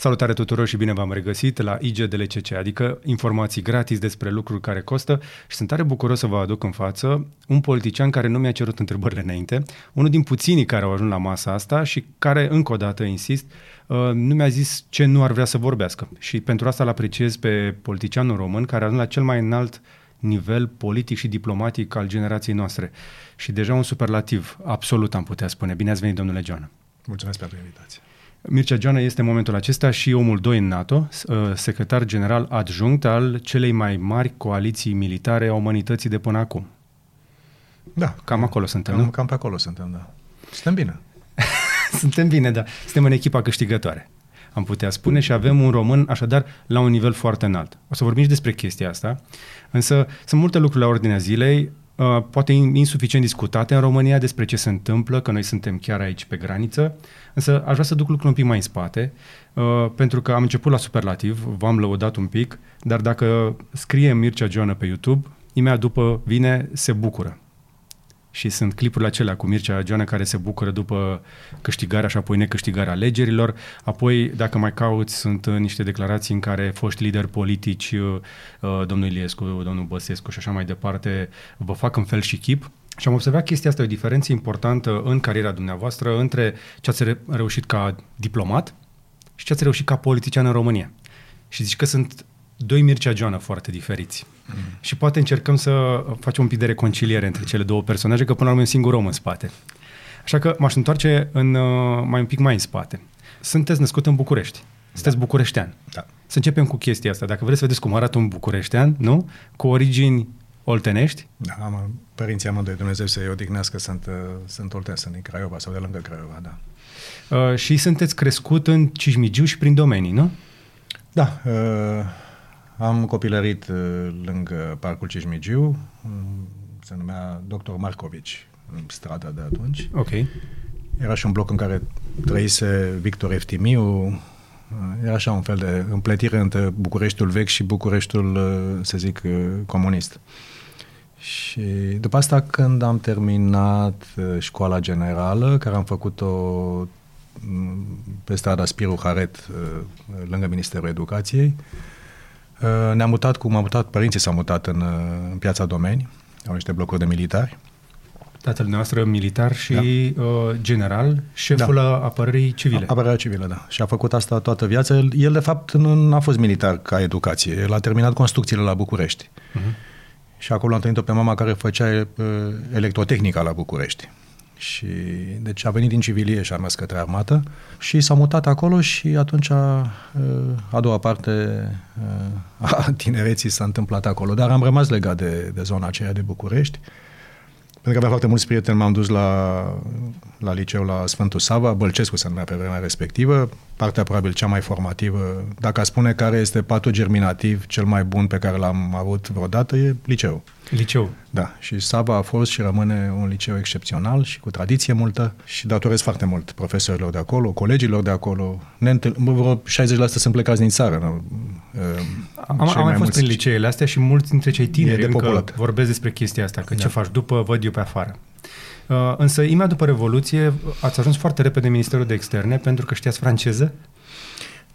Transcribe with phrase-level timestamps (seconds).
[0.00, 5.20] Salutare tuturor și bine v-am regăsit la IGDLCC, adică informații gratis despre lucruri care costă
[5.48, 8.78] și sunt tare bucuros să vă aduc în față un politician care nu mi-a cerut
[8.78, 12.76] întrebările înainte, unul din puținii care au ajuns la masa asta și care, încă o
[12.76, 13.44] dată, insist,
[13.86, 16.08] uh, nu mi-a zis ce nu ar vrea să vorbească.
[16.18, 19.80] Și pentru asta îl apreciez pe politicianul român care a ajuns la cel mai înalt
[20.18, 22.92] nivel politic și diplomatic al generației noastre.
[23.36, 25.74] Și deja un superlativ, absolut am putea spune.
[25.74, 26.70] Bine ați venit, domnule Joana.
[27.06, 28.00] Mulțumesc pentru invitație.
[28.42, 33.04] Mircea Joana este în momentul acesta și omul 2 în NATO, uh, secretar general adjunct
[33.04, 36.66] al celei mai mari coaliții militare a umanității de până acum.
[37.92, 38.14] Da.
[38.24, 39.10] Cam acolo suntem, cam, nu?
[39.10, 40.10] Cam pe acolo suntem, da.
[40.50, 41.00] Suntem bine.
[42.00, 42.64] suntem bine, da.
[42.82, 44.10] Suntem în echipa câștigătoare,
[44.52, 47.78] am putea spune, și avem un român, așadar, la un nivel foarte înalt.
[47.88, 49.20] O să vorbim și despre chestia asta,
[49.70, 51.70] însă sunt multe lucruri la ordinea zilei,
[52.00, 56.24] Uh, poate insuficient discutate în România despre ce se întâmplă, că noi suntem chiar aici
[56.24, 56.96] pe graniță,
[57.34, 59.12] însă aș vrea să duc lucrurile un pic mai în spate,
[59.54, 64.46] uh, pentru că am început la superlativ, v-am lăudat un pic, dar dacă scrie Mircea
[64.46, 67.39] Joană pe YouTube, imediat după vine Se bucură
[68.30, 71.22] și sunt clipurile acelea cu Mircea Joana care se bucură după
[71.60, 73.54] câștigarea și apoi necâștigarea alegerilor.
[73.84, 79.44] Apoi, dacă mai cauți, sunt niște declarații în care foști lideri politici, uh, domnul Iliescu,
[79.44, 82.70] domnul Băsescu și așa mai departe, vă fac în fel și chip.
[82.96, 87.64] Și am observat chestia asta, o diferență importantă în cariera dumneavoastră între ce ați reușit
[87.64, 88.74] ca diplomat
[89.34, 90.90] și ce ați reușit ca politician în România.
[91.48, 92.24] Și zici că sunt
[92.56, 94.26] doi Mircea Joana foarte diferiți.
[94.54, 94.60] Mm.
[94.80, 98.44] Și poate încercăm să facem un pic de reconciliere între cele două personaje, că până
[98.44, 99.50] la urmă e un singur om în spate.
[100.24, 103.00] Așa că m-aș întoarce în, uh, mai un pic mai în spate.
[103.40, 104.62] Sunteți născut în București.
[104.92, 105.20] Sunteți da.
[105.20, 105.74] bucureștean.
[105.92, 106.06] Da.
[106.26, 107.26] Să începem cu chestia asta.
[107.26, 109.30] Dacă vreți să vedeți cum arată un bucureștean, nu?
[109.56, 110.28] Cu origini
[110.64, 111.26] oltenești.
[111.36, 114.14] Da, am, părinții amândoi, Dumnezeu să-i odihnească, sunt, uh,
[114.46, 116.56] sunt olteni, sunt din Craiova sau de lângă Craiova, da.
[117.36, 120.30] Uh, și sunteți crescut în Cismigiu și prin domenii, nu?
[121.12, 121.52] Da, uh,
[122.80, 123.76] am copilărit uh,
[124.24, 125.76] lângă Parcul Cismigiu,
[126.84, 127.70] se numea Dr.
[127.76, 129.88] Marcovici, în strada de atunci.
[129.92, 130.10] Ok.
[131.00, 131.82] Era și un bloc în care
[132.26, 134.12] trăise Victor Eftimiu, uh,
[135.02, 139.22] era așa un fel de împletire între Bucureștiul vechi și Bucureștiul, uh, să zic,
[139.66, 140.20] comunist.
[141.18, 141.62] Și
[142.00, 144.04] după asta, când am terminat
[144.38, 146.26] școala generală, care am făcut-o
[147.40, 149.48] mm, pe strada Spiru Haret,
[150.28, 151.90] lângă Ministerul Educației, Uh,
[152.94, 154.88] ne-am mutat, cum am mutat, părinții s-au mutat în, uh,
[155.30, 156.08] în piața Domeni,
[156.46, 157.58] au niște blocuri de militari.
[158.42, 160.22] Tatăl noastră militar și da.
[160.22, 161.94] uh, general, șeful da.
[161.94, 162.84] apărării civile.
[162.88, 163.66] Apărarea civilă, da.
[163.68, 164.96] Și a făcut asta toată viața.
[164.96, 167.54] El, el de fapt, nu a fost militar ca educație.
[167.60, 169.30] El a terminat construcțiile la București.
[169.30, 169.74] Uh-huh.
[170.38, 172.26] Și acolo am întâlnit-o pe mama care făcea uh,
[172.72, 174.10] electrotehnica la București.
[174.60, 174.86] Și
[175.40, 177.42] deci a venit din civilie și a mers către armată
[177.78, 179.92] și s-a mutat acolo și atunci a,
[180.70, 181.32] a doua parte
[182.58, 184.34] a tinereții s-a întâmplat acolo.
[184.34, 186.80] Dar am rămas legat de, de zona aceea de București.
[187.82, 189.60] Pentru că aveam foarte mulți prieteni, m-am dus la,
[190.38, 194.60] la liceu la Sfântul Sava, Bălcescu se numea pe vremea respectivă, partea probabil cea mai
[194.60, 195.44] formativă.
[195.58, 199.76] Dacă a spune care este patul germinativ cel mai bun pe care l-am avut vreodată,
[199.76, 200.42] e liceu.
[200.70, 201.10] Liceu.
[201.30, 205.66] Da, și Sava a fost și rămâne un liceu excepțional și cu tradiție multă și
[205.66, 208.62] datorez foarte mult profesorilor de acolo, colegilor de acolo.
[208.78, 209.60] Ne întâl- vreo 60%
[210.06, 211.22] sunt plecați din țară.
[212.48, 215.54] Am, am mai fost prin liceele astea și mulți dintre cei tineri încă populat.
[215.56, 216.80] vorbesc despre chestia asta, că da.
[216.80, 218.18] ce faci după, văd eu pe afară.
[218.86, 222.94] Uh, însă, imediat după Revoluție, ați ajuns foarte repede în Ministerul de Externe pentru că
[222.94, 223.72] știați franceză?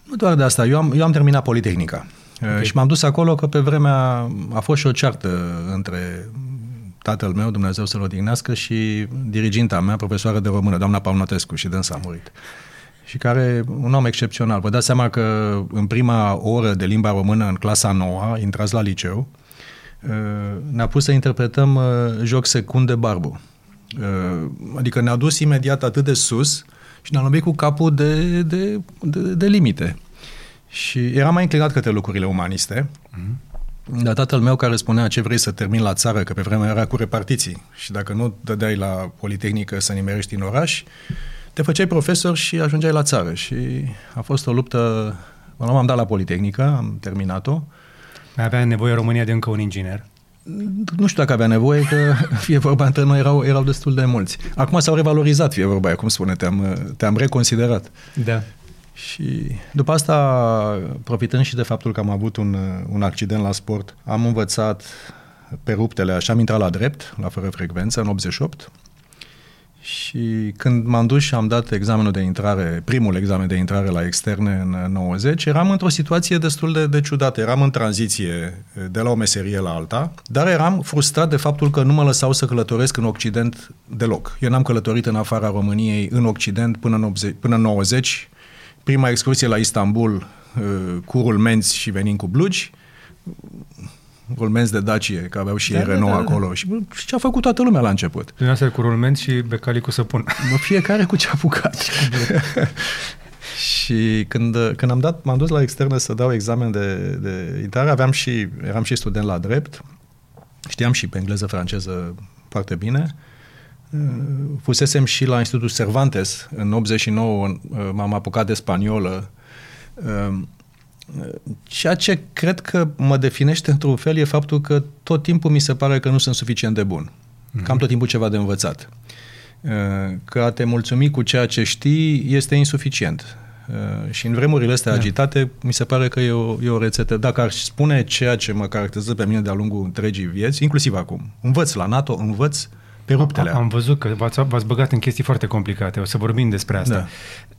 [0.03, 2.05] Nu doar de asta, eu am, eu am terminat Politehnica.
[2.41, 2.65] Okay.
[2.65, 6.29] Și m-am dus acolo că pe vremea a fost și o ceartă între
[7.01, 11.95] tatăl meu, Dumnezeu să-l odihnească, și diriginta mea, profesoară de română, doamna Paunotescu, și dânsa
[11.95, 12.31] a murit.
[13.15, 14.59] Și care, un om excepțional.
[14.59, 18.81] Vă dați seama că în prima oră de limba română, în clasa noua, intrați la
[18.81, 19.27] liceu,
[20.71, 21.79] ne-a pus să interpretăm
[22.23, 23.41] joc secund de barbu.
[24.77, 26.65] Adică ne-a dus imediat atât de sus
[27.01, 29.95] și ne-a lovit cu capul de, de, de, de limite.
[30.67, 32.89] Și era mai înclinat către lucrurile umaniste.
[32.89, 34.01] Mm-hmm.
[34.03, 36.85] Dar tatăl meu care spunea ce vrei să termin la țară, că pe vremea era
[36.85, 40.83] cu repartiții și dacă nu dădeai la Politehnică să nimerești în oraș,
[41.55, 43.33] te făceai profesor și ajungeai la țară.
[43.33, 43.55] Și
[44.13, 45.13] a fost o luptă,
[45.57, 47.61] mă am dat la Politehnică, am terminat-o.
[48.35, 50.05] Mai avea nevoie România de încă un inginer?
[50.97, 52.13] Nu știu dacă avea nevoie, că
[52.45, 54.37] fie vorba între noi erau, erau destul de mulți.
[54.55, 57.91] Acum s-au revalorizat, fie vorba cum spune, te-am, te-am reconsiderat.
[58.25, 58.41] Da.
[58.93, 62.57] Și după asta, profitând și de faptul că am avut un,
[62.89, 64.83] un accident la sport, am învățat
[65.63, 68.71] pe ruptele, așa am intrat la drept, la fără frecvență, în 88.
[69.85, 74.05] Și când m-am dus și am dat examenul de intrare, primul examen de intrare la
[74.05, 77.41] externe în 90, eram într-o situație destul de, de ciudată.
[77.41, 81.83] Eram în tranziție de la o meserie la alta, dar eram frustrat de faptul că
[81.83, 84.37] nu mă lăsau să călătoresc în Occident deloc.
[84.39, 88.29] Eu n-am călătorit în afara României în Occident până în, 80, până în 90.
[88.83, 92.71] Prima excursie la Istanbul uh, cu rulmenți și venim cu blugi,
[94.37, 96.47] rulmenți de Dacie, că aveau și da, Renault da, da, acolo.
[96.47, 96.53] Da.
[96.53, 98.25] Și, și ce a făcut toată lumea la început.
[98.25, 100.25] Dumneavoastră cu rulmenți și becali cu săpun.
[100.59, 101.75] Fiecare cu ce a apucat.
[103.57, 107.89] și când, când am dat, m-am dus la externă să dau examen de, de intrare,
[107.89, 109.81] aveam și, eram și student la drept,
[110.69, 112.15] știam și pe engleză, franceză
[112.49, 113.15] foarte bine.
[114.61, 117.57] Fusesem și la Institutul Cervantes, în 89
[117.91, 119.29] m-am apucat de spaniolă
[121.63, 125.75] Ceea ce cred că mă definește într-un fel e faptul că tot timpul mi se
[125.75, 127.11] pare că nu sunt suficient de bun.
[127.11, 127.63] Mm-hmm.
[127.63, 128.89] Că am tot timpul ceva de învățat.
[129.61, 129.71] Uh,
[130.25, 133.37] că a te mulțumi cu ceea ce știi este insuficient.
[133.67, 134.97] Uh, și în vremurile astea da.
[134.97, 137.17] agitate, mi se pare că e o, e o rețetă.
[137.17, 141.31] Dacă aș spune ceea ce mă caracterizează pe mine de-a lungul întregii vieți, inclusiv acum,
[141.41, 142.67] învăț la NATO, învăț
[143.05, 143.49] pe ruptele.
[143.49, 146.77] Am, am văzut că v-ați, v-ați băgat în chestii foarte complicate, o să vorbim despre
[146.77, 146.95] asta.
[146.95, 147.07] Da.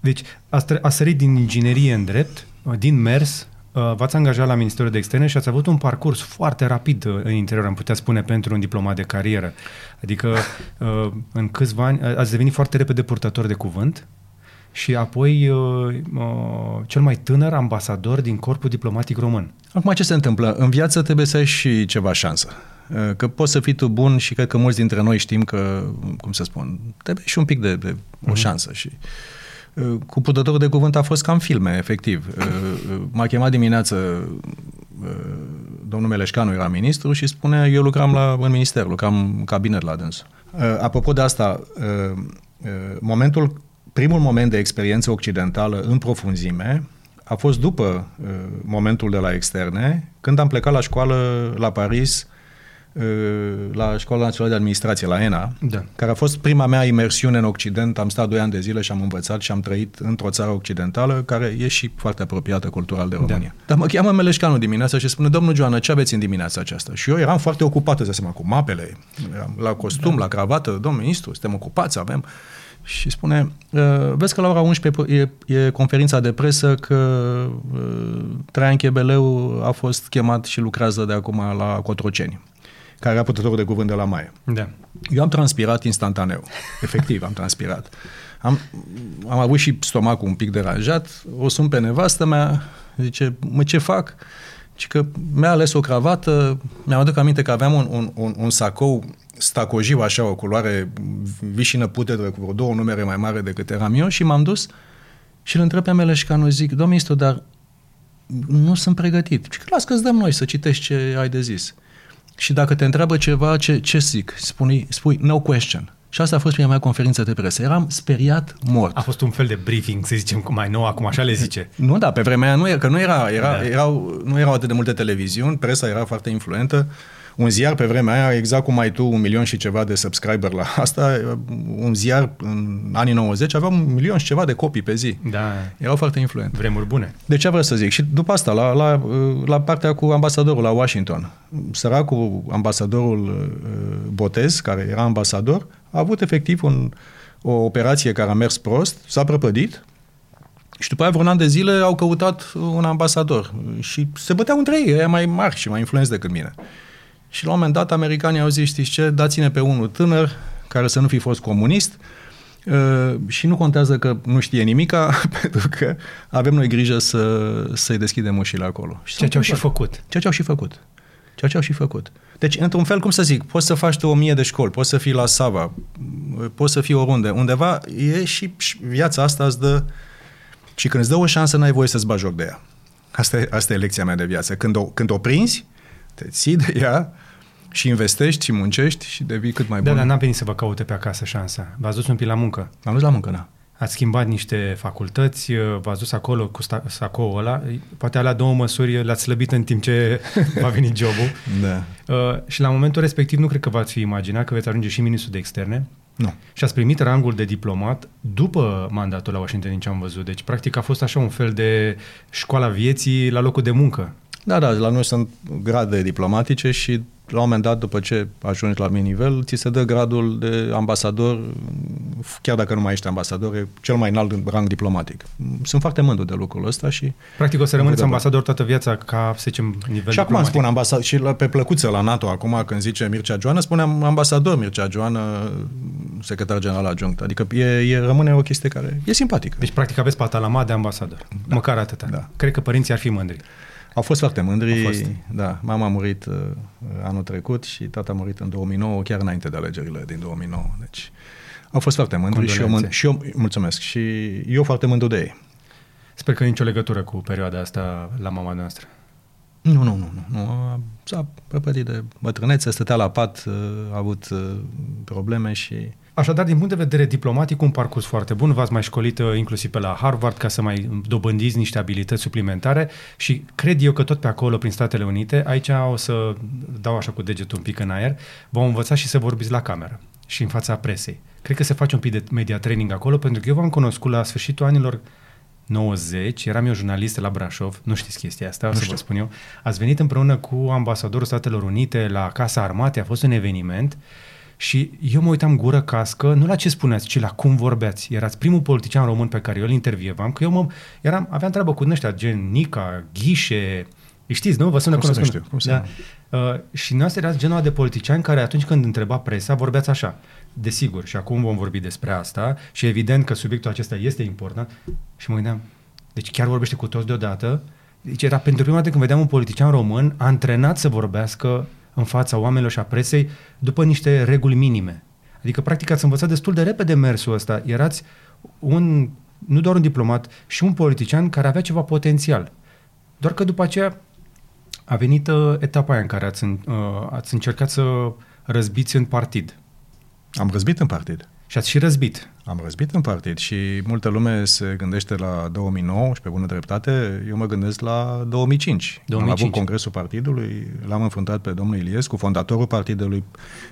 [0.01, 4.91] Deci, ați, ați sărit din inginerie în drept, din mers, uh, v-ați angajat la Ministerul
[4.91, 8.23] de Externe și ați avut un parcurs foarte rapid uh, în interior, am putea spune,
[8.23, 9.53] pentru un diplomat de carieră.
[10.03, 10.37] Adică,
[10.79, 14.07] uh, în câțiva ani, ați devenit foarte repede purtător de cuvânt
[14.73, 15.53] și apoi
[16.87, 19.53] cel mai tânăr ambasador din Corpul Diplomatic Român.
[19.73, 20.53] Acum, ce se întâmplă?
[20.53, 22.49] În viață trebuie să ai și ceva șansă.
[23.17, 25.83] Că poți să fii tu bun și cred că mulți dintre noi știm că,
[26.19, 28.35] cum să spun, trebuie și un pic de, de o mhm.
[28.35, 28.91] șansă și...
[28.93, 29.36] Uh, Uh,
[30.07, 32.27] cu purtătorul de cuvânt a fost cam filme, efectiv.
[32.39, 34.29] Uh, uh, m-a chemat dimineață
[35.89, 39.97] domnul Meleșcanu era ministru și spune eu lucram la, în minister, lucram în cabinet la
[39.97, 40.27] dâns.
[40.81, 41.61] Apropo de asta,
[43.01, 43.61] momentul,
[43.93, 46.83] primul moment de experiență occidentală în profunzime
[47.25, 48.07] a fost după
[48.65, 51.17] momentul de la externe, când am plecat la școală
[51.57, 52.27] la Paris
[53.73, 55.85] la Școala Națională de Administrație, la ENA, da.
[55.97, 57.99] care a fost prima mea imersiune în Occident.
[57.99, 61.23] Am stat doi ani de zile și am învățat și am trăit într-o țară occidentală
[61.23, 63.55] care e și foarte apropiată cultural de România.
[63.57, 63.65] Da.
[63.67, 66.95] Dar mă cheamă Meleșcanu dimineața și spune, domnul Joana, ce aveți în dimineața aceasta?
[66.95, 68.97] Și eu eram foarte ocupat, să seama, cu mapele,
[69.59, 70.21] la costum, da.
[70.21, 72.25] la cravată, domnul ministru, suntem ocupați, avem...
[72.83, 73.51] Și spune,
[74.15, 77.31] vezi că la ora 11 e, e conferința de presă că
[78.51, 82.41] Traian Chebeleu a fost chemat și lucrează de acum la Cotroceni
[83.07, 84.33] care era purtătorul de cuvânt de la Maia.
[84.45, 84.69] Da.
[85.09, 86.45] Eu am transpirat instantaneu.
[86.81, 87.95] Efectiv, am transpirat.
[88.41, 88.59] Am,
[89.29, 92.63] am avut și stomacul un pic deranjat, o sun pe nevastă mea,
[92.97, 94.15] zice, mă, ce fac?
[94.77, 98.51] Și că mi-a ales o cravată, mi-am aduc aminte că aveam un, un, un, un
[98.51, 99.05] sacou
[99.39, 100.93] stacojiv, așa, o culoare
[101.41, 104.67] vișină putedră, cu vreo două numere mai mare decât eram eu și m-am dus
[105.43, 107.43] și îl întreb pe Meleșcanu, zic, domnul dar
[108.49, 109.47] nu sunt pregătit.
[109.51, 111.75] Și că las că-ți dăm noi să citești ce ai de zis.
[112.37, 114.35] Și dacă te întreabă ceva, ce, ce zic?
[114.37, 115.91] Spui, spui no question.
[116.09, 117.63] Și asta a fost prima mea conferință de presă.
[117.63, 118.97] Eram speriat mort.
[118.97, 121.69] A fost un fel de briefing, să zicem, cum mai nou, acum așa le zice.
[121.75, 123.67] Nu, da, pe vremea aia nu era, că nu, era, era, da.
[123.67, 126.87] erau, nu erau atât de multe televiziuni, presa era foarte influentă
[127.37, 130.53] un ziar pe vremea aia, exact cum ai tu un milion și ceva de subscriber
[130.53, 131.21] la asta,
[131.77, 135.17] un ziar în anii 90 avea un milion și ceva de copii pe zi.
[135.31, 135.53] Da.
[135.77, 136.57] Erau foarte influente.
[136.57, 137.15] Vremuri bune.
[137.25, 137.91] De ce vreau să zic?
[137.91, 139.03] Și după asta, la, la,
[139.47, 141.31] la partea cu ambasadorul la Washington.
[141.71, 146.91] Săracul ambasadorul uh, Botez, care era ambasador, a avut efectiv un,
[147.43, 149.85] o operație care a mers prost, s-a prăpădit,
[150.79, 153.55] și după aia, vreun an de zile, au căutat un ambasador.
[153.81, 156.55] Și se băteau între ei, ăia mai mari și mai influenți decât mine.
[157.37, 160.31] Și la un moment dat americanii au zis, știți ce, dați-ne pe unul tânăr,
[160.69, 161.99] care să nu fi fost comunist,
[162.71, 165.97] Uh, și nu contează că nu știe nimica, pentru că
[166.29, 169.01] avem noi grijă să, să-i deschidem ușile acolo.
[169.05, 170.03] Și Ceea ce au și făcut.
[170.09, 170.81] Ceea ce au și făcut.
[171.35, 172.13] Ceea ce au și făcut.
[172.39, 174.89] Deci, într-un fel, cum să zic, poți să faci tu o mie de școli, poți
[174.89, 175.73] să fii la Sava,
[176.55, 177.31] poți să fii oriunde.
[177.31, 179.85] Undeva e și viața asta îți dă...
[180.75, 182.61] Și când îți dă o șansă, n-ai voie să-ți bagi joc de ea.
[183.11, 184.55] Asta e, asta e lecția mea de viață.
[184.55, 185.67] Când o, când o prinzi,
[186.17, 187.13] te ții de ea
[187.71, 189.93] și investești și muncești și devii cât mai da, bun.
[189.93, 191.77] Da, dar n-am venit să vă caute pe acasă șansa.
[191.79, 192.71] V-ați dus un pic la muncă.
[192.85, 193.49] Am dus la muncă, da.
[193.79, 197.63] Ați schimbat niște facultăți, v-ați dus acolo cu sta- sacoul ăla,
[197.97, 200.21] poate alea două măsuri le-ați slăbit în timp ce
[200.63, 201.33] va veni jobul.
[201.61, 201.83] Da.
[202.15, 205.01] Uh, și la momentul respectiv nu cred că v-ați fi imaginat că veți ajunge și
[205.01, 205.87] ministru de externe.
[206.17, 206.35] Nu.
[206.53, 210.25] Și ați primit rangul de diplomat după mandatul la Washington, din ce am văzut.
[210.25, 211.97] Deci, practic, a fost așa un fel de
[212.31, 214.13] școala vieții la locul de muncă.
[214.47, 215.29] Da, da, la noi sunt
[215.63, 219.71] grade diplomatice și la un moment dat, după ce ajungi la mic nivel, ți se
[219.71, 221.41] dă gradul de ambasador,
[222.43, 225.25] chiar dacă nu mai ești ambasador, e cel mai înalt rang diplomatic.
[225.63, 227.13] Sunt foarte mândru de lucrul ăsta și...
[227.37, 231.05] Practic o să rămâneți ambasador toată viața ca, să zicem, nivel Și acum spun ambasador,
[231.05, 235.51] și la, pe plăcuță la NATO, acum când zice Mircea Joană, spuneam ambasador Mircea Joană,
[236.23, 237.21] secretar general adjunct.
[237.21, 239.57] Adică e, e, rămâne o chestie care e simpatică.
[239.61, 241.19] Deci, practic, aveți patalama de ambasador.
[241.49, 241.55] Da.
[241.55, 242.07] Măcar atâta.
[242.11, 242.29] Da.
[242.37, 243.39] Cred că părinții ar fi mândri.
[243.97, 244.83] Au fost foarte mândri.
[244.83, 245.05] Fost.
[245.33, 246.35] Da, mama a murit uh,
[247.03, 250.65] anul trecut și tata a murit în 2009, chiar înainte de alegerile din 2009.
[250.81, 251.13] Deci
[251.73, 254.01] au fost foarte mândri și eu, mând- și eu mulțumesc și
[254.37, 255.35] eu foarte mândru de ei.
[256.15, 258.87] Sper că nicio legătură cu perioada asta la mama noastră.
[259.61, 260.11] Nu, nu, nu.
[260.29, 260.39] nu.
[260.39, 260.81] nu.
[261.05, 263.55] S-a prăpădit de bătrânețe, stătea la pat, uh,
[263.93, 264.57] a avut uh,
[265.05, 265.75] probleme și
[266.19, 268.53] Așadar, din punct de vedere diplomatic, un parcurs foarte bun.
[268.53, 272.91] V-ați mai școlit uh, inclusiv pe la Harvard ca să mai dobândiți niște abilități suplimentare
[273.17, 276.35] și cred eu că tot pe acolo, prin Statele Unite, aici o să
[276.81, 278.19] dau așa cu degetul un pic în aer,
[278.49, 281.21] vom învăța și să vorbiți la cameră și în fața presei.
[281.43, 284.11] Cred că se face un pic de media training acolo, pentru că eu v-am cunoscut
[284.11, 285.01] la sfârșitul anilor
[285.67, 289.31] 90, eram eu jurnalist la Brașov, nu știți chestia asta, o să vă spun eu.
[289.63, 293.97] Ați venit împreună cu ambasadorul Statelor Unite la Casa Armatei, a fost un eveniment
[294.57, 298.15] și eu mă uitam gură cască, nu la ce spuneați, ci la cum vorbeați.
[298.15, 300.67] Erați primul politician român pe care eu îl intervievam, că eu mă,
[301.01, 303.87] eram, aveam treabă cu ăștia, gen Nica, Ghișe,
[304.27, 304.69] știți, nu?
[304.69, 305.27] Vă sună cum cunoscut.
[305.27, 305.85] Știu, cum da.
[306.39, 310.19] Uh, și noastră erați genul de politician care atunci când întreba presa, vorbeați așa.
[310.53, 314.71] Desigur, și acum vom vorbi despre asta și evident că subiectul acesta este important.
[315.17, 315.61] Și mă gândeam,
[316.13, 317.63] deci chiar vorbește cu toți deodată?
[318.01, 322.39] Deci era pentru prima dată când vedeam un politician român antrenat să vorbească în fața
[322.39, 325.05] oamenilor și a presei după niște reguli minime.
[325.39, 327.63] Adică, practic, ați învățat destul de repede mersul ăsta.
[327.65, 328.03] Erați
[328.59, 332.53] un, nu doar un diplomat, și un politician care avea ceva potențial.
[333.17, 334.01] Doar că după aceea
[334.85, 336.55] a venit uh, etapa aia în care ați, uh,
[337.11, 338.13] ați încercat să
[338.43, 339.57] răzbiți în partid.
[340.33, 341.29] Am răzbit în partid.
[341.47, 342.31] Și ați și răzbit.
[342.45, 347.25] Am răzbit în partid și multă lume se gândește la 2009 și pe bună dreptate,
[347.29, 349.03] eu mă gândesc la 2005.
[349.07, 349.23] 2005.
[349.23, 353.25] Am avut congresul partidului, l-am înfruntat pe domnul Iliescu, fondatorul partidului,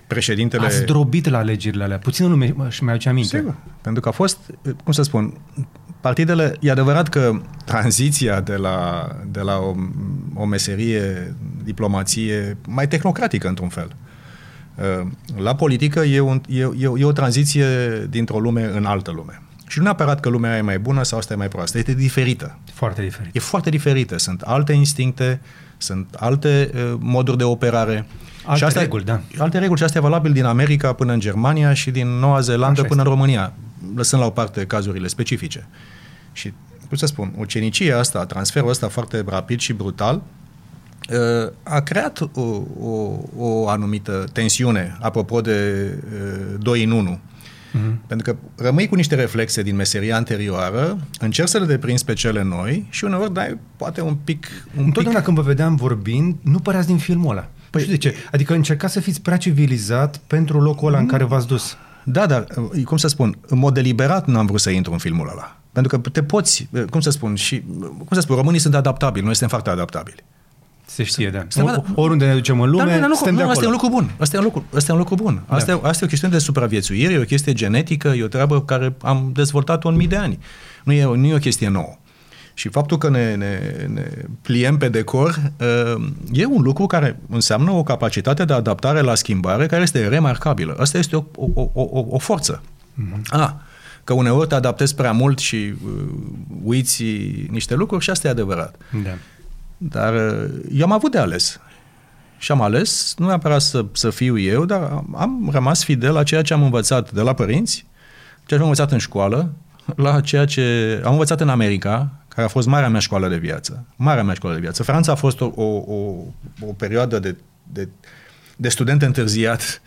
[0.06, 0.66] președintele...
[0.66, 3.36] Ați drobit la alegerile alea, puțin lume își mai aduce aminte.
[3.36, 4.38] Sigur, pentru că a fost,
[4.84, 5.40] cum să spun,
[6.00, 9.74] partidele, e adevărat că tranziția de la, de la o,
[10.34, 14.12] o meserie, diplomație mai tehnocratică într-un fel, Uh,
[15.36, 17.66] la politică e, un, e, e, e o tranziție
[18.10, 19.42] dintr-o lume în altă lume.
[19.66, 22.58] Și nu neapărat că lumea e mai bună sau asta e mai proastă, este diferită.
[22.72, 23.30] Foarte diferită.
[23.32, 24.18] E foarte diferită.
[24.18, 25.40] Sunt alte instincte,
[25.76, 28.06] sunt alte uh, moduri de operare.
[28.44, 29.20] Alte și asta, reguli, da.
[29.38, 32.80] Alte reguli și asta e valabil din America până în Germania și din Noua Zeelandă
[32.80, 33.10] Așa până este.
[33.10, 33.52] în România,
[33.94, 35.66] lăsând la o parte cazurile specifice.
[36.32, 36.52] Și,
[36.88, 40.43] cum să spun, ucenicia asta, transferul ăsta foarte rapid și brutal, Uh,
[41.62, 45.88] a creat o, o, o anumită tensiune, apropo de
[46.52, 47.18] uh, 2 în 1.
[47.74, 48.06] Mm-hmm.
[48.06, 52.42] Pentru că rămâi cu niște reflexe din meseria anterioară, încerci să le deprinzi pe cele
[52.42, 54.46] noi și uneori dai poate un pic...
[54.76, 55.26] Un Întotdeauna pic...
[55.26, 57.48] când vă vedeam vorbind, nu păreați din filmul ăla.
[57.70, 58.14] Păi, știu de ce.
[58.32, 61.76] Adică încercați să fiți prea civilizat pentru locul ăla în care v-ați dus.
[62.04, 65.28] Da, dar, uh, cum să spun, în mod deliberat n-am vrut să intru în filmul
[65.28, 65.56] ăla.
[65.72, 69.24] Pentru că te poți, uh, cum să spun, și, cum să spun, românii sunt adaptabili,
[69.24, 70.24] noi suntem foarte adaptabili.
[70.86, 71.62] Se știe, da.
[71.62, 74.10] O, oriunde ne ducem în lume, da, nu, nu, nu, Asta e un lucru bun.
[74.18, 75.42] Asta e un lucru, asta e un lucru bun.
[75.48, 75.54] Da.
[75.54, 75.88] Asta, da.
[75.88, 79.30] asta e o chestiune de supraviețuire, e o chestie genetică, e o treabă care am
[79.32, 80.38] dezvoltat-o în mii de ani.
[80.84, 81.98] Nu e, nu e o chestie nouă.
[82.54, 83.60] Și faptul că ne, ne,
[83.92, 84.10] ne
[84.42, 89.66] pliem pe decor uh, e un lucru care înseamnă o capacitate de adaptare la schimbare
[89.66, 90.76] care este remarcabilă.
[90.78, 92.62] Asta este o, o, o, o forță.
[92.62, 93.20] Mm-hmm.
[93.28, 93.50] Ah,
[94.04, 95.92] că uneori te adaptezi prea mult și uh,
[96.62, 97.04] uiți
[97.50, 98.74] niște lucruri și asta e adevărat.
[99.02, 99.10] Da.
[99.76, 101.60] Dar uh, eu am avut de ales.
[102.38, 106.22] Și am ales, nu neapărat să, să fiu eu, dar am, am rămas fidel la
[106.22, 107.86] ceea ce am învățat de la părinți,
[108.34, 109.52] ceea ce am învățat în școală,
[109.96, 113.86] la ceea ce am învățat în America, care a fost marea mea școală de viață.
[113.96, 114.82] Marea mea școală de viață.
[114.82, 116.14] Franța a fost o, o, o,
[116.60, 117.36] o perioadă de,
[117.72, 117.88] de,
[118.56, 119.82] de student întârziat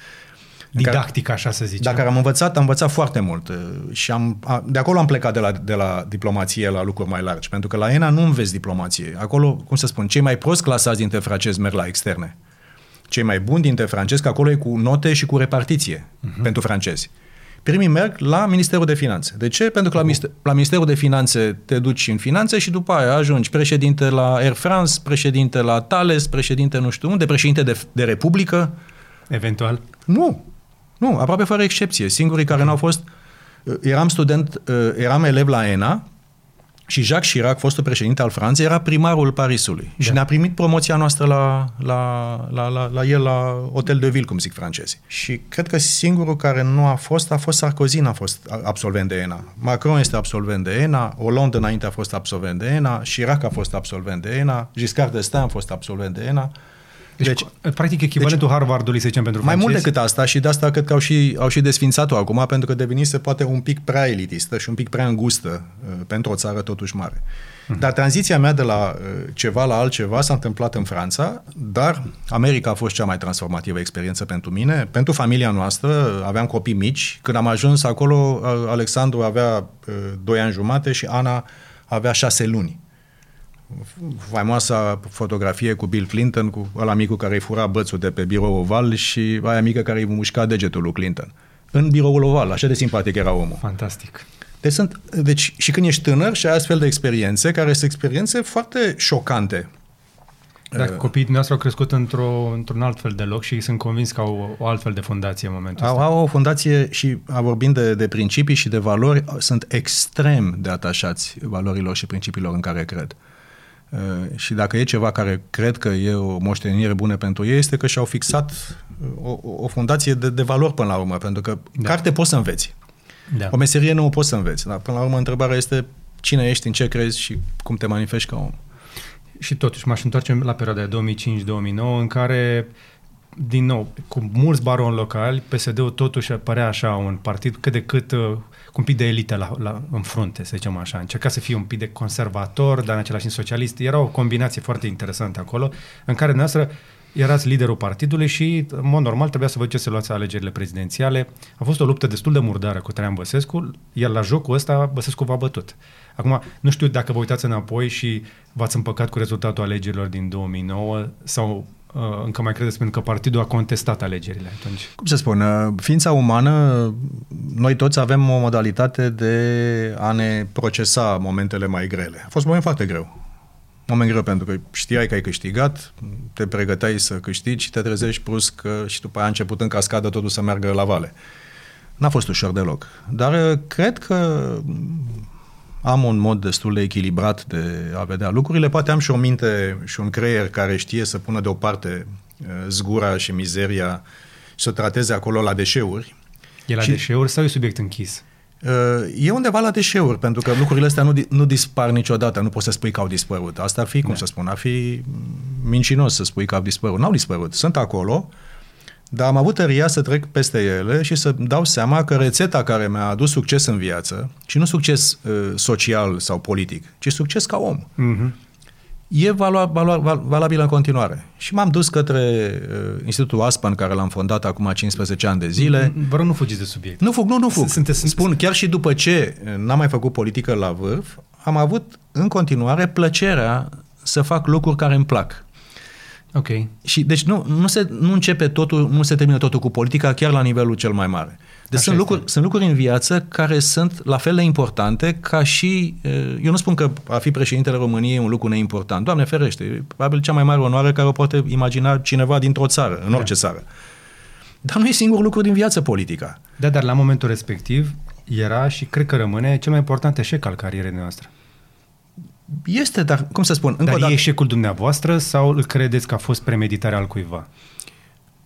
[0.83, 1.93] Didactic, așa să zicem.
[1.93, 3.55] Dacă am învățat, am învățat foarte mult uh,
[3.91, 7.49] și am, de acolo am plecat de la, de la diplomație la lucruri mai largi,
[7.49, 9.15] pentru că la ENA nu înveți diplomație.
[9.19, 12.37] Acolo, cum să spun, cei mai prost clasați dintre francezi merg la externe.
[13.07, 16.41] Cei mai buni dintre francezi, că acolo e cu note și cu repartiție uh-huh.
[16.41, 17.09] pentru francezi.
[17.63, 19.35] Primii merg la Ministerul de Finanțe.
[19.37, 19.69] De ce?
[19.69, 23.13] Pentru că la, Minister, la Ministerul de Finanțe te duci în finanțe și după aia
[23.13, 28.03] ajungi președinte la Air France, președinte la Thales, președinte nu știu unde, președinte de, de
[28.03, 28.71] Republică.
[29.27, 29.81] Eventual?
[30.05, 30.45] Nu.
[30.97, 32.09] Nu, aproape fără excepție.
[32.09, 33.03] Singurii care n-au fost...
[33.63, 36.03] Uh, eram student, uh, eram elev la ENA
[36.89, 39.93] Și Jacques Chirac, fostul președinte al Franței, era primarul Parisului.
[39.97, 40.03] Da.
[40.03, 44.25] Și ne-a primit promoția noastră la, la, la, la, la el, la Hotel de Ville,
[44.25, 44.99] cum zic francezii.
[45.07, 49.15] Și cred că singurul care nu a fost, a fost Sarkozy, n-a fost absolvent de
[49.15, 49.43] ENA.
[49.53, 53.73] Macron este absolvent de ENA, Hollande înainte a fost absolvent de ENA, Chirac a fost
[53.73, 56.51] absolvent de ENA, Giscard d'Estaing a fost absolvent de ENA.
[57.17, 57.27] Deci,
[57.61, 60.71] deci practic, echivalentul deci, Harvardului, să zicem, pentru Mai mult decât asta și de asta
[60.71, 64.07] cred că au și, au și desfințat-o acum, pentru că devenise poate un pic prea
[64.07, 67.21] elitistă și un pic prea îngustă uh, pentru o țară totuși mare.
[67.23, 67.79] Uh-huh.
[67.79, 72.69] Dar tranziția mea de la uh, ceva la altceva s-a întâmplat în Franța, dar America
[72.69, 77.19] a fost cea mai transformativă experiență pentru mine, pentru familia noastră, aveam copii mici.
[77.21, 79.93] Când am ajuns acolo, uh, Alexandru avea uh,
[80.23, 81.45] 2 ani jumate și Ana
[81.85, 82.79] avea 6 luni
[84.17, 88.53] faimoasa fotografie cu Bill Clinton, cu ăla micu care îi fura bățul de pe birou
[88.53, 91.33] oval și aia mică care îi mușca degetul lui Clinton.
[91.71, 93.57] În biroul oval, așa de simpatic era omul.
[93.61, 94.25] Fantastic.
[94.61, 98.41] Deci, sunt, deci și când ești tânăr și ai astfel de experiențe, care sunt experiențe
[98.41, 99.69] foarte șocante.
[100.71, 104.11] Dacă uh, copiii dumneavoastră au crescut într-o, într-un alt fel de loc și sunt convins
[104.11, 106.05] că au o, o altfel de fundație în momentul au, ăsta.
[106.05, 111.35] Au o fundație și, vorbind de, de principii și de valori, sunt extrem de atașați
[111.41, 113.15] valorilor și principiilor în care cred.
[113.15, 113.36] Uh, Uh,
[114.35, 117.87] și dacă e ceva care cred că e o moștenire bună pentru ei, este că
[117.87, 118.51] și-au fixat
[119.01, 121.89] uh, o, o fundație de, de valori până la urmă, pentru că da.
[121.89, 122.75] carte poți să înveți.
[123.37, 123.47] Da.
[123.51, 124.67] O meserie nu o poți să înveți.
[124.67, 125.85] Dar până la urmă întrebarea este
[126.21, 128.51] cine ești, în ce crezi și cum te manifesti ca om.
[129.39, 132.67] Și totuși m-aș întoarce la perioada 2005-2009 în care
[133.47, 138.11] din nou, cu mulți baroni locali, PSD-ul totuși părea așa un partid cât de cât
[138.11, 138.37] uh,
[138.77, 140.97] cu un pic de elită la, la, în frunte, să zicem așa.
[140.97, 143.79] Încerca să fie un pic de conservator, dar în același timp socialist.
[143.79, 145.69] Era o combinație foarte interesantă acolo,
[146.05, 146.71] în care noastră
[147.13, 151.29] erați liderul partidului și, în mod normal, trebuia să vă duceți să luați alegerile prezidențiale.
[151.55, 155.23] A fost o luptă destul de murdară cu Traian Băsescu, iar la jocul ăsta Băsescu
[155.23, 155.75] v-a bătut.
[156.15, 161.07] Acum, nu știu dacă vă uitați înapoi și v-ați împăcat cu rezultatul alegerilor din 2009
[161.23, 161.76] sau uh,
[162.25, 164.89] încă mai credeți pentru că partidul a contestat alegerile atunci?
[164.95, 166.93] Cum să spun, uh, ființa umană,
[167.55, 172.17] noi toți avem o modalitate de a ne procesa momentele mai grele.
[172.25, 173.25] A fost un moment foarte greu.
[173.87, 175.93] Moment greu pentru că știai că ai câștigat,
[176.33, 180.09] te pregăteai să câștigi și te trezești brusc și după aia a început în cascadă
[180.09, 181.13] totul să meargă la vale.
[181.95, 182.87] N-a fost ușor deloc.
[183.09, 184.59] Dar uh, cred că
[185.87, 188.69] am un mod destul de echilibrat de a vedea lucrurile.
[188.69, 193.17] Poate am și o minte și un creier care știe să pună deoparte uh, zgura
[193.17, 194.01] și mizeria
[194.55, 196.15] și să trateze acolo la deșeuri.
[196.65, 198.23] E la și, deșeuri sau e subiect închis?
[198.61, 198.71] Uh,
[199.17, 202.71] e undeva la deșeuri, pentru că lucrurile astea nu, nu dispar niciodată, nu poți să
[202.71, 203.59] spui că au dispărut.
[203.59, 204.17] Asta ar fi, cum da.
[204.17, 205.01] să spun, ar fi
[205.63, 206.99] mincinos să spui că au dispărut.
[206.99, 208.29] N-au dispărut, sunt acolo,
[209.09, 212.87] dar am avut tăria să trec peste ele și să dau seama că rețeta care
[212.87, 217.57] mi-a adus succes în viață, și nu succes uh, social sau politic, ci succes ca
[217.57, 218.31] om, uh-huh.
[219.07, 221.25] e valo- valo- valabilă în continuare.
[221.37, 225.93] Și m-am dus către uh, Institutul Aspan, care l-am fondat acum 15 ani de zile.
[226.09, 227.01] Vă rog, nu fugiți de subiect.
[227.01, 227.67] Nu fug, nu, nu fug.
[227.67, 228.07] Sunteți...
[228.07, 232.87] Spun, chiar și după ce n-am mai făcut politică la vârf, am avut în continuare
[232.87, 233.69] plăcerea
[234.03, 235.45] să fac lucruri care îmi plac.
[236.37, 236.47] Ok.
[236.83, 240.31] Și deci nu, nu, se, nu începe totul, nu se termină totul cu politica chiar
[240.31, 241.39] la nivelul cel mai mare.
[241.69, 245.95] Deci sunt lucruri, sunt lucruri în viață care sunt la fel de importante ca și,
[246.41, 249.05] eu nu spun că a fi președintele României e un lucru neimportant.
[249.05, 253.03] Doamne ferește, e probabil cea mai mare onoare care o poate imagina cineva dintr-o țară,
[253.05, 253.39] în orice da.
[253.39, 253.63] țară.
[254.61, 256.41] Dar nu e singurul lucru din viață politica.
[256.55, 257.91] Da, dar la momentul respectiv
[258.23, 261.29] era și cred că rămâne cel mai important eșec al carierei noastre.
[262.65, 263.71] Este, dar cum să spun?
[263.71, 264.11] Încă dar o dată...
[264.11, 267.47] e eșecul dumneavoastră sau îl credeți că a fost premeditarea al cuiva?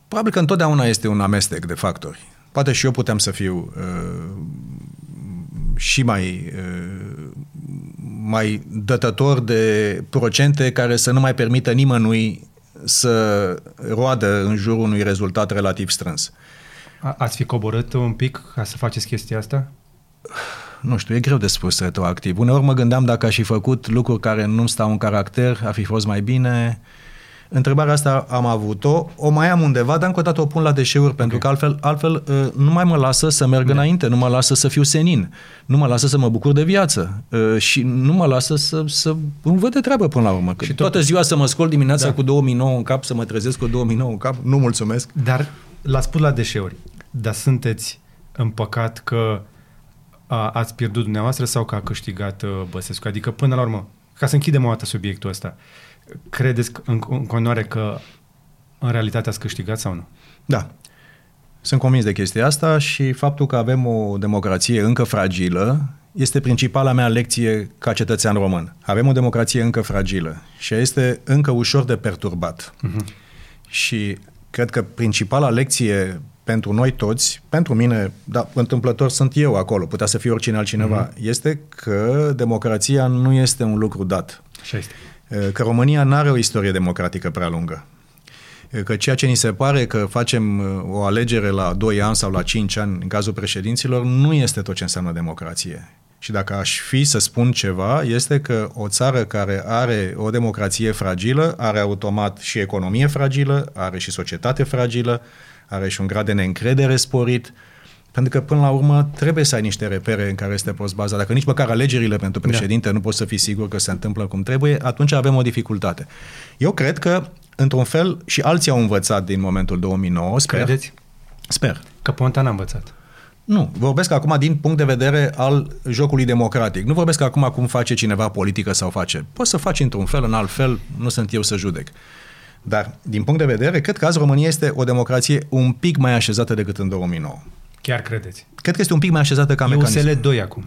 [0.08, 2.20] Probabil că întotdeauna este un amestec de factori.
[2.52, 4.32] Poate și eu puteam să fiu uh,
[5.76, 7.30] și mai, uh,
[8.22, 12.48] mai dătător de procente care să nu mai permită nimănui
[12.84, 13.56] să
[13.90, 16.32] roadă în jurul unui rezultat relativ strâns.
[17.00, 19.72] A, ați fi coborât un pic ca să faceți chestia asta?
[20.82, 22.40] Nu știu, e greu de spus retroactiv.
[22.40, 25.84] Uneori mă gândeam dacă aș fi făcut lucruri care nu stau în caracter, ar fi
[25.84, 26.82] fost mai bine.
[27.54, 30.72] Întrebarea asta am avut-o, o mai am undeva, dar încă o dată o pun la
[30.72, 31.18] deșeuri, okay.
[31.18, 33.74] pentru că altfel, altfel uh, nu mai mă lasă să merg da.
[33.74, 35.34] înainte, nu mă lasă să fiu senin,
[35.66, 39.16] nu mă lasă să mă bucur de viață uh, și nu mă lasă să, să
[39.44, 40.56] îmi văd de treabă până la urmă.
[40.62, 42.14] Și toată ziua să mă scol dimineața da.
[42.14, 45.10] cu 2009 în cap, să mă trezesc cu 2009 în cap, nu mulțumesc.
[45.24, 45.50] Dar
[45.82, 46.76] l-ați spus la deșeuri,
[47.10, 48.00] dar sunteți
[48.32, 49.42] împăcat că
[50.32, 53.08] a, ați pierdut dumneavoastră sau că a câștigat uh, Băsescu?
[53.08, 55.56] Adică, până la urmă, ca să închidem o dată subiectul ăsta,
[56.30, 57.98] credeți în, în continuare că
[58.80, 60.08] în realitate ați câștigat sau nu?
[60.46, 60.72] Da.
[61.62, 66.92] Sunt convins de chestia asta și faptul că avem o democrație încă fragilă este principala
[66.92, 68.76] mea lecție ca cetățean român.
[68.82, 72.74] Avem o democrație încă fragilă și este încă ușor de perturbat.
[72.76, 73.06] Uh-huh.
[73.68, 74.18] Și
[74.50, 80.06] cred că principala lecție pentru noi toți, pentru mine, dar întâmplător sunt eu acolo, putea
[80.06, 81.22] să fie oricine altcineva, uh-huh.
[81.22, 84.44] este că democrația nu este un lucru dat.
[84.62, 84.94] Așa este.
[85.52, 87.86] Că România nu are o istorie democratică prea lungă
[88.84, 92.32] că ceea ce ni se pare că facem uh, o alegere la 2 ani sau
[92.32, 95.90] la 5 ani în cazul președinților nu este tot ce înseamnă democrație.
[96.20, 100.92] Și dacă aș fi să spun ceva, este că o țară care are o democrație
[100.92, 105.22] fragilă are automat și economie fragilă, are și societate fragilă,
[105.72, 107.54] are și un grad de neîncredere sporit,
[108.12, 111.18] pentru că, până la urmă, trebuie să ai niște repere în care este poți baza.
[111.18, 112.48] Dacă nici măcar alegerile pentru da.
[112.48, 112.94] președinte da.
[112.94, 116.08] nu poți să fii sigur că se întâmplă cum trebuie, atunci avem o dificultate.
[116.58, 120.64] Eu cred că într-un fel, și alții au învățat din momentul 2009, sper.
[120.64, 120.94] Credeți?
[121.48, 121.82] Sper.
[122.02, 122.94] Că Ponta n-a învățat.
[123.44, 126.86] Nu, vorbesc acum din punct de vedere al jocului democratic.
[126.86, 129.26] Nu vorbesc acum cum face cineva politică sau face.
[129.34, 131.88] Poți să faci într-un fel, în alt fel, nu sunt eu să judec.
[132.62, 136.14] Dar, din punct de vedere, cred că azi România este o democrație un pic mai
[136.14, 137.38] așezată decât în 2009.
[137.82, 138.46] Chiar credeți?
[138.56, 140.08] Cred că este un pic mai așezată ca e mecanism.
[140.08, 140.64] USL 2 acum.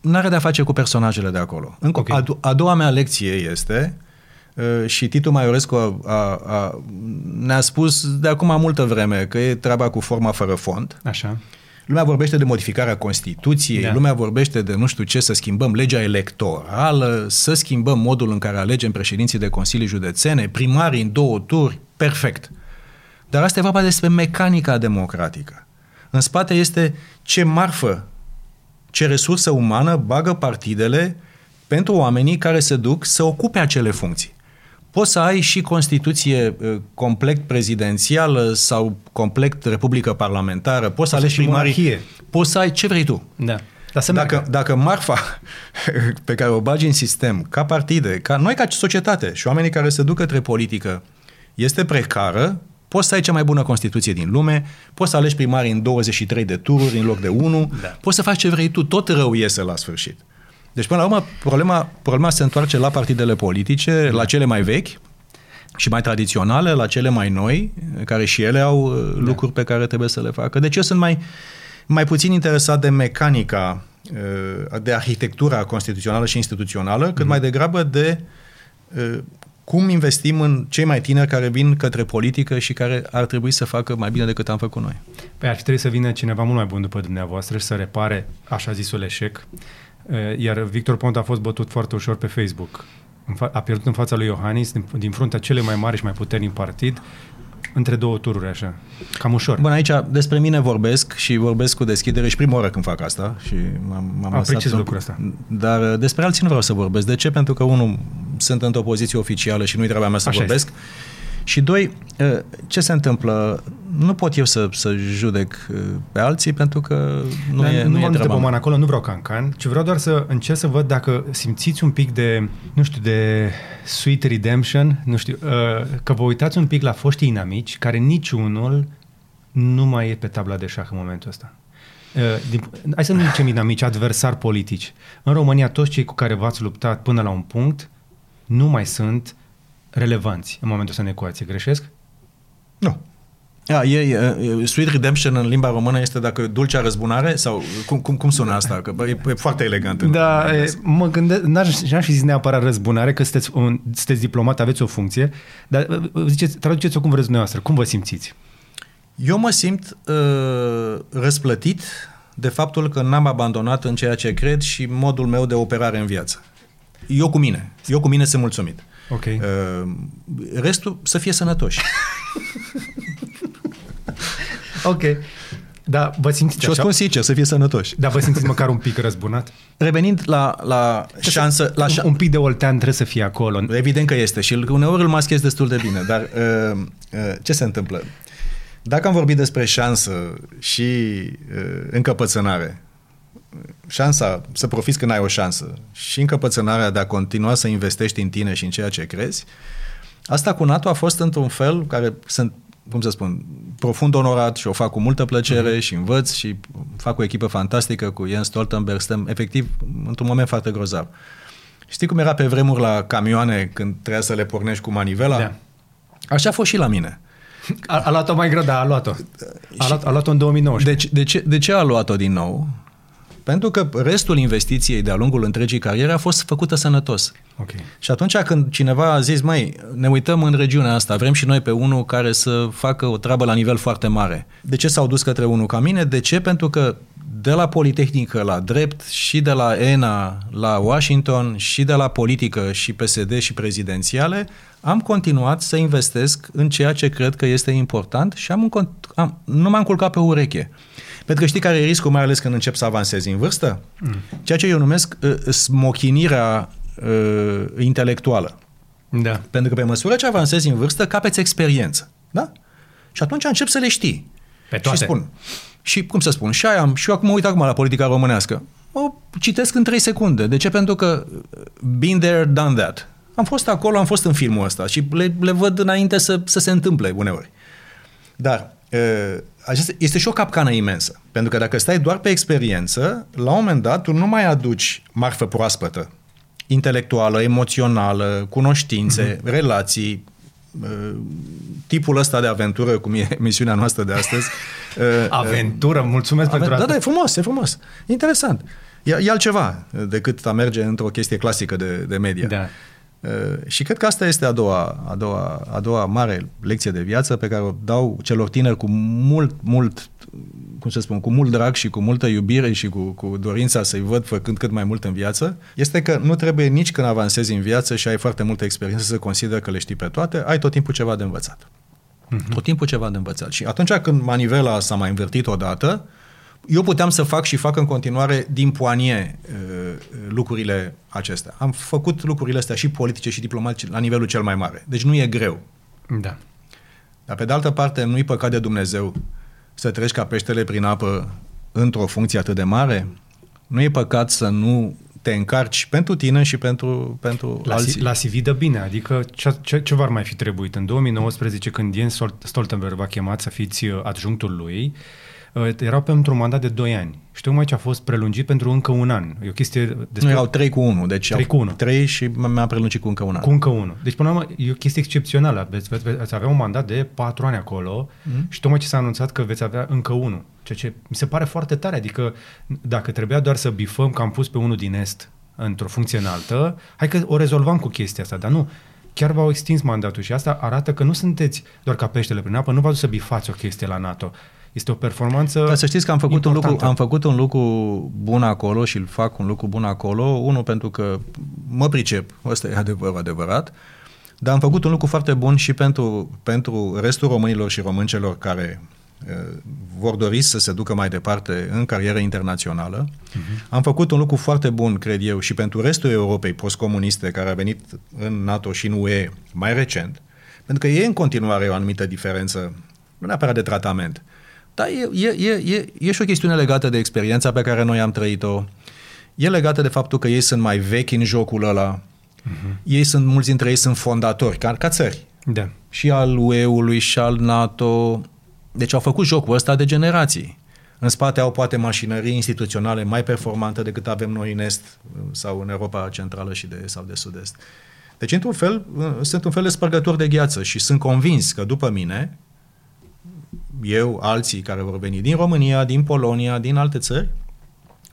[0.00, 1.76] N-are de-a face cu personajele de acolo.
[1.80, 2.24] Încă, okay.
[2.26, 3.96] a, a doua mea lecție este
[4.54, 6.82] Uh, și Titu Maiorescu a, a, a,
[7.38, 11.00] ne-a spus de acum multă vreme că e treaba cu forma fără fond.
[11.04, 11.36] Așa.
[11.86, 13.92] Lumea vorbește de modificarea Constituției, da.
[13.92, 18.56] lumea vorbește de nu știu ce, să schimbăm legea electorală, să schimbăm modul în care
[18.56, 22.50] alegem președinții de consilii județene, primarii în două turi, perfect.
[23.30, 25.66] Dar asta e vorba despre mecanica democratică.
[26.10, 28.08] În spate este ce marfă,
[28.90, 31.16] ce resursă umană bagă partidele
[31.66, 34.32] pentru oamenii care se duc să ocupe acele funcții.
[34.92, 41.34] Poți să ai și Constituție uh, complet prezidențială sau complet republică parlamentară, poți să alegi
[41.34, 41.98] primarii,
[42.30, 43.22] poți să ai ce vrei tu.
[43.36, 43.56] Da.
[43.92, 45.40] Dar să dacă, dacă marfa
[46.24, 49.88] pe care o bagi în sistem, ca partide, ca noi ca societate și oamenii care
[49.88, 51.02] se duc către politică,
[51.54, 55.72] este precară, poți să ai cea mai bună Constituție din lume, poți să alegi primarii
[55.72, 57.88] în 23 de tururi în loc de 1, da.
[57.88, 60.18] poți să faci ce vrei tu, tot rău iese la sfârșit.
[60.72, 64.10] Deci, până la urmă, problema, problema se întoarce la partidele politice, da.
[64.10, 64.88] la cele mai vechi
[65.76, 67.72] și mai tradiționale, la cele mai noi,
[68.04, 69.20] care și ele au uh, da.
[69.20, 70.58] lucruri pe care trebuie să le facă.
[70.58, 71.18] Deci eu sunt mai,
[71.86, 77.28] mai puțin interesat de mecanica, uh, de arhitectura constituțională și instituțională, cât mm.
[77.28, 78.20] mai degrabă de
[78.96, 79.18] uh,
[79.64, 83.64] cum investim în cei mai tineri care vin către politică și care ar trebui să
[83.64, 85.00] facă mai bine decât am făcut noi.
[85.38, 88.72] Păi ar trebui să vină cineva mult mai bun după dumneavoastră și să repare așa
[88.72, 89.46] zisul eșec
[89.91, 89.91] Eh,
[90.36, 92.84] iar Victor Ponta a fost bătut foarte ușor pe Facebook.
[93.52, 96.50] A pierdut în fața lui Iohannis din, din fruntea cele mai mari și mai puternic
[96.50, 97.02] partid
[97.74, 98.74] între două tururi, așa.
[99.18, 99.60] Cam ușor.
[99.60, 103.36] Bun, aici despre mine vorbesc și vorbesc cu deschidere și prima oară când fac asta
[103.40, 103.54] și
[103.88, 105.18] m-am, m-am Apreciez lucrul ăsta.
[105.46, 107.06] Dar eh, despre alții nu vreau să vorbesc.
[107.06, 107.30] De ce?
[107.30, 107.98] Pentru că, unul,
[108.36, 110.66] sunt într-o poziție oficială și nu-i treaba mea să așa vorbesc.
[110.66, 110.80] Este.
[111.44, 111.96] Și doi,
[112.66, 113.62] ce se întâmplă?
[113.98, 115.70] Nu pot eu să, să judec
[116.12, 118.50] pe alții pentru că nu Dar e, nu, nu e treaba mea.
[118.50, 122.10] acolo, nu vreau cancan, ci vreau doar să încerc să văd dacă simțiți un pic
[122.10, 123.50] de, nu știu, de
[123.84, 125.38] sweet redemption, nu știu,
[126.02, 128.88] că vă uitați un pic la foștii inamici, care niciunul
[129.52, 131.52] nu mai e pe tabla de șah în momentul ăsta.
[132.50, 134.92] din, hai să nu zicem inamici, adversari politici.
[135.22, 137.90] În România, toți cei cu care v-ați luptat până la un punct
[138.44, 139.36] nu mai sunt
[139.92, 141.46] relevanți în momentul ăsta în ecuație.
[141.46, 141.84] Greșesc?
[142.78, 143.00] Nu.
[143.66, 148.16] A, e, e, Sweet Redemption în limba română este dacă dulcea răzbunare sau cum, cum,
[148.16, 148.82] cum sună asta?
[148.82, 150.02] Că e, e foarte elegant.
[150.02, 154.60] Da, e, mă gândesc, n-aș, n-aș fi zis neapărat răzbunare, că sunteți, un, sunteți diplomat,
[154.60, 155.30] aveți o funcție,
[155.68, 157.60] dar ziceți, traduceți-o cum vreți dumneavoastră.
[157.60, 158.34] Cum vă simțiți?
[159.14, 161.82] Eu mă simt uh, răsplătit
[162.34, 166.06] de faptul că n-am abandonat în ceea ce cred și modul meu de operare în
[166.06, 166.42] viață.
[167.06, 167.72] Eu cu mine.
[167.86, 168.82] Eu cu mine sunt mulțumit.
[169.08, 169.24] Ok.
[169.24, 169.92] Uh,
[170.54, 171.80] restul să fie sănătoși.
[174.84, 175.02] ok.
[175.84, 177.94] Da, vă simțiți Și o spun sincer, să fie sănătoși.
[177.98, 179.52] Da, vă simțiți măcar un pic răzbunat?
[179.76, 181.72] Revenind la, la șansă...
[181.74, 183.64] La șa- un pic de oltean trebuie să fie acolo.
[183.70, 186.78] Evident că este și uneori îl maschez destul de bine, dar uh,
[187.12, 188.02] uh, ce se întâmplă?
[188.82, 192.82] Dacă am vorbit despre șansă și uh, încăpățânare,
[193.86, 198.28] șansa să profiți când ai o șansă și încăpățânarea de a continua să investești în
[198.28, 199.44] tine și în ceea ce crezi,
[200.26, 202.52] asta cu NATO a fost într-un fel care sunt,
[202.90, 203.44] cum să spun,
[203.78, 205.82] profund onorat și o fac cu multă plăcere mm-hmm.
[205.82, 206.56] și învăț și
[206.96, 209.68] fac o echipă fantastică cu Jens Stoltenberg, stăm efectiv
[210.06, 211.06] într-un moment foarte grozav.
[211.88, 215.38] Știi cum era pe vremuri la camioane când trebuia să le pornești cu manivela?
[215.38, 215.52] Da.
[216.28, 217.20] Așa a fost și la mine.
[217.86, 219.10] A, a luat-o mai greu, da, a luat-o.
[219.78, 221.08] A, luat, a luat-o în 2019.
[221.08, 222.68] De, de, ce, de ce a luat-o din nou?
[223.42, 227.32] Pentru că restul investiției de-a lungul întregii cariere a fost făcută sănătos.
[227.60, 227.80] Okay.
[227.98, 231.60] Și atunci când cineva a zis, mai ne uităm în regiunea asta, vrem și noi
[231.60, 234.46] pe unul care să facă o treabă la nivel foarte mare.
[234.60, 236.04] De ce s-au dus către unul ca mine?
[236.04, 236.40] De ce?
[236.40, 236.96] Pentru că
[237.40, 242.72] de la Politehnică la drept și de la ENA la Washington și de la politică
[242.72, 244.48] și PSD și prezidențiale,
[244.80, 249.70] am continuat să investesc în ceea ce cred că este important și am, am, nu
[249.70, 250.70] m-am culcat pe ureche.
[251.32, 253.80] Pentru că știi care e riscul, mai ales când încep să avansezi în vârstă?
[254.00, 254.14] Mm.
[254.42, 256.68] Ceea ce eu numesc uh, smochinirea
[257.04, 258.58] uh, intelectuală.
[259.08, 259.40] Da.
[259.50, 262.10] Pentru că pe măsură ce avansezi în vârstă, capeți experiență.
[262.30, 262.52] Da?
[263.12, 264.30] Și atunci încep să le știi.
[264.70, 264.96] Pe toate.
[264.96, 265.26] Și spun.
[265.82, 268.06] Și cum să spun, și aia am, și eu acum mă uit acum la politica
[268.06, 268.62] românească.
[268.92, 270.46] O citesc în 3 secunde.
[270.46, 270.70] De ce?
[270.70, 271.60] Pentru că uh,
[271.98, 273.08] been there, done that.
[273.34, 276.58] Am fost acolo, am fost în filmul ăsta și le, le văd înainte să, să
[276.58, 277.50] se întâmple uneori.
[278.36, 278.76] Dar
[279.68, 281.20] uh, este și o capcană imensă.
[281.32, 285.02] Pentru că dacă stai doar pe experiență, la un moment dat tu nu mai aduci
[285.12, 286.10] marfă proaspătă,
[286.66, 289.44] intelectuală, emoțională, cunoștințe, uh-huh.
[289.44, 290.24] relații,
[290.82, 291.14] uh,
[291.86, 294.46] tipul ăsta de aventură, cum e misiunea noastră de astăzi.
[294.98, 296.86] Uh, aventură, mulțumesc Aven- pentru asta.
[296.86, 297.78] Da, da, e frumos, e frumos.
[298.06, 298.64] Interesant.
[299.02, 302.46] E, e altceva decât a merge într-o chestie clasică de, de media.
[302.46, 302.68] Da.
[303.22, 303.30] Uh,
[303.66, 307.36] și cred că asta este a doua, a, doua, a doua mare lecție de viață
[307.36, 310.10] pe care o dau celor tineri cu mult, mult,
[310.78, 314.00] cum să spun, cu mult drag și cu multă iubire și cu, cu dorința să-i
[314.00, 317.60] văd făcând cât mai mult în viață, este că nu trebuie nici când avansezi în
[317.60, 320.70] viață și ai foarte multă experiență să consider că le știi pe toate, ai tot
[320.70, 321.58] timpul ceva de învățat.
[321.66, 322.54] Uh-huh.
[322.54, 323.52] Tot timpul ceva de învățat.
[323.52, 326.08] Și atunci când manivela s-a mai învârtit odată,
[326.66, 329.94] eu puteam să fac și fac în continuare din poanie uh,
[330.28, 331.54] lucrurile acestea.
[331.58, 334.84] Am făcut lucrurile astea și politice și diplomatice la nivelul cel mai mare.
[334.88, 335.60] Deci nu e greu.
[336.20, 336.36] Da.
[337.24, 339.14] Dar pe de altă parte, nu-i păcat de Dumnezeu
[339.74, 341.34] să treci ca peștele prin apă
[341.72, 343.08] într-o funcție atât de mare?
[343.66, 348.00] Nu e păcat să nu te încarci pentru tine și pentru, pentru la, alții.
[348.00, 350.74] La CV dă bine, adică ce, ce, ce v-ar mai fi trebuit?
[350.74, 355.00] În 2019, când Jens Stoltenberg v-a chemat să fiți uh, adjunctul lui, uh,
[355.78, 357.18] erau pentru un mandat de 2 ani.
[357.32, 359.34] Și tocmai ce a fost prelungit pentru încă un an.
[359.42, 360.22] E o chestie despre...
[360.22, 361.70] Nu, erau 3 cu 1, deci 3 cu 1.
[361.70, 363.40] 3 și mi-a prelungit cu încă un an.
[363.40, 363.96] Cu încă 1.
[364.02, 365.66] Deci, până la urmă, e o chestie excepțională.
[365.70, 368.46] Veți, veți, veți avea un mandat de 4 ani acolo mm.
[368.48, 370.44] și tocmai ce s-a anunțat că veți avea încă unul.
[370.62, 371.96] Ceea ce mi se pare foarte tare.
[371.96, 372.34] Adică,
[372.80, 376.80] dacă trebuia doar să bifăm că am pus pe unul din Est într-o funcție înaltă,
[376.96, 378.70] hai că o rezolvam cu chestia asta, dar nu.
[379.14, 382.72] Chiar v-au extins mandatul și asta arată că nu sunteți doar ca peștele prin apă,
[382.72, 384.32] nu v-ați să bifați o chestie la NATO.
[384.72, 387.60] Este o performanță Dar să știți că am făcut, un lucru, am făcut un lucru
[388.16, 391.18] bun acolo și îl fac un lucru bun acolo, unul pentru că
[391.68, 393.72] mă pricep, ăsta e adevăr, adevărat,
[394.38, 398.80] dar am făcut un lucru foarte bun și pentru, pentru restul românilor și româncelor care
[399.98, 403.08] vor dori să se ducă mai departe în carieră internațională.
[403.08, 403.68] Uh-huh.
[403.68, 407.54] Am făcut un lucru foarte bun, cred eu, și pentru restul Europei postcomuniste care a
[407.54, 407.80] venit
[408.18, 410.22] în NATO și în UE mai recent,
[410.64, 412.72] pentru că e în continuare o anumită diferență,
[413.18, 414.22] nu neapărat de tratament,
[414.74, 418.00] dar e, e, e, e, e și o chestiune legată de experiența pe care noi
[418.00, 418.64] am trăit-o,
[419.34, 422.76] e legată de faptul că ei sunt mai vechi în jocul ăla, uh-huh.
[422.82, 425.26] ei sunt, mulți dintre ei sunt fondatori, ca, ca țări.
[425.44, 425.68] Da.
[425.88, 428.20] Și al UE-ului, și al NATO,
[428.72, 430.58] deci au făcut jocul ăsta de generații.
[430.98, 434.98] În spate au poate mașinării instituționale mai performante decât avem noi în Est
[435.30, 437.56] sau în Europa Centrală și de, sau de Sud-Est.
[438.18, 438.86] Deci, într-un fel,
[439.20, 442.38] sunt un fel de spărgător de gheață și sunt convins că după mine,
[443.82, 447.28] eu, alții care vor veni din România, din Polonia, din alte țări,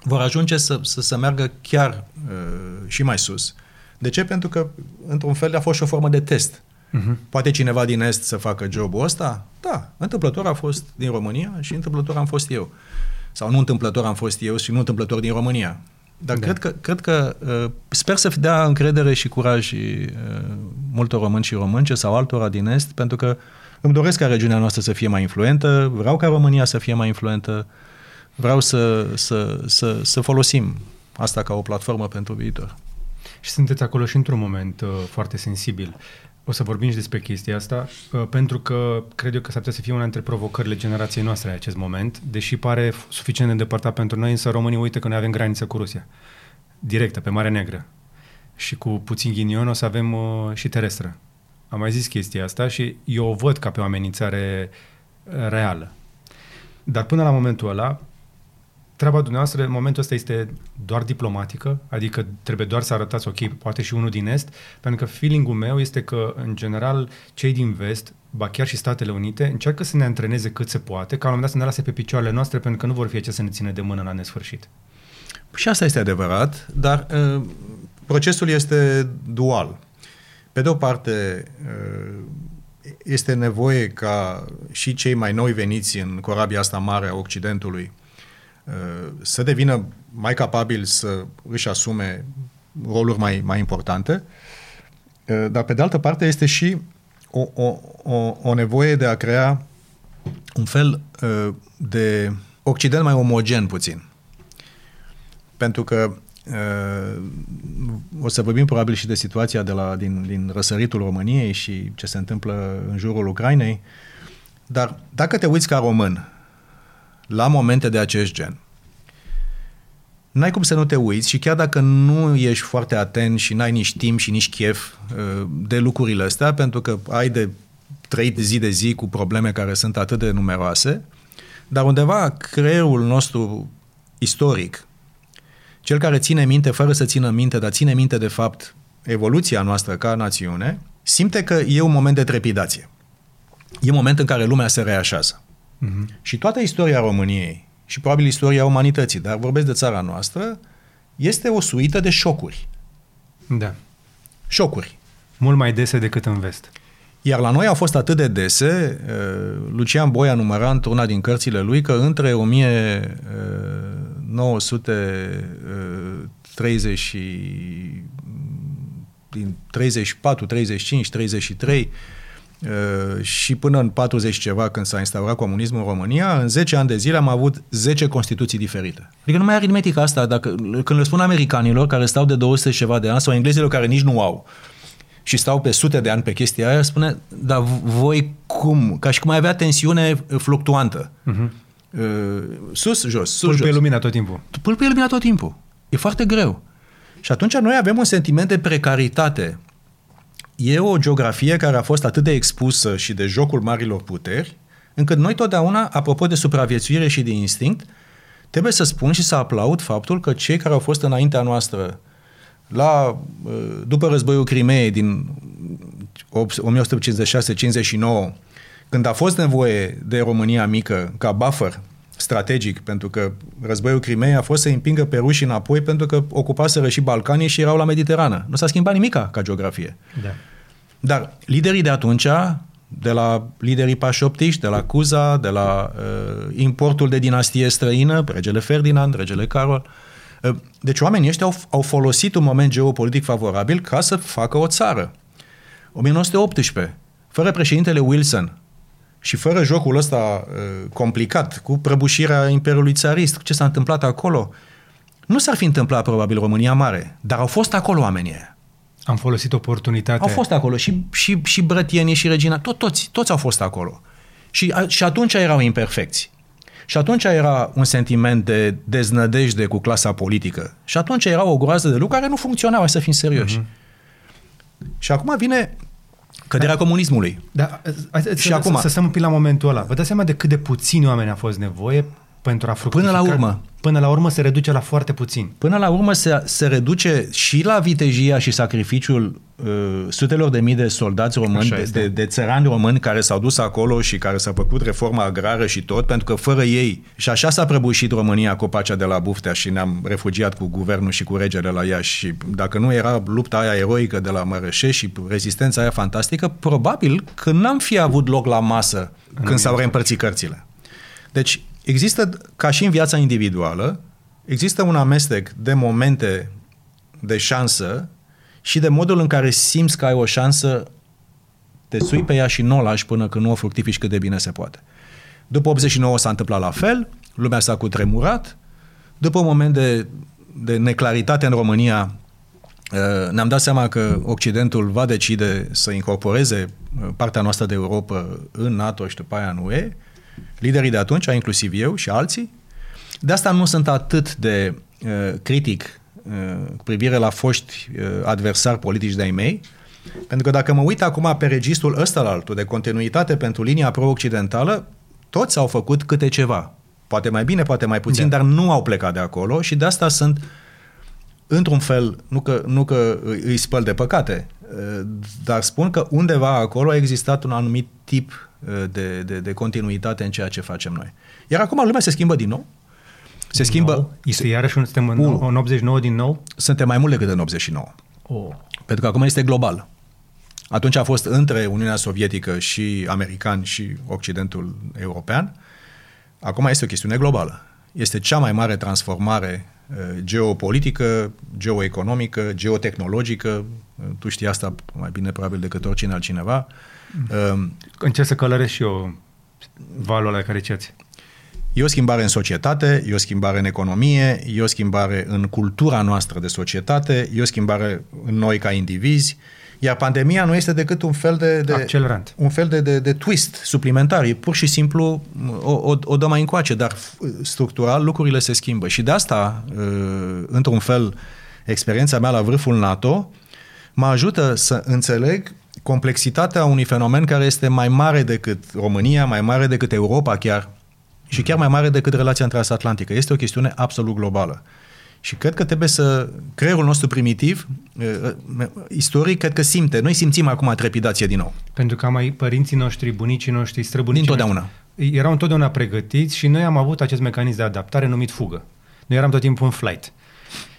[0.03, 3.55] vor ajunge să, să, să meargă chiar uh, și mai sus.
[3.97, 4.23] De ce?
[4.23, 4.67] Pentru că,
[5.07, 6.61] într-un fel, a fost și o formă de test.
[6.97, 7.15] Uh-huh.
[7.29, 9.45] Poate cineva din Est să facă jobul ăsta?
[9.59, 9.91] Da.
[9.97, 12.71] Întâmplător a fost din România și întâmplător am fost eu.
[13.31, 15.79] Sau nu întâmplător am fost eu și nu întâmplător din România.
[16.17, 16.41] Dar da.
[16.41, 20.41] cred că, cred că uh, sper să dea încredere și curaj și, uh,
[20.91, 23.37] multor români și românce sau altora din Est, pentru că
[23.81, 27.07] îmi doresc ca regiunea noastră să fie mai influentă, vreau ca România să fie mai
[27.07, 27.67] influentă,
[28.35, 30.77] vreau să, să, să, să folosim
[31.17, 32.75] asta ca o platformă pentru viitor.
[33.39, 35.95] Și sunteți acolo și într-un moment uh, foarte sensibil.
[36.43, 39.73] O să vorbim și despre chestia asta, uh, pentru că cred eu că s-ar putea
[39.73, 43.93] să fie una dintre provocările generației noastre în acest moment, deși pare suficient de îndepărtat
[43.93, 46.07] pentru noi, însă românii uită că noi avem graniță cu Rusia,
[46.79, 47.85] directă, pe Marea Neagră.
[48.55, 51.17] Și cu puțin ghinion o să avem uh, și terestră.
[51.69, 54.69] Am mai zis chestia asta și eu o văd ca pe o amenințare
[55.23, 55.91] uh, reală.
[56.83, 57.99] Dar până la momentul ăla,
[58.95, 60.53] treaba dumneavoastră în momentul ăsta este
[60.85, 65.11] doar diplomatică, adică trebuie doar să arătați, ok, poate și unul din Est, pentru că
[65.11, 69.83] feeling-ul meu este că, în general, cei din Vest ba chiar și Statele Unite, încearcă
[69.83, 71.91] să ne antreneze cât se poate, ca la un moment dat să ne lase pe
[71.91, 74.69] picioarele noastre, pentru că nu vor fi ce să ne țină de mână la nesfârșit.
[75.55, 77.41] Și asta este adevărat, dar uh,
[78.05, 79.77] procesul este dual.
[80.59, 82.19] Pe de o parte, uh,
[83.03, 87.91] este nevoie ca și cei mai noi veniți în corabia asta mare a Occidentului
[88.63, 92.25] uh, să devină mai capabili să își asume
[92.87, 94.23] roluri mai, mai importante,
[95.27, 96.77] uh, dar pe de altă parte este și
[97.31, 99.65] o, o, o, o nevoie de a crea
[100.55, 104.03] un fel uh, de Occident mai omogen puțin.
[105.57, 106.17] Pentru că uh,
[108.21, 112.05] o să vorbim probabil și de situația de la, din, din răsăritul României și ce
[112.05, 113.81] se întâmplă în jurul Ucrainei,
[114.65, 116.27] dar dacă te uiți ca român
[117.27, 118.57] la momente de acest gen,
[120.31, 123.71] n-ai cum să nu te uiți și chiar dacă nu ești foarte atent și n-ai
[123.71, 127.49] nici timp și nici chef uh, de lucrurile astea, pentru că ai de
[128.07, 131.01] trăit zi de zi cu probleme care sunt atât de numeroase,
[131.67, 133.71] dar undeva creierul nostru
[134.17, 134.87] istoric,
[135.89, 139.97] cel care ține minte fără să țină minte, dar ține minte de fapt evoluția noastră
[139.97, 142.89] ca națiune, simte că e un moment de trepidație.
[143.81, 145.41] E un moment în care lumea se reașează.
[145.41, 146.21] Uh-huh.
[146.21, 150.59] Și toată istoria României, și probabil istoria umanității, dar vorbesc de țara noastră,
[151.15, 152.67] este o suită de șocuri.
[153.47, 153.75] Da.
[154.47, 154.97] Șocuri.
[155.37, 156.71] Mult mai dese decât în vest.
[157.21, 161.59] Iar la noi au fost atât de dese, uh, Lucian Boia număra într-una din cărțile
[161.59, 162.33] lui că între
[164.41, 167.19] 1930 uh,
[169.29, 171.89] din 34, 35, 33
[173.21, 176.97] și până în 40 ceva, când s-a instaurat comunismul în România, în 10 ani de
[176.97, 179.09] zile am avut 10 constituții diferite.
[179.21, 180.25] Adică nu mai aritmetica asta.
[180.25, 183.85] Dacă, când le spun americanilor care stau de 200 ceva de ani sau englezilor care
[183.85, 184.45] nici nu au,
[185.23, 188.97] și stau pe sute de ani pe chestia aia, spune, dar voi cum?
[188.99, 191.11] Ca și cum ai avea tensiune fluctuantă.
[191.31, 191.49] Uh-huh.
[191.97, 194.39] Uh, sus, jos, sus, Pâlpâie lumina tot timpul.
[194.61, 195.55] Pâlpâie lumina tot timpul.
[195.89, 196.61] E foarte greu.
[197.19, 199.59] Și atunci noi avem un sentiment de precaritate.
[200.55, 204.57] E o geografie care a fost atât de expusă și de jocul marilor puteri,
[204.93, 207.85] încât noi totdeauna, apropo de supraviețuire și de instinct,
[208.49, 211.99] trebuie să spun și să aplaud faptul că cei care au fost înaintea noastră
[212.67, 215.25] la, uh, după războiul Crimeei din
[216.61, 218.33] 1956-59,
[218.89, 221.79] când a fost nevoie de România mică ca buffer
[222.17, 226.89] strategic, pentru că războiul Crimeei a fost să împingă pe ruși înapoi pentru că ocupaseră
[226.89, 228.45] și Balcanii și erau la Mediterană.
[228.47, 229.97] Nu s-a schimbat nimica ca geografie.
[230.23, 230.29] Da.
[230.99, 232.27] Dar liderii de atunci,
[232.87, 238.59] de la liderii pașoptiști, de la Cuza, de la uh, importul de dinastie străină, regele
[238.59, 239.91] Ferdinand, regele Carol, uh,
[240.43, 244.67] Ă, deci oamenii ăștia au, au folosit un moment geopolitic favorabil ca să facă o
[244.67, 245.11] țară.
[245.91, 246.97] 1918,
[247.27, 248.57] fără președintele Wilson
[249.19, 254.49] și fără jocul ăsta uh, complicat cu prăbușirea Imperiului Țarist, ce s-a întâmplat acolo,
[255.25, 258.57] nu s-ar fi întâmplat probabil România Mare, dar au fost acolo oamenii
[259.03, 260.27] Am folosit oportunitatea.
[260.27, 264.01] Au fost acolo și, și, și brătienii și regina, tot, toți, toți au fost acolo.
[264.51, 266.31] Și, a, și atunci erau imperfecți.
[266.85, 270.75] Și atunci era un sentiment de deznădejde cu clasa politică.
[270.83, 273.59] Și atunci era o groază de lucruri care nu funcționau, să fim serioși.
[273.59, 274.97] Uh-huh.
[274.97, 275.77] Și acum vine
[276.49, 276.83] căderea da.
[276.83, 277.41] comunismului.
[277.51, 277.81] Da,
[278.35, 279.81] și să, acum, să, să stăm un pic la momentul ăla.
[279.81, 282.05] Vă dați seama de cât de puțini oameni a fost nevoie
[282.41, 283.11] pentru a fructifica?
[283.11, 283.61] Până la urmă.
[283.81, 285.51] Până la urmă se reduce la foarte puțin.
[285.57, 290.75] Până la urmă se, se reduce și la vitejia și sacrificiul uh, sutelor de mii
[290.75, 294.53] de soldați români, de, de, de țărani români care s-au dus acolo și care s-au
[294.55, 298.67] făcut reforma agrară și tot, pentru că fără ei, și așa s-a prăbușit România cu
[298.67, 302.33] pacea de la Buftea și ne-am refugiat cu guvernul și cu regele la Iași și
[302.47, 307.51] dacă nu era lupta aia eroică de la Mărășe și rezistența aia fantastică, probabil că
[307.51, 309.11] n-am fi avut loc la masă
[309.43, 310.63] când s-au reîmpărțit cărțile.
[311.31, 313.99] Deci Există, ca și în viața individuală,
[314.45, 316.51] există un amestec de momente
[317.19, 318.09] de șansă
[318.61, 320.83] și de modul în care simți că ai o șansă,
[321.87, 324.17] te sui pe ea și nu o lași până când nu o fructifici cât de
[324.17, 324.83] bine se poate.
[325.47, 328.57] După 89 s-a întâmplat la fel, lumea s-a cutremurat,
[329.17, 330.07] după un moment de,
[330.63, 332.15] de neclaritate în România,
[332.91, 336.65] uh, ne-am dat seama că Occidentul va decide să incorporeze
[337.01, 339.91] uh, partea noastră de Europa în NATO și după aia în UE,
[340.59, 342.57] liderii de atunci, inclusiv eu și alții.
[343.19, 344.75] De asta nu sunt atât de
[345.05, 349.61] uh, critic uh, cu privire la foști uh, adversari politici de-ai mei,
[350.27, 353.91] pentru că dacă mă uit acum pe registrul ăsta la altul de continuitate pentru linia
[353.91, 354.87] pro-occidentală,
[355.29, 356.73] toți au făcut câte ceva.
[357.07, 358.37] Poate mai bine, poate mai puțin, da.
[358.37, 360.39] dar nu au plecat de acolo și de asta sunt
[361.47, 364.47] într-un fel, nu că, nu că îi spăl de păcate,
[365.43, 368.48] dar spun că undeva acolo a existat un anumit tip
[368.91, 371.13] de, de, de continuitate în ceea ce facem noi.
[371.47, 372.65] Iar acum lumea se schimbă din nou.
[373.51, 373.91] Se schimbă...
[373.91, 374.13] Nou?
[374.23, 376.43] Este iarăși suntem în, în 89 din nou?
[376.55, 377.93] Suntem mai mult decât în 89.
[378.21, 378.47] Oh.
[378.85, 379.87] Pentru că acum este global.
[380.69, 385.55] Atunci a fost între Uniunea Sovietică și americani și Occidentul european.
[386.39, 387.61] Acum este o chestiune globală.
[387.91, 393.65] Este cea mai mare transformare uh, geopolitică, geoeconomică, geotehnologică.
[394.19, 396.67] Tu știi asta mai bine probabil decât oricine altcineva.
[397.29, 397.77] Mm.
[397.99, 399.17] Încerc să călăresc și eu
[399.97, 400.93] valul la care ceați.
[401.73, 406.01] E o schimbare în societate, e o schimbare în economie, e o schimbare în cultura
[406.01, 409.37] noastră de societate, e o schimbare în noi ca indivizi,
[409.79, 412.33] iar pandemia nu este decât un fel de, de Accelerant.
[412.35, 414.23] un fel de, de, de twist suplimentar.
[414.23, 415.23] E pur și simplu
[415.61, 416.95] o, o, o dă mai încoace, dar
[417.41, 418.87] structural lucrurile se schimbă.
[418.87, 421.17] Și de asta, uh, într-un fel,
[421.65, 423.31] experiența mea la vârful NATO
[423.93, 425.53] mă ajută să înțeleg
[425.83, 430.69] complexitatea unui fenomen care este mai mare decât România, mai mare decât Europa chiar,
[431.27, 433.13] și chiar mai mare decât relația transatlantică.
[433.13, 434.63] Este o chestiune absolut globală.
[435.21, 436.29] Și cred că trebuie să...
[436.55, 437.67] Creierul nostru primitiv,
[438.87, 439.99] istoric, cred că simte.
[439.99, 441.53] Noi simțim acum trepidație din nou.
[441.73, 444.69] Pentru că mai părinții noștri, bunicii noștri, străbunicii Dintotdeauna.
[444.95, 448.63] Noștri, erau întotdeauna pregătiți și noi am avut acest mecanism de adaptare numit fugă.
[449.05, 450.11] Noi eram tot timpul în flight.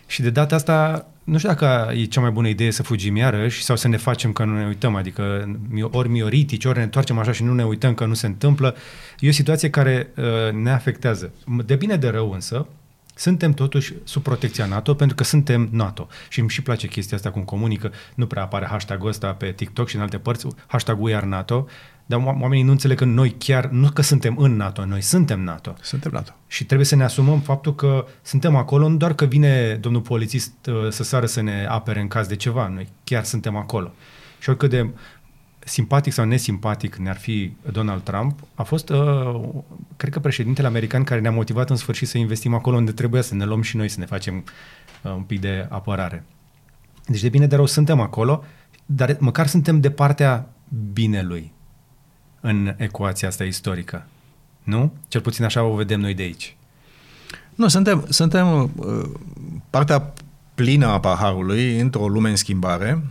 [0.07, 3.62] Și de data asta, nu știu dacă e cea mai bună idee să fugim iarăși
[3.62, 5.49] sau să ne facem că nu ne uităm, adică
[5.81, 8.77] ori mioritici, ori ne întoarcem așa și nu ne uităm că nu se întâmplă.
[9.18, 11.33] E o situație care uh, ne afectează.
[11.66, 12.66] De bine de rău însă,
[13.14, 16.09] suntem totuși sub protecția NATO pentru că suntem NATO.
[16.29, 19.89] Și îmi și place chestia asta cum comunică, nu prea apare hashtag-ul ăsta pe TikTok
[19.89, 21.66] și în alte părți, hashtag We are NATO,
[22.11, 25.75] dar oamenii nu înțeleg că noi chiar, nu că suntem în NATO, noi suntem NATO.
[25.81, 26.33] Suntem NATO.
[26.47, 30.53] Și trebuie să ne asumăm faptul că suntem acolo, nu doar că vine domnul polițist
[30.67, 33.93] uh, să sară să ne apere în caz de ceva, noi chiar suntem acolo.
[34.39, 34.91] Și oricât de
[35.59, 39.41] simpatic sau nesimpatic ne-ar fi Donald Trump, a fost, uh,
[39.97, 43.35] cred că, președintele american care ne-a motivat în sfârșit să investim acolo unde trebuia să
[43.35, 44.45] ne luăm și noi să ne facem
[45.03, 46.25] uh, un pic de apărare.
[47.07, 48.45] Deci, de bine de rău, suntem acolo,
[48.87, 50.49] dar măcar suntem de partea
[50.93, 51.53] binelui
[52.41, 54.07] în ecuația asta istorică.
[54.62, 54.93] Nu?
[55.09, 56.57] Cel puțin așa o vedem noi de aici.
[57.55, 59.11] Nu, suntem, suntem uh,
[59.70, 60.12] partea
[60.55, 63.03] plină a paharului într-o lume în schimbare.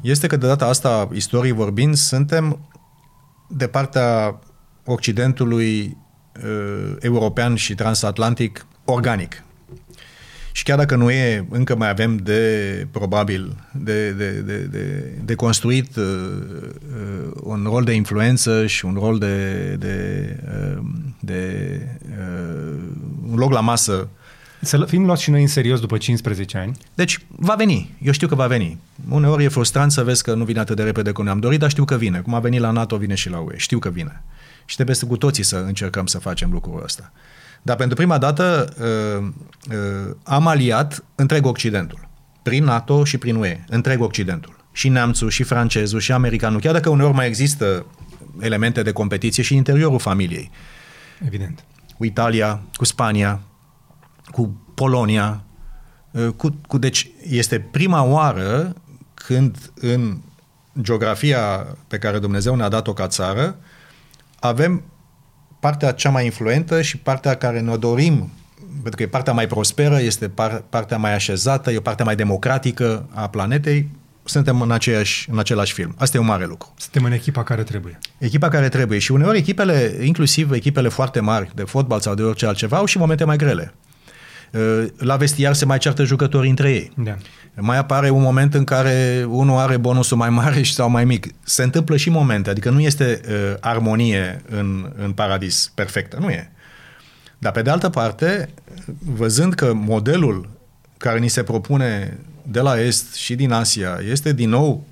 [0.00, 2.58] Este că de data asta, istorii vorbind, suntem
[3.48, 4.38] de partea
[4.84, 5.96] Occidentului
[6.44, 9.42] uh, european și transatlantic organic.
[10.52, 15.34] Și chiar dacă nu e, încă mai avem de, probabil, de, de, de, de, de
[15.34, 20.82] construit uh, uh, un rol de influență și un rol de, de, uh,
[21.20, 21.80] de
[22.18, 22.78] uh,
[23.30, 24.08] un loc la masă
[24.62, 26.76] să fim luați și noi în serios după 15 ani.
[26.94, 27.94] Deci va veni.
[28.02, 28.78] Eu știu că va veni.
[29.08, 31.70] Uneori e frustrant să vezi că nu vine atât de repede cum ne-am dorit, dar
[31.70, 32.20] știu că vine.
[32.20, 33.56] Cum a venit la NATO, vine și la UE.
[33.56, 34.22] Știu că vine.
[34.64, 37.12] Și trebuie să cu toții să încercăm să facem lucrul ăsta.
[37.62, 39.28] Dar pentru prima dată uh,
[39.70, 42.08] uh, am aliat întreg Occidentul.
[42.42, 43.64] Prin NATO și prin UE.
[43.68, 44.56] Întreg Occidentul.
[44.72, 46.60] Și neamțul, și francezul, și americanul.
[46.60, 47.86] Chiar dacă uneori mai există
[48.40, 50.50] elemente de competiție și în interiorul familiei.
[51.26, 51.64] Evident.
[51.96, 53.40] Cu Italia, cu Spania,
[54.30, 55.44] cu Polonia.
[56.10, 58.74] Uh, cu, cu, deci este prima oară
[59.14, 60.18] când în
[60.80, 63.58] geografia pe care Dumnezeu ne-a dat-o ca țară,
[64.40, 64.82] avem
[65.60, 68.30] partea cea mai influentă și partea care ne dorim,
[68.72, 72.16] pentru că e partea mai prosperă, este par, partea mai așezată, e o partea mai
[72.16, 73.88] democratică a planetei,
[74.24, 75.94] suntem în, aceeași, în același film.
[75.98, 76.74] Asta e un mare lucru.
[76.76, 77.98] Suntem în echipa care trebuie.
[78.18, 78.98] Echipa care trebuie.
[78.98, 82.98] Și uneori echipele, inclusiv echipele foarte mari de fotbal sau de orice altceva, au și
[82.98, 83.74] momente mai grele.
[84.50, 86.92] Uh, la vestiar se mai ceartă jucătorii între ei.
[86.96, 87.16] Da.
[87.54, 91.26] Mai apare un moment în care unul are bonusul mai mare sau mai mic.
[91.42, 96.50] Se întâmplă și momente, adică nu este uh, armonie în, în paradis perfectă, nu e.
[97.38, 98.48] Dar pe de altă parte,
[98.98, 100.48] văzând că modelul
[100.96, 104.86] care ni se propune de la Est și din Asia este din nou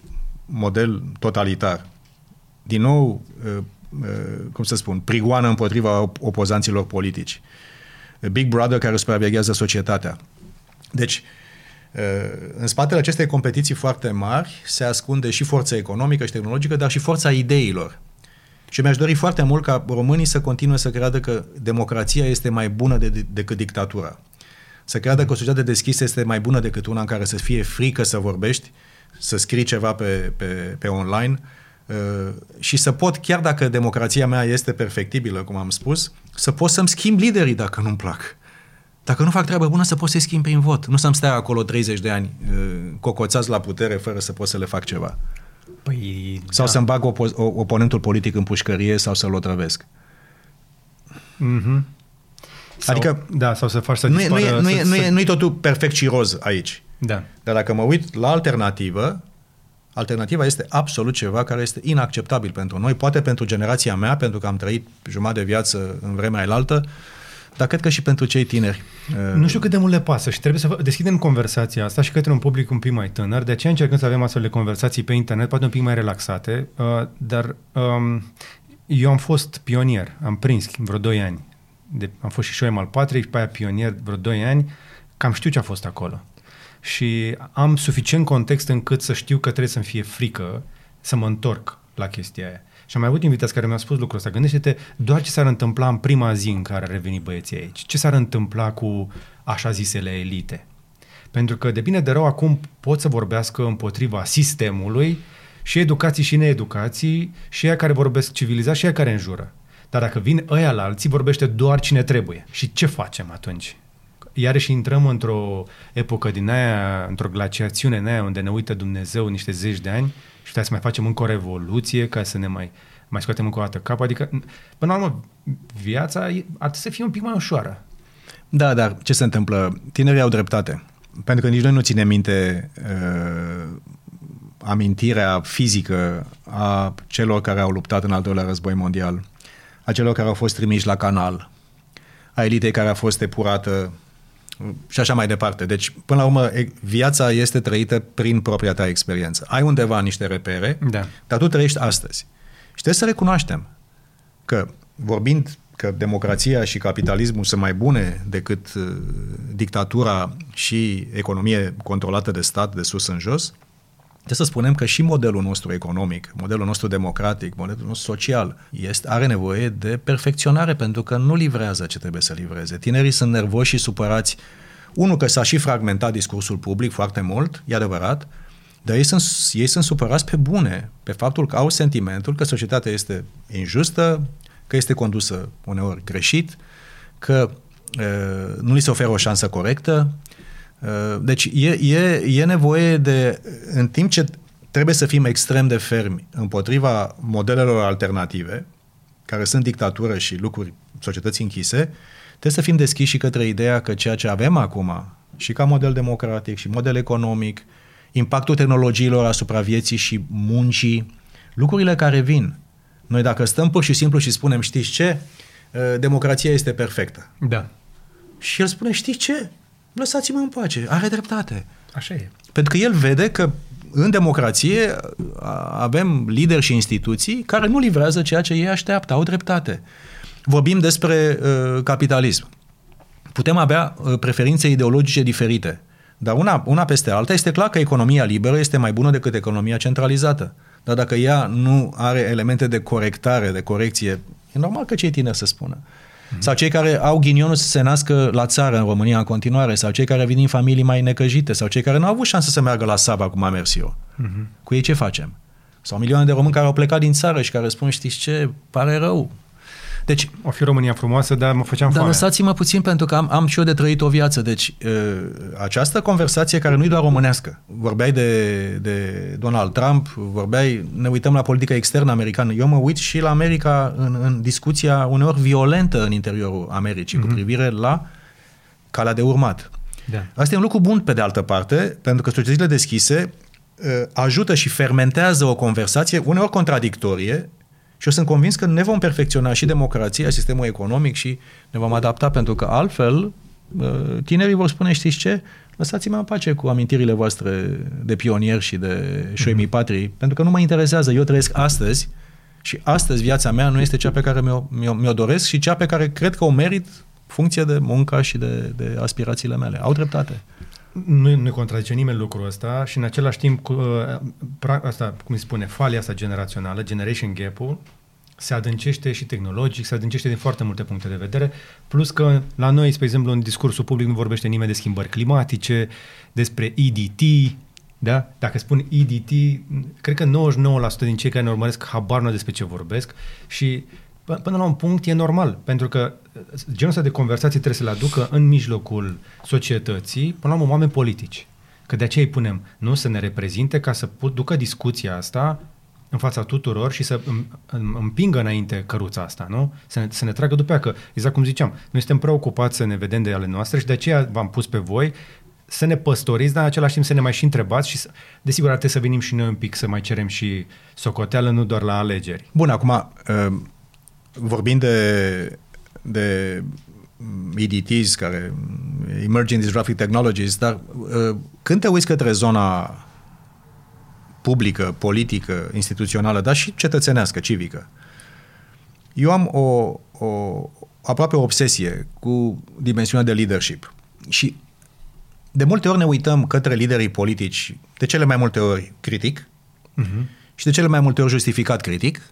[0.46, 1.86] model totalitar,
[2.62, 3.62] din nou, uh,
[4.00, 4.08] uh,
[4.52, 7.40] cum să spun, prigoană împotriva opozanților politici.
[8.32, 10.16] Big Brother care supraveghează societatea.
[10.92, 11.22] Deci,
[12.56, 16.98] în spatele acestei competiții foarte mari se ascunde și forța economică și tehnologică, dar și
[16.98, 17.98] forța ideilor.
[18.70, 22.68] Și mi-aș dori foarte mult ca românii să continue să creadă că democrația este mai
[22.68, 24.20] bună de, de, decât dictatura.
[24.84, 27.62] Să creadă că o societate deschisă este mai bună decât una în care să fie
[27.62, 28.72] frică să vorbești,
[29.18, 31.57] să scrii ceva pe, pe, pe online uh,
[32.58, 36.88] și să pot, chiar dacă democrația mea este perfectibilă, cum am spus, să pot să-mi
[36.88, 38.36] schimb liderii dacă nu-mi plac.
[39.04, 40.86] Dacă nu fac treabă bună, să pot să-i schimb prin vot.
[40.86, 44.58] Nu să-mi stea acolo 30 de ani uh, cocoțați la putere fără să pot să
[44.58, 45.18] le fac ceva.
[45.82, 46.70] Păi, sau da.
[46.70, 49.86] să-mi bag opo- oponentul politic în pușcărie sau să-l otrăvesc.
[51.14, 51.82] Mm-hmm.
[52.78, 54.88] Sau, adică, da, sau să faci să nu dispară, e, nu, e, nu, e, să,
[54.88, 56.82] nu, e, nu e totul perfect și roz aici.
[56.98, 57.22] Da.
[57.42, 59.22] Dar dacă mă uit la alternativă,
[59.98, 64.46] alternativa este absolut ceva care este inacceptabil pentru noi, poate pentru generația mea, pentru că
[64.46, 66.84] am trăit jumătate de viață în vremea elaltă,
[67.56, 68.82] dar cred că și pentru cei tineri.
[69.34, 72.32] Nu știu cât de mult le pasă și trebuie să deschidem conversația asta și către
[72.32, 75.12] un public un pic mai tânăr, de aceea încercăm să avem astfel de conversații pe
[75.12, 78.32] internet, poate un pic mai relaxate, uh, dar um,
[78.86, 81.46] eu am fost pionier, am prins vreo 2 ani.
[81.92, 84.72] De, am fost și șoim al patrei și pe aia pionier vreo 2 ani,
[85.16, 86.20] cam știu ce a fost acolo.
[86.80, 90.62] Și am suficient context încât să știu că trebuie să-mi fie frică
[91.00, 92.62] să mă întorc la chestia aia.
[92.86, 94.30] Și am mai avut invitați care mi-au spus lucrul ăsta.
[94.30, 97.86] Gândește-te doar ce s-ar întâmpla în prima zi în care ar reveni băieții aici.
[97.86, 99.12] Ce s-ar întâmpla cu
[99.44, 100.66] așa zisele elite.
[101.30, 105.18] Pentru că de bine de rău acum pot să vorbească împotriva sistemului
[105.62, 109.52] și educații și needucații și ea care vorbesc civilizat și ea care înjură.
[109.90, 112.44] Dar dacă vin ăia la alții, vorbește doar cine trebuie.
[112.50, 113.76] Și ce facem atunci?
[114.40, 119.52] Iarăși intrăm într-o epocă din aia, într-o glaciațiune în aia unde ne uită Dumnezeu niște
[119.52, 122.70] zeci de ani și trebuie să mai facem încă o revoluție ca să ne mai,
[123.08, 124.00] mai scoatem încă o dată cap.
[124.00, 124.30] Adică,
[124.78, 125.24] până la urmă,
[125.82, 127.84] viața ar trebui să fie un pic mai ușoară.
[128.48, 129.80] Da, dar ce se întâmplă?
[129.92, 130.84] Tinerii au dreptate.
[131.24, 133.76] Pentru că nici noi nu ținem minte uh,
[134.64, 139.24] amintirea fizică a celor care au luptat în al doilea război mondial,
[139.84, 141.50] a celor care au fost trimiși la canal,
[142.34, 143.92] a elitei care a fost epurată
[144.88, 145.66] și așa mai departe.
[145.66, 146.50] Deci, până la urmă,
[146.80, 149.44] viața este trăită prin propria ta experiență.
[149.48, 151.06] Ai undeva niște repere, da.
[151.26, 152.26] dar tu trăiești astăzi.
[152.66, 153.66] Și trebuie să recunoaștem
[154.44, 158.96] că, vorbind că democrația și capitalismul sunt mai bune decât uh,
[159.54, 163.54] dictatura și economie controlată de stat de sus în jos,
[164.28, 169.08] Trebuie să spunem că și modelul nostru economic, modelul nostru democratic, modelul nostru social este,
[169.08, 172.78] are nevoie de perfecționare pentru că nu livrează ce trebuie să livreze.
[172.78, 174.36] Tinerii sunt nervoși și supărați.
[174.94, 178.28] Unul, că s-a și fragmentat discursul public foarte mult, e adevărat,
[178.82, 179.22] dar ei sunt,
[179.52, 184.26] ei sunt supărați pe bune, pe faptul că au sentimentul că societatea este injustă,
[184.66, 186.56] că este condusă uneori greșit,
[187.18, 187.50] că
[187.98, 190.27] uh, nu li se oferă o șansă corectă, Uh,
[191.20, 193.40] deci e, e, e nevoie de,
[193.72, 194.24] în timp ce
[194.70, 198.66] trebuie să fim extrem de fermi împotriva modelelor alternative,
[199.24, 201.92] care sunt dictatură și lucruri, societăți închise,
[202.28, 205.92] trebuie să fim deschiși și către ideea că ceea ce avem acum, și ca model
[205.92, 207.64] democratic, și model economic,
[208.12, 211.16] impactul tehnologiilor asupra vieții și muncii,
[211.54, 212.58] lucrurile care vin.
[213.06, 215.16] Noi dacă stăm pur și simplu și spunem, știți ce,
[215.72, 217.30] uh, democrația este perfectă.
[217.40, 217.68] Da.
[218.38, 219.50] Și el spune, știți ce,
[219.98, 221.66] lăsați-mă în pace, are dreptate.
[221.94, 222.28] Așa e.
[222.52, 223.50] Pentru că el vede că
[223.92, 224.96] în democrație
[225.70, 229.82] avem lideri și instituții care nu livrează ceea ce ei așteaptă, au dreptate.
[230.44, 232.48] Vorbim despre uh, capitalism.
[233.32, 235.80] Putem avea uh, preferințe ideologice diferite,
[236.18, 239.76] dar una, una peste alta este clar că economia liberă este mai bună decât economia
[239.76, 240.54] centralizată.
[240.84, 244.10] Dar dacă ea nu are elemente de corectare, de corecție,
[244.52, 245.78] e normal că cei tineri să spună.
[246.28, 246.38] Mm-hmm.
[246.38, 249.90] Sau cei care au ghinionul să se nască la țară în România în continuare, sau
[249.90, 252.60] cei care vin din familii mai necăjite, sau cei care nu au avut șansă să
[252.60, 253.96] meargă la Saba, cum am mers eu.
[254.22, 254.62] Mm-hmm.
[254.62, 255.32] Cu ei ce facem?
[255.82, 258.96] Sau milioane de români care au plecat din țară și care spun, știți ce, pare
[258.96, 259.30] rău,
[260.08, 262.12] deci, o fi România frumoasă, dar mă făceam Dar foame.
[262.12, 264.42] lăsați-mă puțin pentru că am, am și eu de trăit o viață.
[264.42, 264.74] Deci,
[265.62, 267.60] această conversație care nu e doar românească.
[267.66, 272.52] Vorbeai de, de Donald Trump, vorbeai, ne uităm la politica externă americană.
[272.52, 277.20] Eu mă uit și la America în, în discuția uneori violentă în interiorul Americii mm-hmm.
[277.20, 277.34] cu mhm.
[277.34, 278.06] privire la
[278.90, 279.70] calea de urmat.
[280.10, 280.24] Da.
[280.34, 283.32] Asta e un lucru bun pe de altă parte, pentru că societățile deschise
[284.12, 287.48] ajută și fermentează o conversație uneori contradictorie
[287.98, 291.38] și eu sunt convins că ne vom perfecționa și democrația, sistemul economic și
[291.70, 293.32] ne vom adapta, pentru că altfel
[293.78, 295.42] uh, tinerii vor spune, știți ce,
[295.76, 299.70] lăsați-mă în pace cu amintirile voastre de pionieri și de șoimii mm-hmm.
[299.70, 302.08] patrii, pentru că nu mă interesează, eu trăiesc astăzi
[302.62, 305.74] și astăzi viața mea nu este cea pe care mi-o, mi-o, mi-o doresc și cea
[305.74, 306.86] pe care cred că o merit
[307.26, 309.78] funcție de munca și de, de aspirațiile mele.
[309.82, 310.40] Au dreptate
[310.92, 315.40] nu, nu contrazice nimeni lucrul ăsta și în același timp, cu, uh, asta, cum se
[315.40, 317.78] spune, falia asta generațională, generation gap-ul,
[318.36, 321.52] se adâncește și tehnologic, se adâncește din foarte multe puncte de vedere,
[321.88, 325.88] plus că la noi, spre exemplu, în discursul public nu vorbește nimeni de schimbări climatice,
[326.32, 327.22] despre EDT,
[327.98, 328.28] da?
[328.38, 329.30] Dacă spun EDT,
[330.00, 333.14] cred că 99% din cei care ne urmăresc habar nu despre ce vorbesc
[333.46, 333.84] și
[334.34, 337.84] până la un punct e normal, pentru că uh, genul ăsta de conversații trebuie să
[337.84, 341.46] le aducă în mijlocul societății, până la urmă, oameni politici.
[341.86, 345.60] Că de aceea îi punem, nu, să ne reprezinte ca să put, ducă discuția asta
[346.08, 347.20] în fața tuturor și să
[347.98, 349.74] împingă înainte căruța asta, nu?
[349.86, 352.84] Să ne, să ne tragă după ea, că, exact cum ziceam, noi suntem preocupați să
[352.84, 355.12] ne vedem de ale noastre și de aceea v-am pus pe voi
[355.64, 358.10] să ne păstoriți, dar în același timp să ne mai și întrebați și, să,
[358.42, 361.64] desigur, ar trebui să venim și noi un pic să mai cerem și socoteală, nu
[361.64, 362.50] doar la alegeri.
[362.52, 363.60] Bun, acum, uh,
[364.32, 365.58] vorbind de,
[366.02, 366.62] de
[367.56, 368.54] EDTs, care
[369.22, 372.94] Emerging Disruptive Technologies, dar uh, când te uiți către zona
[374.42, 377.88] publică, politică, instituțională, dar și cetățenească, civică,
[379.12, 380.70] eu am o, o
[381.02, 383.94] aproape o obsesie cu dimensiunea de leadership.
[384.28, 384.56] Și
[385.52, 389.48] de multe ori ne uităm către liderii politici, de cele mai multe ori critic
[390.02, 390.24] uh-huh.
[390.54, 392.22] și de cele mai multe ori justificat critic,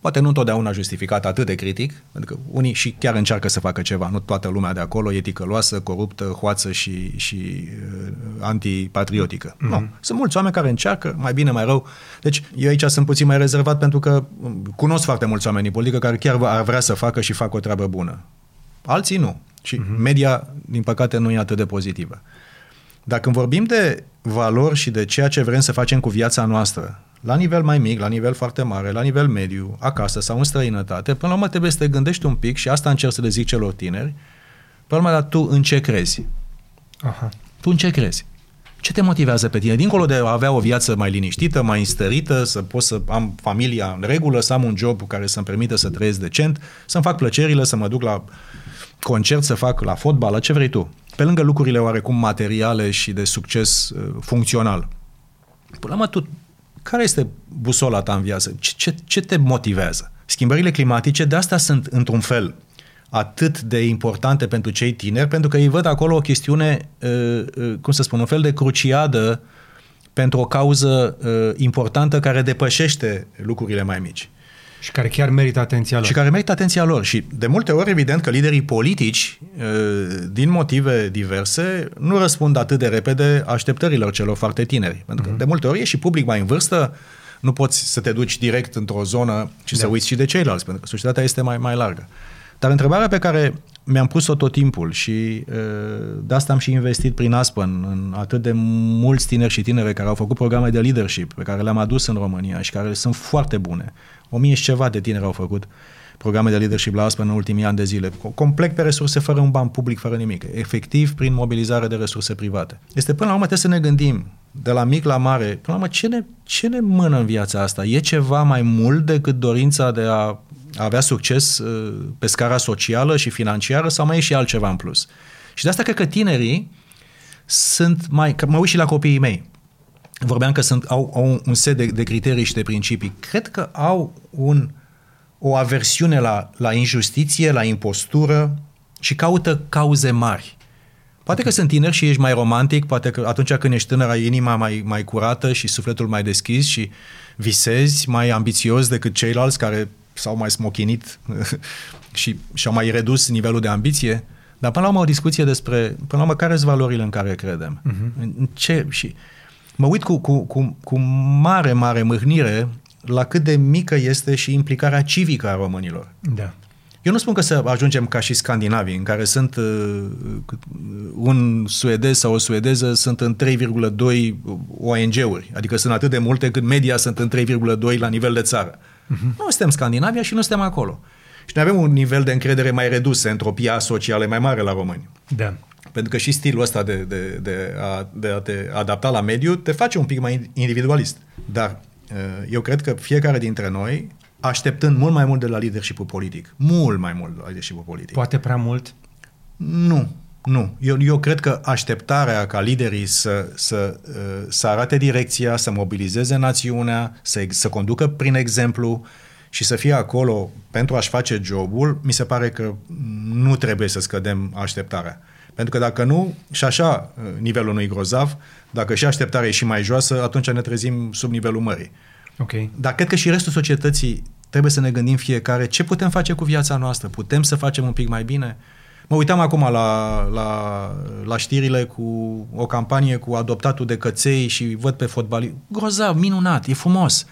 [0.00, 3.82] poate nu întotdeauna justificat atât de critic, pentru că unii și chiar încearcă să facă
[3.82, 7.68] ceva, nu toată lumea de acolo e ticăloasă, coruptă, hoață și, și
[8.06, 9.54] uh, antipatriotică.
[9.54, 9.68] Mm-hmm.
[9.68, 11.86] Nu, sunt mulți oameni care încearcă, mai bine, mai rău.
[12.20, 15.72] Deci eu aici sunt puțin mai rezervat pentru că um, cunosc foarte mulți oameni în
[15.72, 18.18] politică care chiar ar vrea să facă și fac o treabă bună.
[18.84, 19.40] Alții nu.
[19.62, 19.98] Și mm-hmm.
[19.98, 22.22] media, din păcate, nu e atât de pozitivă.
[23.04, 27.36] Dacă vorbim de valori și de ceea ce vrem să facem cu viața noastră, la
[27.36, 31.32] nivel mai mic, la nivel foarte mare, la nivel mediu, acasă sau în străinătate, până
[31.32, 33.72] la urmă trebuie să te gândești un pic și asta încerc să le zic celor
[33.72, 34.14] tineri,
[34.86, 36.26] până la urmă, dar tu în ce crezi?
[37.00, 37.28] Aha.
[37.60, 38.26] Tu în ce crezi?
[38.80, 39.76] Ce te motivează pe tine?
[39.76, 43.92] Dincolo de a avea o viață mai liniștită, mai înstărită, să pot să am familia
[44.00, 47.64] în regulă, să am un job care să-mi permită să trăiesc decent, să-mi fac plăcerile,
[47.64, 48.24] să mă duc la
[49.00, 50.88] concert, să fac la fotbal, la ce vrei tu.
[51.16, 54.88] Pe lângă lucrurile oarecum materiale și de succes uh, funcțional.
[55.80, 56.28] Până la urmă, tu
[56.82, 57.26] care este
[57.60, 58.54] busola ta în viață?
[58.58, 60.12] Ce, ce, ce te motivează?
[60.24, 62.54] Schimbările climatice de asta sunt, într-un fel,
[63.10, 67.74] atât de importante pentru cei tineri, pentru că ei văd acolo o chestiune, uh, uh,
[67.80, 69.40] cum să spun, un fel de cruciadă
[70.12, 74.28] pentru o cauză uh, importantă care depășește lucrurile mai mici.
[74.80, 76.06] Și care chiar merită atenția lor.
[76.06, 77.04] Și care merită atenția lor.
[77.04, 79.38] Și de multe ori, evident că liderii politici,
[80.32, 85.02] din motive diverse, nu răspund atât de repede așteptărilor celor foarte tineri.
[85.06, 85.38] Pentru că mm-hmm.
[85.38, 86.96] de multe ori e și public mai în vârstă,
[87.40, 89.80] nu poți să te duci direct într-o zonă și da.
[89.80, 92.08] să uiți și de ceilalți, pentru că societatea este mai, mai largă.
[92.58, 93.54] Dar întrebarea pe care
[93.84, 95.44] mi-am pus-o tot timpul și
[96.22, 100.08] de asta am și investit prin Aspen în atât de mulți tineri și tinere care
[100.08, 103.58] au făcut programe de leadership, pe care le-am adus în România și care sunt foarte
[103.58, 103.92] bune.
[104.28, 105.68] O mie și ceva de tineri au făcut
[106.18, 108.12] programe de leadership la Aspen în ultimii ani de zile.
[108.34, 110.44] Complet pe resurse, fără un ban public, fără nimic.
[110.54, 112.80] Efectiv, prin mobilizare de resurse private.
[112.94, 115.74] Este până la urmă trebuie să ne gândim, de la mic la mare, până la
[115.74, 117.84] urmă, ce ne, ce ne mână în viața asta?
[117.84, 120.38] E ceva mai mult decât dorința de a
[120.76, 125.06] avea succes uh, pe scara socială și financiară sau mai e și altceva în plus?
[125.54, 126.70] Și de asta cred că tinerii
[127.44, 128.34] sunt mai...
[128.34, 129.50] Că mă uit și la copiii mei
[130.26, 133.12] vorbeam că sunt, au, au un set de, de criterii și de principii.
[133.20, 134.70] Cred că au un,
[135.38, 138.58] o aversiune la, la injustiție, la impostură
[139.00, 140.56] și caută cauze mari.
[141.24, 144.24] Poate că sunt tineri și ești mai romantic, poate că atunci când ești tânăr ai
[144.24, 146.90] inima mai, mai curată și sufletul mai deschis și
[147.36, 151.18] visezi mai ambițios decât ceilalți care s-au mai smochinit
[152.12, 154.24] și și-au mai redus nivelul de ambiție.
[154.58, 157.34] Dar până la urmă o discuție despre, până la urmă, care sunt valorile în care
[157.34, 157.82] credem.
[157.88, 158.20] Uh-huh.
[158.20, 159.14] În ce, și
[159.76, 160.98] mă uit cu, cu, cu, cu
[161.40, 162.68] mare, mare mâhnire
[163.00, 166.12] la cât de mică este și implicarea civică a românilor.
[166.34, 166.52] Da.
[167.02, 170.04] Eu nu spun că să ajungem ca și scandinavii, în care sunt uh,
[171.14, 174.34] un suedez sau o suedeză sunt în 3,2
[174.78, 177.30] ONG-uri, adică sunt atât de multe cât media sunt în
[177.92, 178.78] 3,2 la nivel de țară.
[179.14, 179.36] Uh-huh.
[179.38, 181.00] Nu suntem Scandinavia și nu suntem acolo.
[181.46, 185.08] Și noi avem un nivel de încredere mai redus, entropia socială mai mare la români.
[185.28, 185.54] Da.
[185.92, 189.54] Pentru că și stilul ăsta de, de, de, a, de a te adapta la mediu
[189.54, 191.16] te face un pic mai individualist.
[191.52, 191.80] Dar
[192.12, 192.16] uh,
[192.50, 194.08] eu cred că fiecare dintre noi,
[194.40, 198.12] așteptând mult mai mult de la leadership politic, mult mai mult de la leadership politic.
[198.12, 198.94] Poate prea mult?
[199.56, 200.76] Nu, nu.
[200.80, 206.36] Eu, eu cred că așteptarea ca liderii să, să, uh, să arate direcția, să mobilizeze
[206.36, 209.06] națiunea, să, să conducă prin exemplu
[209.48, 212.74] și să fie acolo pentru a-și face jobul, mi se pare că
[213.32, 215.20] nu trebuie să scădem așteptarea.
[215.54, 218.36] Pentru că dacă nu, și așa uh, nivelul nu e grozav,
[218.70, 221.90] dacă și așteptarea e și mai joasă, atunci ne trezim sub nivelul mării.
[222.38, 222.70] Okay.
[222.76, 226.44] Dar cred că și restul societății trebuie să ne gândim fiecare ce putem face cu
[226.44, 227.08] viața noastră.
[227.08, 228.56] Putem să facem un pic mai bine?
[229.10, 230.90] Mă uitam acum la, la,
[231.24, 232.02] la știrile cu
[232.54, 235.54] o campanie cu adoptatul de căței și văd pe fotbali.
[235.66, 237.26] Grozav, minunat, e frumos.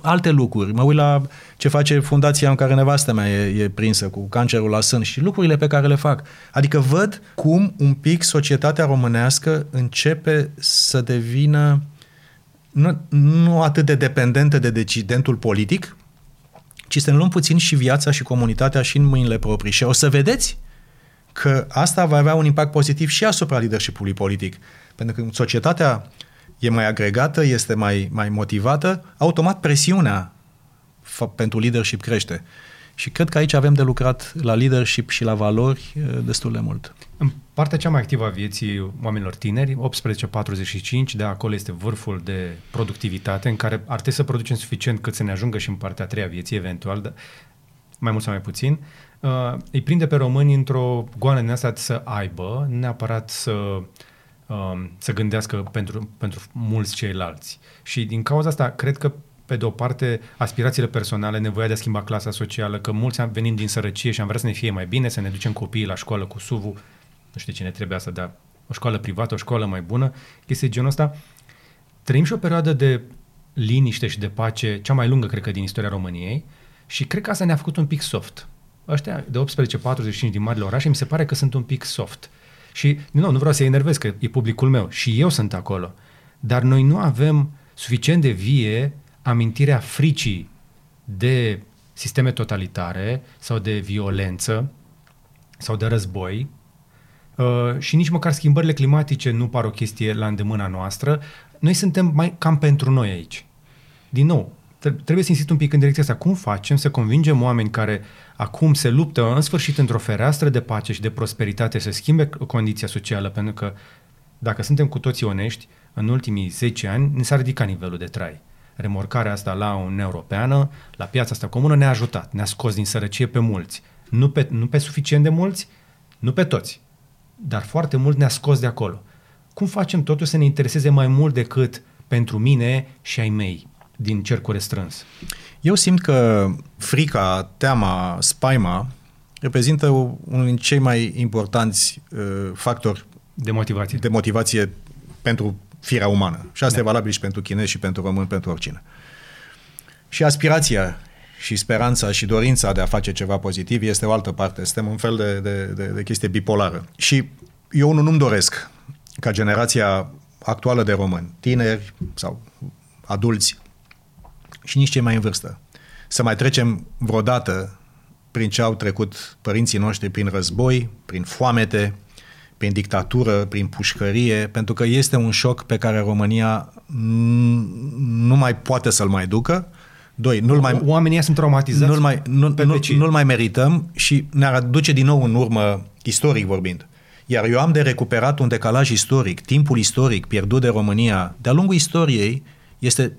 [0.00, 0.72] alte lucruri.
[0.72, 1.22] Mă uit la
[1.56, 5.20] ce face fundația în care nevastă mea e, e prinsă cu cancerul la sân și
[5.20, 6.22] lucrurile pe care le fac.
[6.52, 11.82] Adică văd cum un pic societatea românească începe să devină
[12.70, 15.96] nu, nu atât de dependentă de decidentul politic,
[16.88, 19.72] ci să ne luăm puțin și viața și comunitatea și în mâinile proprii.
[19.72, 20.58] Și o să vedeți
[21.40, 24.56] că asta va avea un impact pozitiv și asupra leadership-ului politic.
[24.94, 26.10] Pentru că societatea
[26.58, 30.32] e mai agregată, este mai, mai motivată, automat presiunea
[31.34, 32.44] pentru leadership crește.
[32.94, 36.94] Și cred că aici avem de lucrat la leadership și la valori destul de mult.
[37.16, 39.76] În partea cea mai activă a vieții oamenilor tineri,
[41.10, 45.14] 18-45, de acolo este vârful de productivitate în care ar trebui să producem suficient cât
[45.14, 47.14] să ne ajungă și în partea a treia vieții, eventual,
[48.00, 48.78] mai mult sau mai puțin,
[49.20, 53.52] uh, îi prinde pe români într-o goană din asta să aibă, neapărat să
[54.46, 57.58] uh, să gândească pentru, pentru mulți ceilalți.
[57.82, 59.12] Și din cauza asta, cred că
[59.44, 63.30] pe de o parte, aspirațiile personale, nevoia de a schimba clasa socială, că mulți am
[63.32, 65.86] venit din sărăcie și am vrea să ne fie mai bine, să ne ducem copiii
[65.86, 66.72] la școală cu SUV-ul,
[67.32, 68.36] nu știu cine trebuie să dea
[68.68, 70.12] o școală privată, o școală mai bună,
[70.46, 71.16] chestii genul ăsta.
[72.02, 73.00] Trăim și o perioadă de
[73.52, 76.44] liniște și de pace, cea mai lungă, cred că, din istoria României
[76.90, 78.48] și cred că asta ne-a făcut un pic soft.
[78.88, 82.30] Ăștia de 18-45 din marile orașe mi se pare că sunt un pic soft.
[82.72, 85.94] Și, nu, nu vreau să-i enervez, că e publicul meu și eu sunt acolo.
[86.40, 90.50] Dar noi nu avem suficient de vie amintirea fricii
[91.04, 91.62] de
[91.92, 94.72] sisteme totalitare sau de violență
[95.58, 96.46] sau de război
[97.36, 97.46] uh,
[97.78, 101.20] și nici măcar schimbările climatice nu par o chestie la îndemâna noastră.
[101.58, 103.44] Noi suntem mai cam pentru noi aici.
[104.08, 106.14] Din nou, trebuie să insist un pic în direcția asta.
[106.14, 108.02] Cum facem să convingem oameni care
[108.36, 112.88] acum se luptă în sfârșit într-o fereastră de pace și de prosperitate să schimbe condiția
[112.88, 113.28] socială?
[113.28, 113.72] Pentru că
[114.38, 118.40] dacă suntem cu toții onești, în ultimii 10 ani ne s-a ridicat nivelul de trai
[118.80, 123.26] remorcarea asta la Uniunea Europeană, la piața asta comună, ne-a ajutat, ne-a scos din sărăcie
[123.26, 123.82] pe mulți.
[124.10, 125.68] Nu pe, nu pe suficient de mulți,
[126.18, 126.80] nu pe toți,
[127.36, 129.02] dar foarte mult ne-a scos de acolo.
[129.54, 133.66] Cum facem totuși să ne intereseze mai mult decât pentru mine și ai mei
[134.02, 135.04] din cercul restrâns?
[135.60, 138.86] Eu simt că frica, teama, spaima
[139.40, 139.88] reprezintă
[140.24, 143.98] unul din cei mai importanți uh, factori de motivație.
[143.98, 144.70] de motivație
[145.22, 146.50] pentru firea umană.
[146.52, 146.82] Și asta da.
[146.82, 148.82] e valabil și pentru chinezi și pentru români, pentru oricine.
[150.08, 150.98] Și aspirația
[151.40, 154.64] și speranța și dorința de a face ceva pozitiv este o altă parte.
[154.64, 156.84] Suntem un fel de, de, de, de chestie bipolară.
[156.96, 157.28] Și
[157.70, 158.70] eu nu, nu-mi doresc
[159.20, 160.10] ca generația
[160.42, 162.42] actuală de români, tineri sau
[163.04, 163.58] adulți
[164.70, 165.60] și nici cei mai în vârstă,
[166.08, 167.78] să mai trecem vreodată
[168.30, 171.94] prin ce au trecut părinții noștri, prin război, prin foamete,
[172.56, 176.72] prin dictatură, prin pușcărie, pentru că este un șoc pe care România
[178.06, 179.68] nu mai poate să-l mai ducă.
[180.14, 184.54] Doi, nu-l mai, Oamenii sunt traumatizați nu-l mai, nu, nu, nu-l mai merităm și ne-ar
[184.54, 186.86] aduce din nou în urmă, istoric vorbind.
[187.26, 191.74] Iar eu am de recuperat un decalaj istoric, timpul istoric pierdut de România de-a lungul
[191.74, 192.42] istoriei
[192.78, 193.12] este,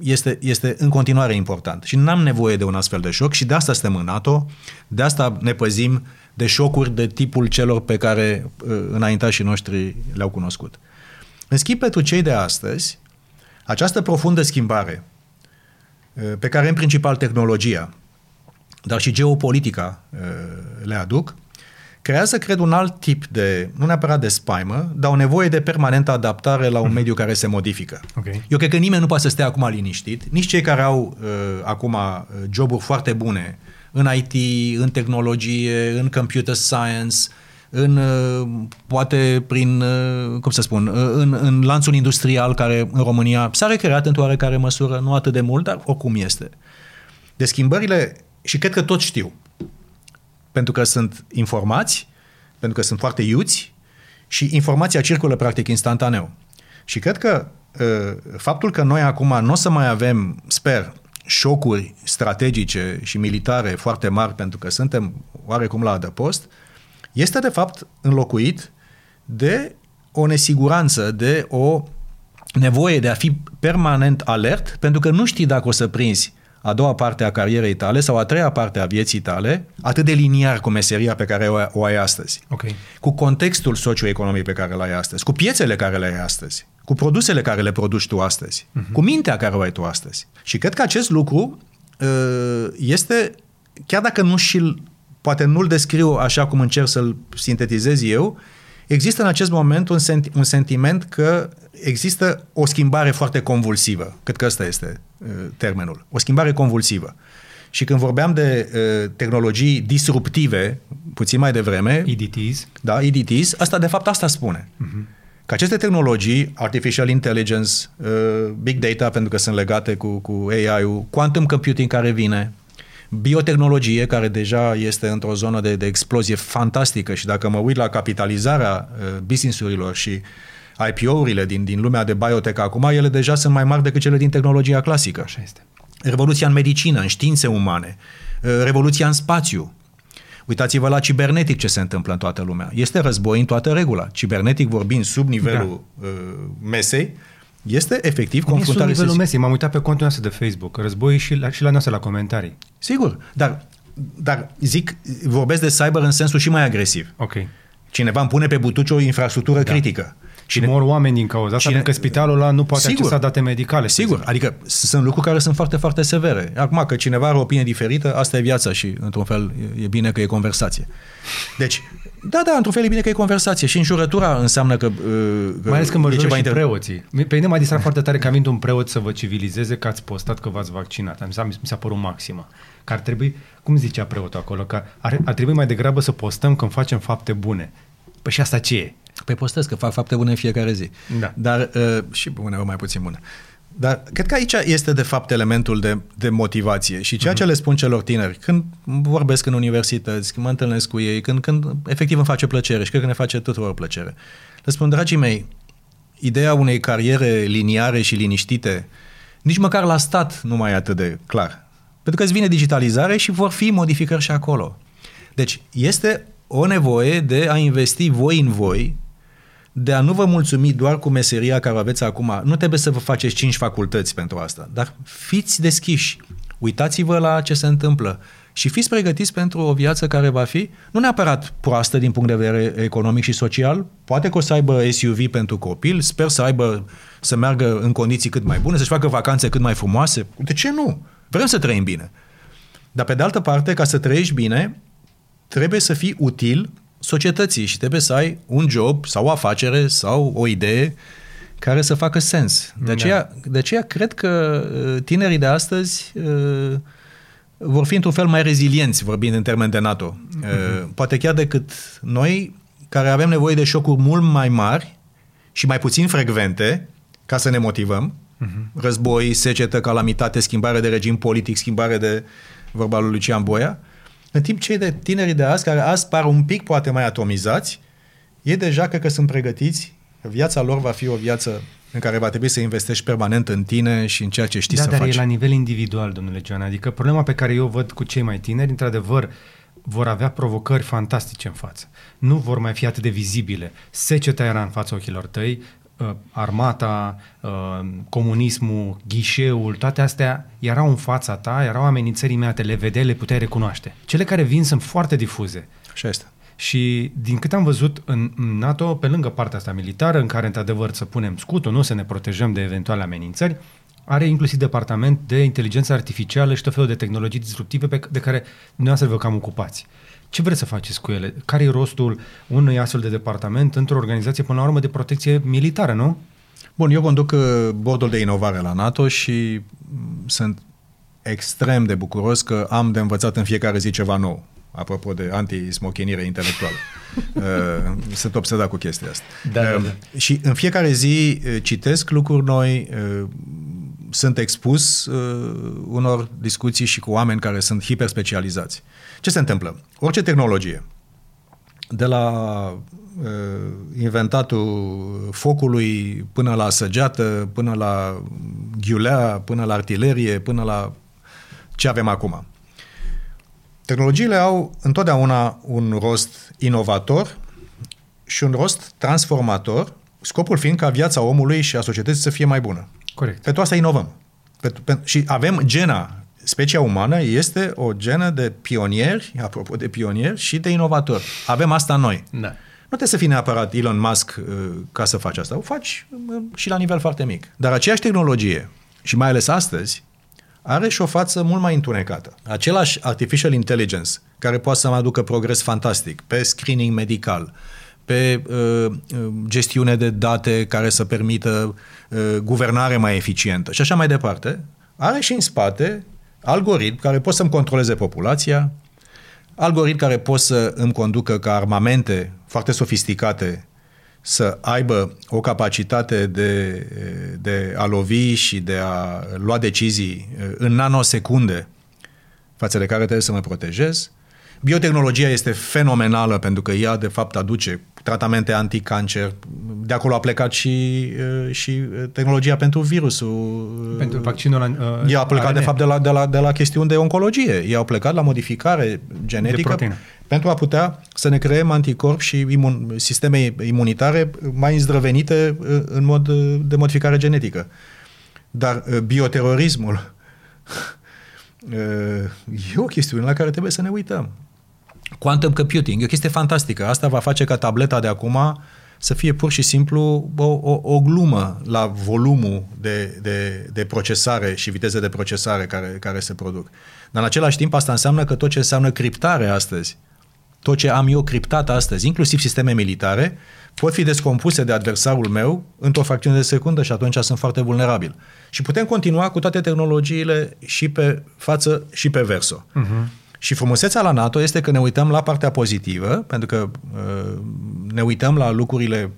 [0.00, 1.82] este, este în continuare important.
[1.82, 4.46] Și n-am nevoie de un astfel de șoc și de asta suntem în NATO,
[4.88, 10.30] de asta ne păzim de șocuri de tipul celor pe care uh, înaintașii noștri le-au
[10.30, 10.78] cunoscut.
[11.48, 12.98] În schimb, pentru cei de astăzi,
[13.64, 15.02] această profundă schimbare,
[16.12, 17.90] uh, pe care în principal tehnologia,
[18.82, 20.18] dar și geopolitica uh,
[20.82, 21.34] le aduc,
[22.06, 26.10] creează, cred, un alt tip de, nu neapărat de spaimă, dar o nevoie de permanentă
[26.10, 26.94] adaptare la un mhm.
[26.94, 28.00] mediu care se modifică.
[28.16, 28.42] Okay.
[28.48, 31.28] Eu cred că nimeni nu poate să stea acum liniștit, nici cei care au uh,
[31.64, 33.58] acum uh, joburi foarte bune
[33.92, 34.32] în IT,
[34.80, 37.16] în tehnologie, în computer science,
[37.70, 38.48] în, uh,
[38.86, 43.66] poate prin, uh, cum să spun, uh, în, în lanțul industrial care în România s-a
[43.66, 46.50] recreat într-o oarecare măsură, nu atât de mult, dar oricum este.
[47.36, 49.32] De schimbările, și cred că toți știu,
[50.56, 52.08] pentru că sunt informați,
[52.58, 53.74] pentru că sunt foarte iuți
[54.26, 56.30] și informația circulă practic instantaneu.
[56.84, 57.46] Și cred că
[58.36, 60.92] faptul că noi acum nu o să mai avem, sper,
[61.26, 66.50] șocuri strategice și militare foarte mari, pentru că suntem oarecum la adăpost,
[67.12, 68.72] este de fapt înlocuit
[69.24, 69.74] de
[70.12, 71.82] o nesiguranță, de o
[72.52, 76.72] nevoie de a fi permanent alert, pentru că nu știi dacă o să prinzi a
[76.72, 80.60] doua parte a carierei tale sau a treia parte a vieții tale, atât de liniar
[80.60, 82.40] cu meseria pe care o, o ai astăzi.
[82.48, 82.74] Okay.
[83.00, 87.42] Cu contextul socioeconomic pe care l-ai astăzi, cu piețele care le ai astăzi cu produsele
[87.42, 88.92] care le produci tu astăzi, uh-huh.
[88.92, 90.26] cu mintea care o ai tu astăzi.
[90.42, 91.58] Și cred că acest lucru
[92.00, 93.34] uh, este,
[93.86, 94.82] chiar dacă nu și
[95.20, 98.38] poate nu-l descriu așa cum încerc să-l sintetizez eu,
[98.86, 104.16] există în acest moment un, senti- un sentiment că există o schimbare foarte convulsivă.
[104.22, 106.06] Cred că ăsta este uh, termenul.
[106.10, 107.16] O schimbare convulsivă.
[107.70, 110.80] Și când vorbeam de uh, tehnologii disruptive,
[111.14, 112.04] puțin mai devreme...
[112.06, 112.68] EDTs.
[112.80, 114.68] Da, EDTs, asta de fapt asta spune.
[114.68, 115.14] Uh-huh.
[115.46, 118.08] Că aceste tehnologii, artificial intelligence, uh,
[118.62, 122.52] big data, pentru că sunt legate cu, cu AI-ul, quantum computing care vine,
[123.10, 127.88] biotehnologie, care deja este într-o zonă de, de explozie fantastică și dacă mă uit la
[127.88, 130.20] capitalizarea uh, business-urilor și
[130.88, 134.30] IPO-urile din, din lumea de biotech acum, ele deja sunt mai mari decât cele din
[134.30, 135.22] tehnologia clasică.
[135.24, 135.60] Așa este.
[136.02, 137.96] Revoluția în medicină, în științe umane,
[138.42, 139.72] uh, revoluția în spațiu.
[140.46, 142.70] Uitați-vă la cibernetic ce se întâmplă în toată lumea.
[142.74, 144.06] Este război în toată regula.
[144.06, 146.06] Cibernetic vorbind sub nivelul da.
[146.06, 146.12] uh,
[146.62, 147.14] mesei,
[147.66, 148.88] este efectiv confruntare.
[148.88, 149.38] Sub nivelul mesei.
[149.38, 150.76] M-am uitat pe contul nostru de Facebook.
[150.76, 152.58] Război și la, și la noastră la comentarii.
[152.78, 153.66] Sigur, dar,
[154.16, 157.14] dar zic, vorbesc de cyber în sensul și mai agresiv.
[157.16, 157.32] Ok.
[157.90, 159.70] Cineva îmi pune pe butuci o infrastructură da.
[159.70, 160.16] critică.
[160.46, 163.40] Și mor oameni din cauza asta, pentru că spitalul ăla nu poate sigur, accesa date
[163.40, 163.88] medicale.
[163.88, 166.52] Sigur, adică sunt lucruri care sunt foarte, foarte severe.
[166.56, 169.52] Acum, că cineva are o opinie diferită, asta e viața și, într-un fel,
[169.82, 170.88] e bine că e conversație.
[171.58, 171.82] Deci,
[172.28, 173.66] da, da, într-un fel e bine că e conversație.
[173.66, 174.86] Și înjurătura înseamnă că...
[174.86, 176.52] Uh, că Mai ales când mă și inter...
[176.52, 177.04] preoții.
[177.28, 180.04] Pe mine m-a distrat foarte tare că am un preot să vă civilizeze că ați
[180.04, 181.26] postat că v-ați vaccinat.
[181.26, 182.48] Mi s-a, mi s-a părut maximă.
[182.84, 186.56] Că ar trebui, cum zicea preotul acolo, că ar, ar trebui mai degrabă să postăm
[186.56, 187.72] când facem fapte bune.
[188.22, 188.94] Păi și asta ce e?
[189.24, 190.90] Păi postez că fac fapte bune în fiecare zi.
[191.20, 191.32] Da.
[191.36, 193.20] Dar uh, și uneori mai puțin bune.
[193.78, 197.36] Dar cred că aici este de fapt elementul de, de motivație și ceea uh-huh.
[197.36, 201.40] ce le spun celor tineri când vorbesc în universități, când mă întâlnesc cu ei, când,
[201.40, 204.14] când efectiv îmi face plăcere și cred că ne face tuturor plăcere.
[204.64, 205.46] Le spun, dragii mei,
[206.18, 208.88] ideea unei cariere liniare și liniștite
[209.42, 211.68] nici măcar la stat nu mai e atât de clar.
[212.02, 214.78] Pentru că îți vine digitalizare și vor fi modificări și acolo.
[215.34, 218.96] Deci este o nevoie de a investi voi în voi
[219.78, 222.40] de a nu vă mulțumi doar cu meseria care o aveți acum.
[222.44, 226.18] Nu trebuie să vă faceți cinci facultăți pentru asta, dar fiți deschiși.
[226.58, 228.20] Uitați-vă la ce se întâmplă
[228.52, 232.34] și fiți pregătiți pentru o viață care va fi nu neapărat proastă din punct de
[232.34, 236.88] vedere economic și social, poate că o să aibă SUV pentru copil, sper să aibă
[237.20, 240.26] să meargă în condiții cât mai bune, să-și facă vacanțe cât mai frumoase.
[240.36, 241.06] De ce nu?
[241.28, 242.10] Vrem să trăim bine.
[242.92, 244.80] Dar pe de altă parte, ca să trăiești bine,
[245.48, 246.70] trebuie să fii util
[247.06, 250.94] societății și trebuie să ai un job sau o afacere sau o idee
[251.58, 252.74] care să facă sens.
[252.84, 253.50] De aceea, da.
[253.50, 256.74] de aceea cred că uh, tinerii de astăzi uh,
[257.56, 260.16] vor fi într-un fel mai rezilienți, vorbind în termen de NATO.
[260.16, 260.94] Mm-hmm.
[260.94, 261.70] Poate chiar decât
[262.02, 262.54] noi,
[262.88, 264.98] care avem nevoie de șocuri mult mai mari
[265.52, 266.88] și mai puțin frecvente
[267.26, 268.14] ca să ne motivăm.
[268.14, 268.80] Mm-hmm.
[268.80, 272.24] Război, secetă, calamitate, schimbare de regim politic, schimbare de
[272.72, 273.78] vorba lui Lucian Boia.
[273.80, 273.94] Uh,
[274.32, 277.80] în timp cei de tinerii de azi, care azi par un pic poate mai atomizați,
[278.42, 281.62] e deja cred că sunt pregătiți, viața lor va fi o viață
[281.92, 284.82] în care va trebui să investești permanent în tine și în ceea ce știi da,
[284.82, 285.14] să dar faci.
[285.14, 286.62] e la nivel individual, domnule Joan.
[286.62, 289.30] Adică problema pe care eu o văd cu cei mai tineri, într-adevăr,
[289.82, 291.88] vor avea provocări fantastice în față.
[292.18, 293.72] Nu vor mai fi atât de vizibile.
[293.90, 295.75] Seceta era în fața ochilor tăi, Uh,
[296.30, 297.50] armata, uh,
[298.08, 303.38] comunismul, ghișeul, toate astea erau în fața ta, erau amenințări imediate, le vedeai, le puteai
[303.38, 303.94] recunoaște.
[304.04, 305.68] Cele care vin sunt foarte difuze.
[305.92, 306.24] Așa este.
[306.56, 310.92] Și din cât am văzut în NATO, pe lângă partea asta militară, în care într-adevăr
[310.92, 313.56] să punem scutul, nu să ne protejăm de eventuale amenințări,
[314.04, 318.44] are inclusiv departament de inteligență artificială și tot felul de tehnologii disruptive pe, de care
[318.74, 319.86] dumneavoastră vă cam ocupați.
[320.28, 321.34] Ce vreți să faceți cu ele?
[321.44, 325.92] Care e rostul unui astfel de departament într-o organizație, până la urmă, de protecție militară,
[325.92, 326.18] nu?
[326.74, 330.58] Bun, eu conduc uh, bordul de inovare la NATO și mm, sunt
[331.22, 334.44] extrem de bucuros că am de învățat în fiecare zi ceva nou.
[334.70, 336.74] Apropo de anti-smochinire intelectuală.
[337.34, 337.42] Uh,
[338.14, 339.24] sunt obsedat cu chestia asta.
[339.52, 339.94] Da, da, da.
[340.16, 342.88] Și în fiecare zi uh, citesc lucruri noi,
[344.10, 345.10] sunt expus
[345.86, 348.82] unor discuții și cu oameni care sunt hiperspecializați.
[349.20, 349.80] Ce se întâmplă?
[349.98, 350.82] Orice tehnologie,
[351.88, 352.30] de la
[353.22, 353.28] uh,
[354.00, 358.22] inventatul focului până la săgeată, până la
[358.80, 360.92] ghiulea, până la artilerie, până la
[361.74, 362.46] ce avem acum.
[363.84, 367.38] Tehnologiile au întotdeauna un rost inovator
[368.24, 372.60] și un rost transformator, scopul fiind ca viața omului și a societății să fie mai
[372.60, 372.88] bună.
[373.16, 373.42] Corect.
[373.42, 374.12] Pentru asta inovăm.
[374.60, 380.38] Pentru, pentru, și avem gena specia umană este o genă de pionieri, apropo de pionieri,
[380.38, 381.24] și de inovatori.
[381.46, 382.24] Avem asta noi.
[382.30, 382.48] Da.
[382.88, 384.54] Nu trebuie să fii neapărat Elon Musk uh,
[384.92, 385.56] ca să faci asta.
[385.56, 387.46] O faci uh, și la nivel foarte mic.
[387.56, 388.70] Dar aceeași tehnologie,
[389.02, 390.04] și mai ales astăzi,
[390.62, 392.34] are și o față mult mai întunecată.
[392.42, 397.52] Același artificial intelligence, care poate să mă aducă progres fantastic pe screening medical,
[398.06, 398.92] pe uh,
[399.48, 401.74] gestiune de date care să permită
[402.08, 404.64] uh, guvernare mai eficientă și așa mai departe,
[404.96, 406.06] are și în spate
[406.42, 408.70] algoritmi care pot să-mi controleze populația,
[409.54, 413.66] algoritmi care pot să îmi conducă ca armamente foarte sofisticate
[414.20, 416.86] să aibă o capacitate de,
[417.40, 421.68] de a lovi și de a lua decizii uh, în nanosecunde
[422.56, 424.10] față de care trebuie să mă protejez.
[424.60, 429.34] Biotehnologia este fenomenală pentru că ea, de fapt, aduce tratamente anticancer.
[429.86, 431.06] De acolo a plecat și,
[431.46, 431.70] uh, și
[432.12, 433.94] tehnologia pentru virusul.
[433.98, 435.54] Pentru vaccinul uh, Ea a plecat, ARN.
[435.54, 437.64] de fapt, de la, de, la, de la chestiuni de oncologie.
[437.66, 439.76] Ei au plecat la modificare genetică
[440.26, 446.04] pentru a putea să ne creăm anticorpi și imun, sisteme imunitare mai îndrăvenite uh, în
[446.04, 446.28] mod
[446.60, 447.66] de modificare genetică.
[448.50, 450.12] Dar bioterorismul
[452.74, 454.30] e o chestiune la care trebuie să ne uităm.
[455.18, 456.86] Quantum computing e o chestie fantastică.
[456.86, 458.62] Asta va face ca tableta de acum
[458.98, 464.54] să fie pur și simplu o, o, o glumă la volumul de, de, de procesare
[464.54, 466.70] și viteze de procesare care, care se produc.
[467.10, 469.98] Dar în același timp asta înseamnă că tot ce înseamnă criptare astăzi,
[470.62, 473.38] tot ce am eu criptat astăzi, inclusiv sisteme militare,
[473.74, 478.14] pot fi descompuse de adversarul meu într-o fracțiune de secundă și atunci sunt foarte vulnerabil.
[478.50, 482.66] Și putem continua cu toate tehnologiile și pe față și pe verso.
[482.74, 483.24] Uh-huh.
[483.38, 487.38] Și frumusețea la NATO este că ne uităm la partea pozitivă, pentru că uh,
[487.92, 489.10] ne uităm la lucrurile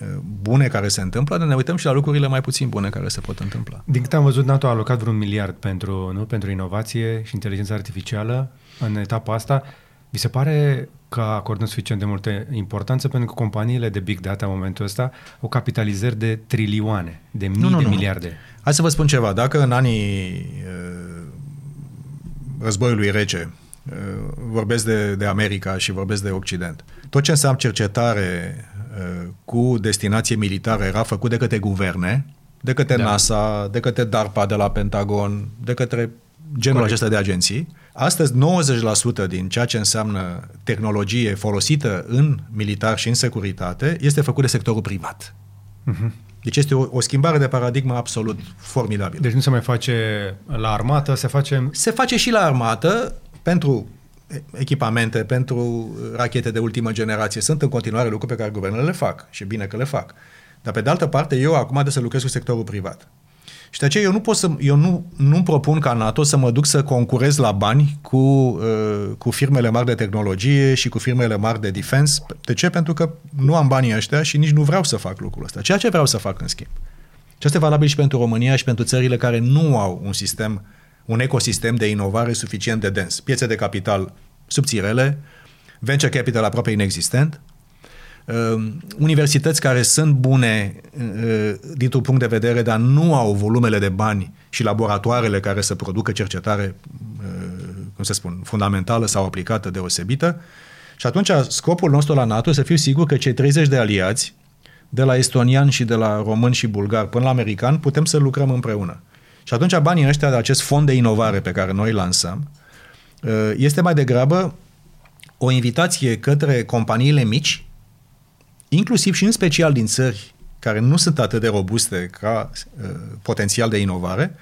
[0.00, 0.08] uh,
[0.42, 3.20] bune care se întâmplă, dar ne uităm și la lucrurile mai puțin bune care se
[3.20, 3.82] pot întâmpla.
[3.84, 7.72] Din câte am văzut, NATO a alocat vreun miliard pentru, nu, pentru inovație și inteligență
[7.72, 8.50] artificială
[8.80, 9.62] în etapa asta.
[10.10, 14.46] Vi se pare că acordăm suficient de multă importanță pentru că companiile de big data
[14.46, 15.10] în momentul ăsta
[15.40, 17.88] au capitalizări de trilioane, de mii nu, nu, de nu.
[17.88, 18.36] miliarde.
[18.62, 19.32] Hai să vă spun ceva.
[19.32, 20.30] Dacă în anii
[20.66, 21.22] uh,
[22.60, 23.63] războiului rece Uh,
[24.36, 26.84] vorbesc de, de America și vorbesc de Occident.
[27.10, 28.56] Tot ce înseamnă cercetare
[28.98, 32.26] uh, cu destinație militară era făcut de către guverne,
[32.60, 33.04] de către da.
[33.04, 36.10] NASA, de către DARPA de la Pentagon, de către
[36.58, 36.84] genul Corect.
[36.84, 37.68] acesta de agenții.
[37.92, 38.32] Astăzi,
[39.24, 44.48] 90% din ceea ce înseamnă tehnologie folosită în militar și în securitate este făcut de
[44.48, 45.34] sectorul privat.
[45.92, 46.10] Uh-huh.
[46.42, 49.20] Deci este o, o schimbare de paradigmă absolut formidabilă.
[49.20, 49.94] Deci nu se mai face
[50.46, 51.68] la armată, se face...
[51.72, 53.14] Se face și la armată,
[53.44, 53.88] pentru
[54.52, 57.40] echipamente, pentru rachete de ultimă generație.
[57.40, 60.14] Sunt în continuare lucruri pe care guvernele le fac și bine că le fac.
[60.62, 63.08] Dar pe de altă parte, eu acum de să lucrez cu sectorul privat.
[63.70, 66.50] Și de aceea eu nu pot să, eu nu, nu propun ca NATO să mă
[66.50, 71.36] duc să concurez la bani cu, uh, cu firmele mari de tehnologie și cu firmele
[71.36, 72.22] mari de defense.
[72.40, 72.70] De ce?
[72.70, 75.60] Pentru că nu am banii ăștia și nici nu vreau să fac lucrul ăsta.
[75.60, 76.70] Ceea ce vreau să fac în schimb.
[77.38, 80.62] Și asta e valabil și pentru România și pentru țările care nu au un sistem
[81.04, 83.20] un ecosistem de inovare suficient de dens.
[83.20, 84.12] Piețe de capital
[84.46, 85.18] subțirele,
[85.78, 87.40] venture capital aproape inexistent,
[88.24, 88.66] uh,
[88.98, 94.32] universități care sunt bune uh, dintr-un punct de vedere, dar nu au volumele de bani
[94.48, 96.74] și laboratoarele care să producă cercetare,
[97.18, 97.24] uh,
[97.94, 100.40] cum să spun, fundamentală sau aplicată deosebită.
[100.96, 104.34] Și atunci scopul nostru la NATO să fiu sigur că cei 30 de aliați,
[104.88, 108.50] de la estonian și de la român și bulgar până la american, putem să lucrăm
[108.50, 109.00] împreună.
[109.44, 112.50] Și atunci banii ăștia de acest fond de inovare pe care noi lansăm
[113.22, 114.54] uh, este mai degrabă
[115.38, 117.64] o invitație către companiile mici,
[118.68, 122.50] inclusiv și în special din țări care nu sunt atât de robuste ca
[122.82, 122.90] uh,
[123.22, 124.34] potențial de inovare,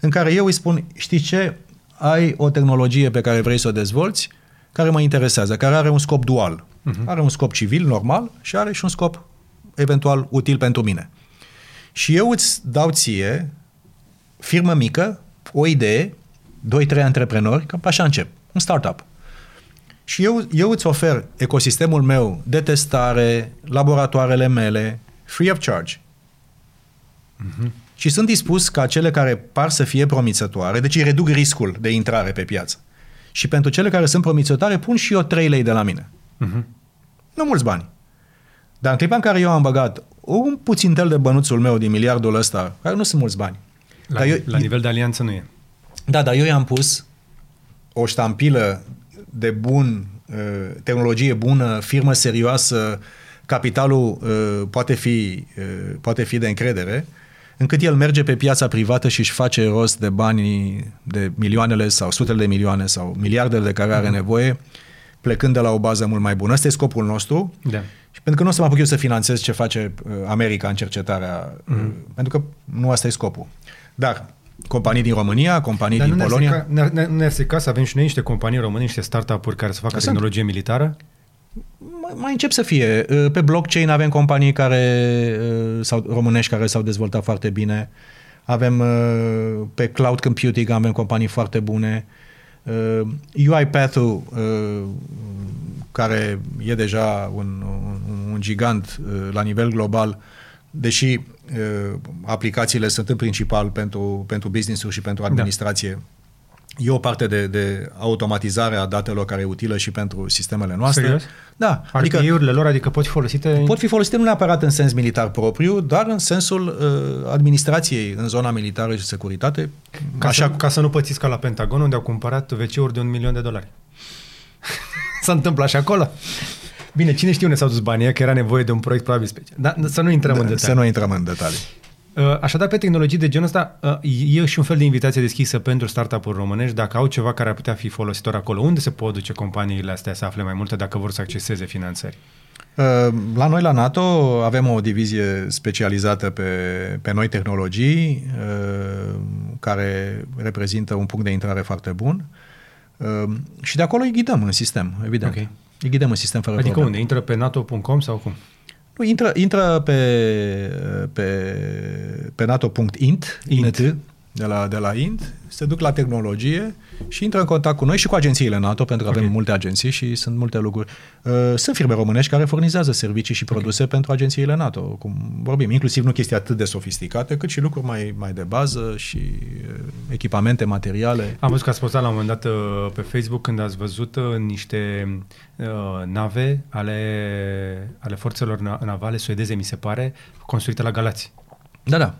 [0.00, 1.56] în care eu îi spun, știi ce,
[1.98, 4.28] ai o tehnologie pe care vrei să o dezvolți,
[4.72, 6.64] care mă interesează, care are un scop dual.
[6.90, 7.04] Uh-huh.
[7.04, 9.24] Are un scop civil, normal, și are și un scop
[9.74, 11.10] eventual util pentru mine.
[11.92, 13.52] Și eu îți dau ție
[14.38, 15.20] firmă mică,
[15.52, 16.14] o idee,
[16.60, 19.04] doi, trei antreprenori, că așa încep, un startup.
[20.04, 25.96] Și eu, eu îți ofer ecosistemul meu de testare, laboratoarele mele, free of charge.
[25.96, 27.70] Uh-huh.
[27.94, 31.90] Și sunt dispus ca cele care par să fie promițătoare, deci îi reduc riscul de
[31.90, 32.76] intrare pe piață.
[33.32, 36.08] Și pentru cele care sunt promițătoare, pun și eu 3 lei de la mine.
[36.44, 36.62] Uh-huh.
[37.34, 37.88] Nu mulți bani.
[38.78, 42.34] Dar în clipa în care eu am băgat un puțintel de bănuțul meu din miliardul
[42.34, 43.58] ăsta, care nu sunt mulți bani,
[44.06, 45.44] la, dar eu, la nivel de alianță nu e.
[46.04, 47.06] Da, dar eu i-am pus
[47.92, 48.82] o ștampilă
[49.30, 50.36] de bun, uh,
[50.82, 53.00] tehnologie bună, firmă serioasă,
[53.46, 57.06] capitalul uh, poate fi, uh, poate fi de încredere,
[57.56, 62.10] încât el merge pe piața privată și își face rost de bani de milioanele sau
[62.10, 64.14] sutele de milioane sau miliardele de care are mhm.
[64.14, 64.56] nevoie,
[65.20, 66.52] plecând de la o bază mult mai bună.
[66.52, 67.54] Ăsta e scopul nostru.
[67.62, 67.82] Da.
[68.10, 69.94] Și pentru că nu o să mă apuc eu să finanțez ce face
[70.26, 71.94] America în cercetarea, mm.
[72.14, 73.46] pentru că nu asta e scopul.
[73.98, 74.26] Dar
[74.68, 76.66] companii din România, companii Dar din nu Polonia.
[76.68, 79.98] Nu ne-ar ca să avem și noi niște companii române, niște startup-uri care să facă
[79.98, 80.96] tehnologie militară?
[82.06, 83.06] mai, mai încep să fie.
[83.10, 87.90] Uh, pe blockchain avem companii care, uh, sau românești care s-au dezvoltat foarte bine.
[88.44, 92.06] Avem uh, pe cloud computing avem companii foarte bune.
[93.34, 94.22] UiPath-ul,
[95.92, 98.00] care e deja un, un,
[98.32, 99.00] un gigant
[99.32, 100.18] la nivel global,
[100.70, 101.20] deși
[102.24, 105.28] aplicațiile sunt în principal pentru, pentru business-uri și pentru da.
[105.28, 105.98] administrație, da
[106.78, 111.02] E o parte de, de automatizare a datelor care e utilă și pentru sistemele noastre.
[111.02, 111.22] Serios?
[111.56, 111.82] Da.
[111.92, 113.62] Adică urile lor, adică pot fi folosite...
[113.66, 116.76] Pot fi folosite nu neapărat în sens militar propriu, dar în sensul
[117.24, 119.70] uh, administrației în zona militară și securitate.
[120.18, 120.46] Ca, așa...
[120.46, 123.32] să, ca să nu pățiți ca la Pentagon, unde au cumpărat wc de un milion
[123.32, 123.66] de dolari.
[125.22, 126.10] S-a întâmplat și acolo.
[126.96, 129.56] Bine, cine știe unde s-au dus banii, că era nevoie de un proiect probabil special.
[129.60, 130.64] Dar să nu intrăm da, în detalii.
[130.64, 131.58] Să nu intrăm în detalii.
[132.14, 135.58] Uh, așadar, pe tehnologii de genul ăsta, uh, e și un fel de invitație deschisă
[135.58, 138.60] pentru startup-uri românești, dacă au ceva care ar putea fi folositor acolo.
[138.60, 142.18] Unde se pot duce companiile astea să afle mai multe dacă vor să acceseze finanțări?
[142.74, 142.84] Uh,
[143.34, 144.00] la noi, la NATO,
[144.44, 146.42] avem o divizie specializată pe,
[147.02, 148.26] pe noi tehnologii,
[149.60, 152.24] care reprezintă un punct de intrare foarte bun.
[153.62, 155.32] Și de acolo îi ghidăm în sistem, evident.
[155.32, 155.48] Okay.
[155.80, 156.92] Îi ghidăm în sistem fără Adică problem.
[156.92, 157.00] unde?
[157.00, 158.32] Intră pe nato.com sau cum?
[158.96, 159.92] Nu, intră, intră pe,
[161.12, 161.22] pe,
[162.34, 162.96] pe nato.int,
[163.48, 163.78] int.
[163.78, 163.96] int,
[164.36, 166.74] de la, de la INT, se duc la tehnologie
[167.08, 169.22] și intră în contact cu noi și cu agențiile NATO, pentru că okay.
[169.22, 170.92] avem multe agenții și sunt multe lucruri.
[171.22, 173.94] Uh, sunt firme românești care furnizează servicii și produse okay.
[173.94, 178.14] pentru agențiile NATO, cum vorbim, inclusiv nu chestii atât de sofisticate, cât și lucruri mai,
[178.18, 179.74] mai de bază și uh,
[180.08, 181.36] echipamente, materiale.
[181.40, 184.16] Am văzut că ați postat la un moment dat uh, pe Facebook când ați văzut
[184.46, 185.08] niște
[186.04, 190.14] nave ale, ale forțelor navale suedeze, mi se pare,
[190.46, 191.32] construite la Galați.
[191.82, 192.14] Da, da.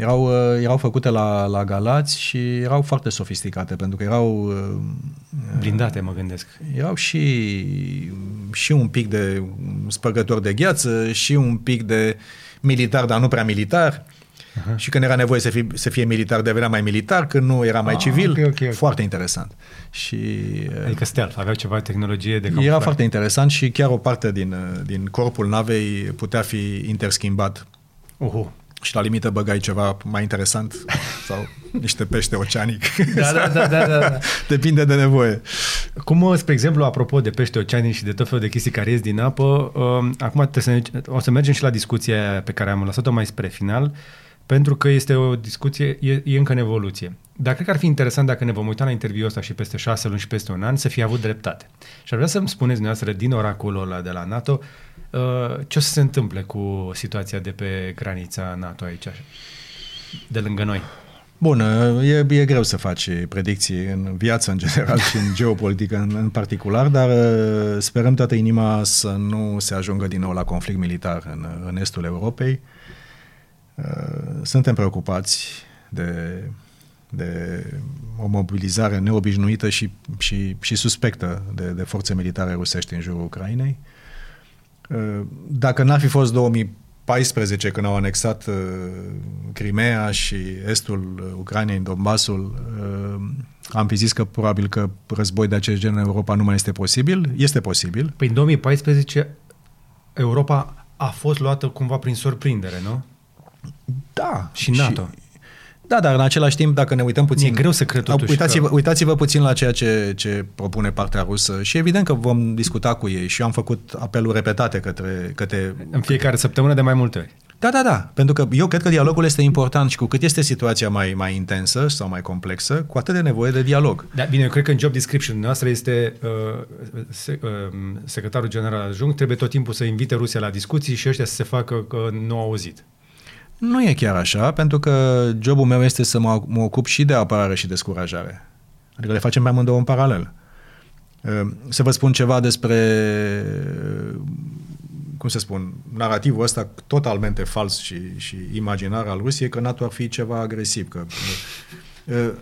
[0.00, 4.46] Erau, uh, erau făcute la, la Galați și erau foarte sofisticate, pentru că erau...
[4.46, 4.54] Uh,
[5.58, 6.46] Blindate, mă gândesc.
[6.76, 7.54] Erau și,
[8.52, 9.42] și un pic de
[9.88, 12.16] spărgător de gheață, și un pic de
[12.60, 14.04] militar, dar nu prea militar.
[14.04, 14.76] Uh-huh.
[14.76, 17.80] Și când era nevoie să fie, să fie militar, devenea mai militar, când nu era
[17.80, 18.30] mai ah, civil.
[18.30, 18.72] Okay, okay, okay.
[18.72, 19.52] Foarte interesant.
[19.90, 20.16] Și,
[20.68, 22.66] uh, adică stealth, aveau ceva tehnologie de camuflare.
[22.66, 24.54] Era foarte interesant și chiar o parte din,
[24.86, 25.86] din corpul navei
[26.16, 27.66] putea fi interschimbat.
[28.24, 30.74] Uh-huh și la limită băgai ceva mai interesant
[31.26, 32.84] sau niște pește oceanic.
[33.14, 34.18] Da, da, da, da, da, da.
[34.48, 35.40] Depinde de nevoie.
[36.04, 39.00] Cum, spre exemplu, apropo de pește oceanic și de tot felul de chestii care ies
[39.00, 43.10] din apă, um, acum să, o să mergem și la discuția pe care am lăsat-o
[43.10, 43.92] mai spre final,
[44.46, 47.16] pentru că este o discuție, e, e încă în evoluție.
[47.36, 49.76] Dar cred că ar fi interesant dacă ne vom uita la interviul ăsta și peste
[49.76, 51.66] șase luni și peste un an să fie avut dreptate.
[51.78, 54.66] Și ar vrea să-mi spuneți dumneavoastră din oracolul ăla de la NATO uh,
[55.66, 59.06] ce o să se întâmple cu situația de pe granița NATO aici,
[60.28, 60.80] de lângă noi.
[61.38, 61.60] Bun,
[62.02, 66.30] e, e greu să faci predicții în viață în general și în geopolitică în, în
[66.30, 71.22] particular, dar uh, sperăm toată inima să nu se ajungă din nou la conflict militar
[71.32, 72.60] în, în estul Europei.
[73.74, 73.84] Uh,
[74.42, 75.48] suntem preocupați
[75.88, 76.42] de
[77.12, 77.64] de
[78.18, 83.78] o mobilizare neobișnuită și, și, și suspectă de, de forțe militare rusești în jurul Ucrainei.
[83.80, 83.99] Uh,
[85.48, 88.54] dacă n-ar fi fost 2014 când au anexat uh,
[89.52, 90.36] Crimea și
[90.66, 93.20] estul Ucrainei în Donbassul, uh,
[93.72, 96.72] am fi zis că probabil că război de acest gen în Europa nu mai este
[96.72, 97.32] posibil.
[97.36, 98.14] Este posibil.
[98.16, 99.36] Păi în 2014
[100.12, 103.04] Europa a fost luată cumva prin surprindere, nu?
[104.12, 104.50] Da.
[104.52, 105.08] Și NATO.
[105.12, 105.19] Și,
[105.90, 107.46] da, dar în același timp, dacă ne uităm puțin...
[107.46, 108.74] E greu să cred totuși uitați-vă, că...
[108.74, 113.08] uitați-vă puțin la ceea ce, ce propune partea rusă și evident că vom discuta cu
[113.08, 115.32] ei și eu am făcut apeluri repetate către...
[115.34, 117.34] către în fiecare săptămână de mai multe ori.
[117.58, 118.10] Da, da, da.
[118.14, 121.34] Pentru că eu cred că dialogul este important și cu cât este situația mai, mai
[121.34, 124.06] intensă sau mai complexă, cu atât de nevoie de dialog.
[124.14, 126.64] Da, bine, eu cred că în job description noastră este uh,
[127.08, 127.50] se, uh,
[128.04, 131.44] secretarul general adjunct, trebuie tot timpul să invite Rusia la discuții și ăștia să se
[131.44, 132.84] facă că nu au auzit.
[133.60, 137.14] Nu e chiar așa, pentru că jobul meu este să mă, mă ocup și de
[137.14, 138.46] apărare și descurajare.
[138.96, 140.32] Adică le facem pe amândouă în paralel.
[141.26, 142.76] Ă, să vă spun ceva despre,
[145.16, 149.90] cum să spun, narativul ăsta totalmente fals și, și imaginar al Rusiei, că NATO ar
[149.90, 150.88] fi ceva agresiv.
[150.88, 151.06] Că,
[152.12, 152.32] ă,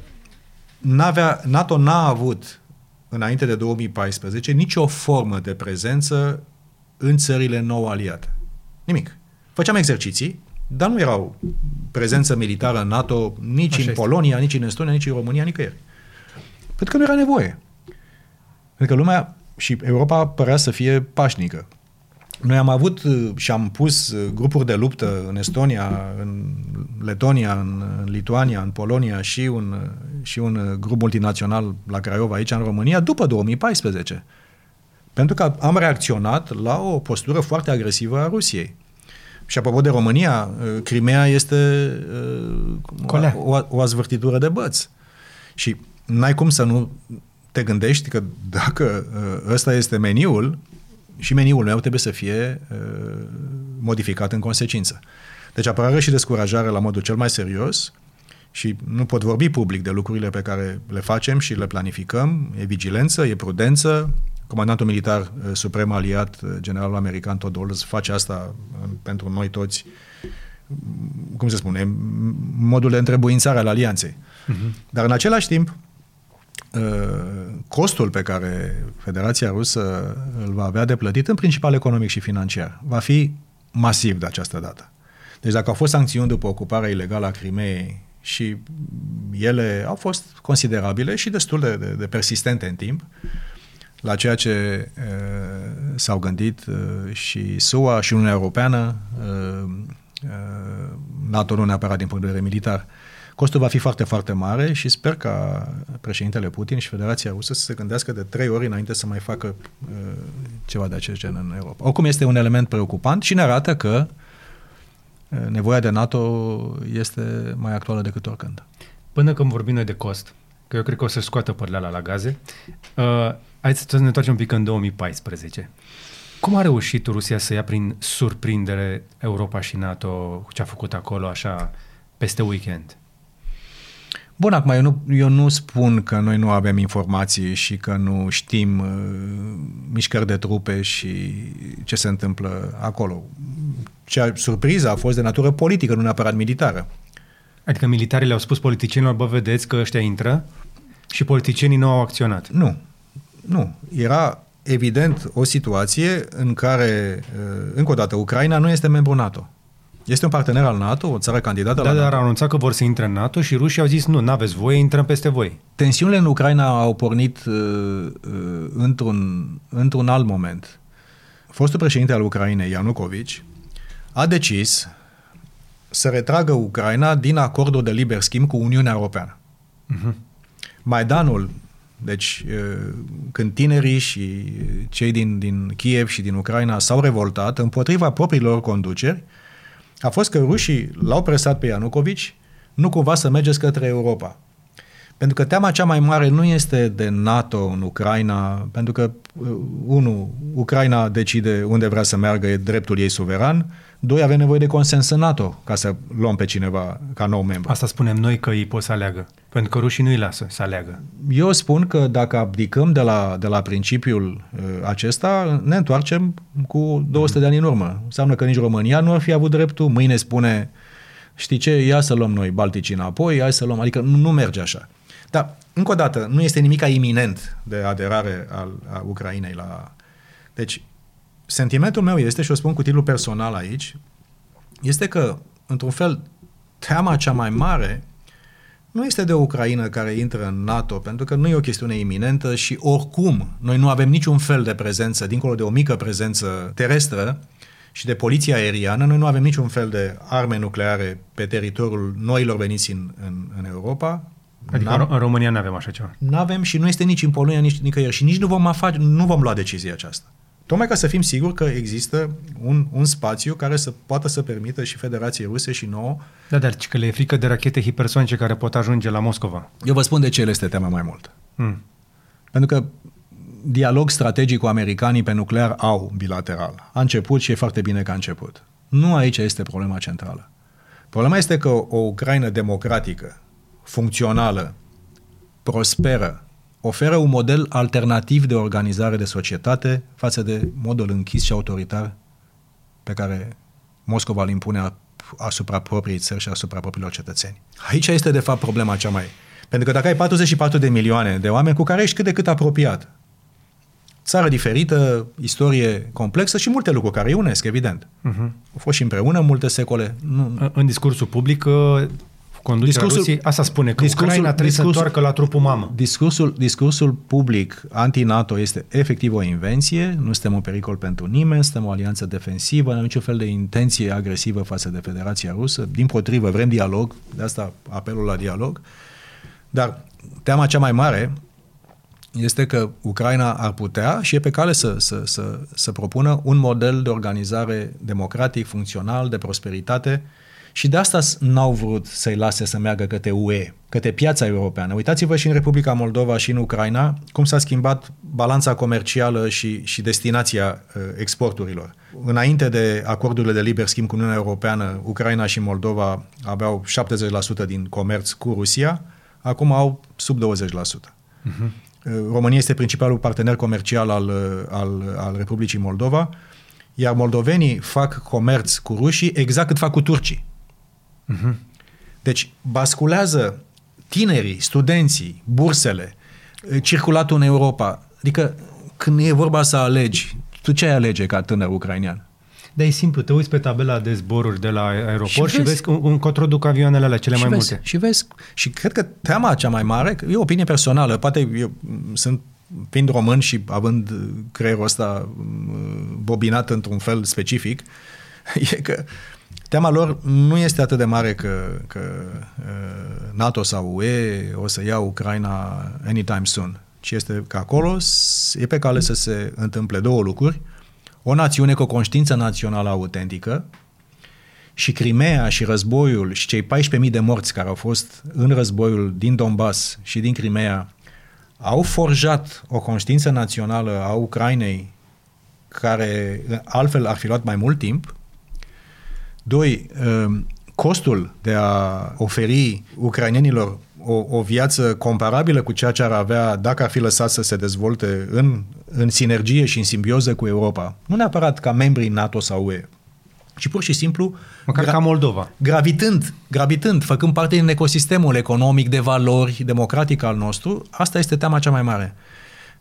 [0.79, 2.61] n-avea, NATO n-a avut,
[3.09, 6.43] înainte de 2014, nicio formă de prezență
[6.97, 8.33] în țările nou aliate.
[8.85, 9.17] Nimic.
[9.53, 11.37] Făceam exerciții, dar nu erau
[11.91, 14.01] prezență militară în NATO nici Așa în este.
[14.01, 15.75] Polonia, nici în Estonia, nici în România, nicăieri.
[16.67, 17.59] Pentru că nu era nevoie.
[18.77, 21.67] Pentru că lumea și Europa părea să fie pașnică.
[22.41, 23.03] Noi am avut
[23.37, 26.55] și am pus grupuri de luptă în Estonia, în
[27.01, 29.91] Letonia, în, în Lituania, în Polonia și un,
[30.23, 34.25] și un grup multinațional la Craiova aici în România după 2014.
[35.13, 38.75] Pentru că am reacționat la o postură foarte agresivă a Rusiei.
[39.51, 41.91] Și apropo de România, uh, Crimea este
[43.07, 44.89] uh, o, o, o azvârtitură de băț.
[45.55, 46.91] Și n-ai cum să nu
[47.53, 50.59] te gândești că dacă uh, ăsta este meniul,
[51.17, 52.61] și meniul meu trebuie să fie
[53.79, 55.01] modificat în consecință.
[55.55, 57.93] Deci apărare și descurajare la modul cel mai serios
[58.51, 62.55] și nu pot vorbi public de lucrurile pe care le facem și le planificăm.
[62.59, 64.15] E vigilență, e prudență,
[64.49, 69.49] Comandantul militar uh, suprem aliat, uh, generalul american Todd Dulles, face asta uh, pentru noi
[69.49, 69.85] toți,
[71.37, 71.89] cum se spune,
[72.57, 74.17] modul de întrebuințare al alianței.
[74.17, 74.91] Uh-huh.
[74.91, 75.77] Dar în același timp,
[77.69, 82.81] costul pe care Federația Rusă îl va avea de plătit, în principal economic și financiar,
[82.87, 83.33] va fi
[83.71, 84.91] masiv de această dată.
[85.41, 88.57] Deci dacă au fost sancțiuni după ocuparea ilegală a Crimeei și
[89.33, 93.05] ele au fost considerabile și destul de, de, de persistente în timp,
[94.01, 96.77] la ceea ce uh, s-au gândit uh,
[97.13, 99.71] și SUA și Uniunea Europeană, uh,
[100.23, 100.99] uh,
[101.31, 102.87] NATO nu neapărat din punct de vedere militar.
[103.35, 105.69] Costul va fi foarte, foarte mare și sper ca
[106.01, 109.55] președintele Putin și Federația Rusă să se gândească de trei ori înainte să mai facă
[109.91, 109.97] uh,
[110.65, 111.85] ceva de acest gen în Europa.
[111.85, 114.07] Oricum este un element preocupant și ne arată că
[115.29, 118.63] uh, nevoia de NATO este mai actuală decât oricând.
[119.13, 120.35] Până când vorbim de cost,
[120.69, 122.39] că eu cred că o să scoată părleala la gaze,
[122.95, 125.71] uh, Hai să ne întoarcem un pic în 2014.
[126.41, 130.09] Cum a reușit Rusia să ia prin surprindere Europa și NATO
[130.45, 131.71] cu ce a făcut acolo așa
[132.17, 132.97] peste weekend?
[134.37, 138.29] Bun, acum eu nu, eu nu spun că noi nu avem informații și că nu
[138.29, 138.87] știm uh,
[139.93, 141.35] mișcări de trupe și
[141.85, 143.23] ce se întâmplă acolo.
[144.05, 146.89] Cea surpriză a fost de natură politică, nu neapărat militară.
[147.65, 150.45] Adică militarii le-au spus politicienilor, bă, vedeți că ăștia intră
[151.11, 152.49] și politicienii nu au acționat.
[152.49, 152.77] Nu.
[153.49, 153.75] Nu.
[153.97, 159.49] Era evident o situație în care, uh, încă o dată, Ucraina nu este membru NATO.
[160.05, 162.17] Este un partener al NATO, o țară candidată da, la dar NATO.
[162.17, 164.55] au anunțat că vor să intre în NATO și rușii au zis nu, nu aveți
[164.55, 165.61] voie, intrăm peste voi.
[165.75, 167.55] Tensiunile în Ucraina au pornit uh,
[168.27, 170.81] uh, într-un, într-un alt moment.
[171.51, 173.45] Fostul președinte al Ucrainei, Ianucovici,
[174.13, 174.89] a decis
[175.91, 179.37] să retragă Ucraina din acordul de liber schimb cu Uniunea Europeană.
[179.95, 180.15] Uh-huh.
[180.83, 181.51] Maidanul
[182.05, 182.45] deci,
[183.33, 184.53] când tinerii și
[184.89, 189.23] cei din, din Kiev și din Ucraina s-au revoltat împotriva propriilor conduceri,
[190.01, 192.35] a fost că rușii l-au presat pe Ianucovici
[192.75, 194.37] nu cumva să mergeți către Europa.
[195.17, 199.11] Pentru că teama cea mai mare nu este de NATO în Ucraina, pentru că,
[199.87, 203.67] unu, Ucraina decide unde vrea să meargă, e dreptul ei suveran,
[204.01, 207.71] Doi, avem nevoie de consens în NATO ca să luăm pe cineva ca nou membru.
[207.71, 210.63] Asta spunem noi că ei pot să aleagă, pentru că rușii nu îi lasă să
[210.63, 211.03] aleagă.
[211.29, 216.35] Eu spun că dacă abdicăm de la, de la principiul uh, acesta, ne întoarcem
[216.67, 217.45] cu 200 mm.
[217.45, 218.01] de ani în urmă.
[218.05, 220.71] Înseamnă că nici România nu ar fi avut dreptul, mâine spune,
[221.35, 224.61] știi ce, ia să luăm noi Baltici înapoi, hai să luăm, adică nu, nu merge
[224.61, 224.89] așa.
[225.31, 229.93] Dar, încă o dată, nu este nimic iminent de aderare al, a Ucrainei la...
[230.55, 230.83] Deci,
[231.51, 233.97] sentimentul meu este, și o spun cu titlul personal aici,
[234.83, 236.23] este că, într-un fel,
[236.79, 238.03] teama cea mai mare
[238.91, 242.55] nu este de Ucraina care intră în NATO, pentru că nu e o chestiune iminentă
[242.55, 247.41] și oricum noi nu avem niciun fel de prezență, dincolo de o mică prezență terestră
[247.93, 252.57] și de poliție aeriană, noi nu avem niciun fel de arme nucleare pe teritoriul noilor
[252.57, 254.31] veniți în, în, în Europa.
[254.73, 256.15] Adică în România nu avem așa ceva.
[256.19, 258.99] Nu avem și nu este nici în Polonia, nici nicăieri și nici nu vom, face,
[258.99, 260.27] nu vom lua decizia aceasta.
[260.69, 262.31] Tocmai ca să fim siguri că există
[262.63, 266.17] un, un spațiu care să poată să permită și Federației Ruse și nouă.
[266.49, 269.71] Da, dar că le e frică de rachete hipersonice care pot ajunge la Moscova.
[269.85, 271.31] Eu vă spun de ce el este tema mai mult.
[271.55, 271.83] Hmm.
[272.51, 272.85] Pentru că
[273.65, 276.91] dialog strategic cu americanii pe nuclear au bilateral.
[276.93, 278.63] A început și e foarte bine că a început.
[278.89, 280.51] Nu aici este problema centrală.
[281.09, 283.41] Problema este că o Ucraina democratică,
[283.83, 284.75] funcțională,
[285.63, 286.48] prosperă,
[286.81, 292.15] oferă un model alternativ de organizare de societate față de modul închis și autoritar
[293.03, 293.57] pe care
[294.05, 294.93] Moscova îl impune
[295.39, 297.61] asupra propriei țări și asupra propriilor cetățeni.
[297.91, 299.25] Aici este, de fapt, problema cea mai...
[299.69, 302.49] Pentru că dacă ai 44 de milioane de oameni cu care ești cât de cât
[302.49, 303.11] apropiat,
[304.25, 308.07] țară diferită, istorie complexă și multe lucruri care îi unesc, evident.
[308.07, 308.51] Uh-huh.
[308.73, 310.15] Au fost și împreună multe secole.
[310.21, 310.71] Nu...
[310.73, 311.65] În discursul public
[312.63, 315.93] Conducerea discursul, Rusiei, asta spune, că discursul, Ucraina trebuie discursul, să întoarcă la trupul mamă.
[315.95, 321.85] Discursul, discursul public anti-NATO este efectiv o invenție, nu suntem un pericol pentru nimeni, suntem
[321.85, 326.07] o alianță defensivă, nu avem niciun fel de intenție agresivă față de Federația Rusă, din
[326.07, 328.81] potrivă vrem dialog, de asta apelul la dialog,
[329.71, 330.05] dar
[330.43, 331.33] teama cea mai mare
[332.33, 336.57] este că Ucraina ar putea și e pe cale să, să, să, să propună un
[336.57, 340.23] model de organizare democratic, funcțional, de prosperitate
[340.73, 344.95] și de asta n-au vrut să-i lase să meargă către UE, către piața europeană.
[344.95, 350.03] Uitați-vă și în Republica Moldova și în Ucraina cum s-a schimbat balanța comercială și, și
[350.03, 351.95] destinația uh, exporturilor.
[352.25, 356.85] Înainte de acordurile de liber schimb cu Uniunea Europeană, Ucraina și Moldova aveau
[357.63, 359.03] 70% din comerț cu Rusia,
[359.41, 360.43] acum au sub 20%.
[360.43, 361.87] Uh-huh.
[362.33, 364.31] România este principalul partener comercial al,
[364.71, 366.31] al, al Republicii Moldova,
[366.95, 370.45] iar moldovenii fac comerț cu rușii exact cât fac cu turcii.
[371.33, 371.55] Uh-huh.
[372.23, 373.61] Deci basculează
[374.09, 376.17] tinerii, studenții, bursele,
[376.83, 378.03] circulatul în Europa.
[378.19, 378.55] Adică
[378.97, 382.29] când e vorba să alegi, tu ce ai alege ca tânăr ucrainean?
[382.75, 385.63] Da, e simplu, te uiți pe tabela de zboruri de la aeroport și vezi, și
[385.63, 387.89] vezi încotro duc avioanele alea cele și mai vezi, multe.
[387.89, 391.73] Și vezi, și cred că teama cea mai mare, e o opinie personală, poate eu
[392.13, 392.41] sunt
[392.91, 394.11] fiind român și având
[394.53, 397.83] creierul ăsta mm, bobinat într-un fel specific,
[398.73, 399.05] e că
[399.69, 402.01] teama lor nu este atât de mare că, că
[402.59, 407.97] uh, NATO sau UE o să ia Ucraina anytime soon, ci este că acolo
[408.55, 410.61] e pe cale să se întâmple două lucruri.
[411.23, 413.65] O națiune cu o conștiință națională autentică
[414.75, 419.37] și Crimea și războiul și cei 14.000 de morți care au fost în războiul din
[419.37, 420.93] Donbass și din Crimea
[421.59, 424.93] au forjat o conștiință națională a Ucrainei
[425.69, 428.15] care altfel ar fi luat mai mult timp.
[429.49, 436.13] Doi, um, costul de a oferi ucrainenilor o, o viață comparabilă cu ceea ce ar
[436.13, 440.47] avea dacă ar fi lăsat să se dezvolte în, în sinergie și în simbioză cu
[440.47, 440.97] Europa.
[441.07, 442.89] Nu neapărat ca membrii NATO sau UE,
[443.57, 444.35] ci pur și simplu...
[444.67, 445.51] Măcar gra- ca Moldova.
[445.57, 451.59] Gravitând, gravitând, făcând parte din ecosistemul economic de valori democratic al nostru, asta este teama
[451.59, 452.15] cea mai mare.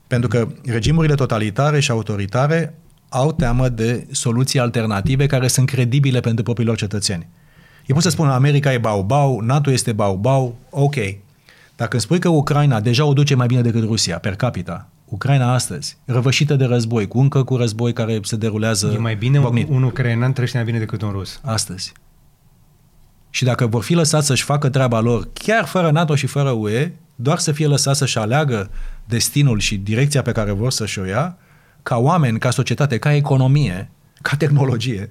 [0.08, 2.76] Pentru că regimurile totalitare și autoritare
[3.10, 7.28] au teamă de soluții alternative care sunt credibile pentru propriilor cetățeni.
[7.86, 10.96] E pot să spun America e bau-bau, NATO este bau-bau, ok.
[11.76, 15.54] Dacă îmi spui că Ucraina deja o duce mai bine decât Rusia, per capita, Ucraina
[15.54, 19.66] astăzi, răvășită de război, cu încă cu război care se derulează E mai bine un,
[19.70, 21.40] un ucrainean trăiește mai bine decât un rus.
[21.44, 21.92] Astăzi.
[23.30, 26.92] Și dacă vor fi lăsați să-și facă treaba lor, chiar fără NATO și fără UE,
[27.16, 28.70] doar să fie lăsați să-și aleagă
[29.06, 31.38] destinul și direcția pe care vor să-și o ia,
[31.88, 33.90] ca oameni, ca societate, ca economie,
[34.22, 35.10] ca tehnologie,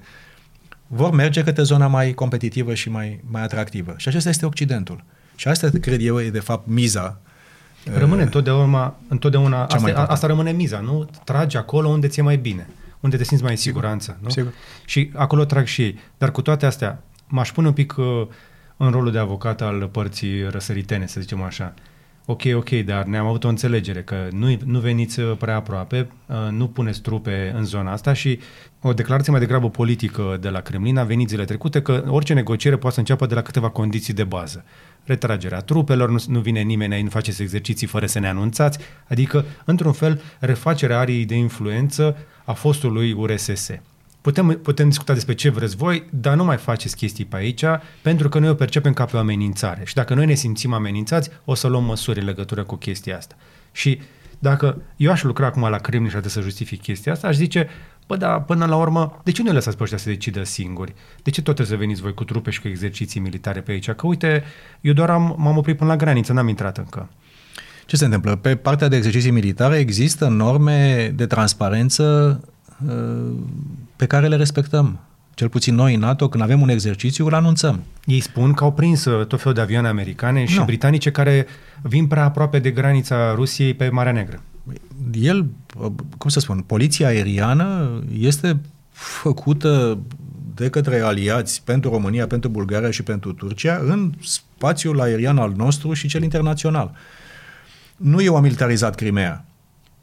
[0.87, 3.95] vor merge către zona mai competitivă și mai, mai atractivă.
[3.97, 5.05] Și acesta este Occidentul.
[5.37, 7.21] Și asta, cred eu, e de fapt miza
[7.95, 11.09] Rămâne întotdeauna, întotdeauna asta, asta rămâne miza, nu?
[11.25, 12.67] Tragi acolo unde ți-e mai bine,
[13.01, 14.25] unde te simți mai în siguranță, Sigur.
[14.25, 14.31] nu?
[14.31, 14.53] Sigur.
[14.85, 15.99] Și acolo trag și ei.
[16.19, 18.27] Dar cu toate astea, m-aș pune un pic uh,
[18.77, 21.75] în rolul de avocat al părții răsăritene, să zicem așa.
[22.29, 26.37] Ok, ok, dar ne-am avut o înțelegere că nu, nu veniți uh, prea aproape, uh,
[26.51, 28.39] nu puneți trupe în zona asta și
[28.81, 32.77] o declarație mai degrabă politică de la Kremlin a venit zile trecute că orice negociere
[32.77, 34.65] poate să înceapă de la câteva condiții de bază
[35.07, 38.79] retragerea trupelor, nu, nu vine nimeni aici, nu faceți exerciții fără să ne anunțați,
[39.09, 43.71] adică, într-un fel, refacerea ariei de influență a fostului URSS.
[44.27, 47.65] Putem, putem discuta despre ce vreți voi, dar nu mai faceți chestii pe aici,
[48.03, 49.83] pentru că noi o percepem ca pe o amenințare.
[49.85, 53.35] Și dacă noi ne simțim amenințați, o să luăm măsuri în legătură cu chestia asta.
[53.73, 54.01] Și
[54.39, 57.69] dacă eu aș lucra acum la Kremlin și să justific chestia asta, aș zice,
[58.07, 60.95] Bă, dar până la urmă, de ce nu lăsați pe ăștia să decidă singuri?
[61.23, 63.91] De ce tot trebuie să veniți voi cu trupe și cu exerciții militare pe aici?
[63.91, 64.45] Că uite,
[64.81, 67.09] eu doar am, m-am oprit până la graniță, n-am intrat încă.
[67.87, 68.37] Ce se întâmplă?
[68.37, 72.41] Pe partea de exerciții militare există norme de transparență
[72.89, 73.33] uh,
[73.97, 75.01] pe care le respectăm.
[75.35, 77.83] Cel puțin noi în NATO, când avem un exercițiu, îl anunțăm.
[78.05, 80.65] Ei spun că au prins uh, tot felul de avioane americane și no.
[80.65, 81.47] britanice care
[81.83, 84.43] vin prea aproape de granița Rusiei pe Marea Neagră
[85.13, 85.47] el,
[86.19, 88.61] cum să spun, poliția aeriană este
[88.93, 89.99] făcută
[90.55, 95.93] de către aliați pentru România, pentru Bulgaria și pentru Turcia în spațiul aerian al nostru
[95.93, 96.95] și cel internațional.
[97.97, 99.45] Nu eu am militarizat Crimea.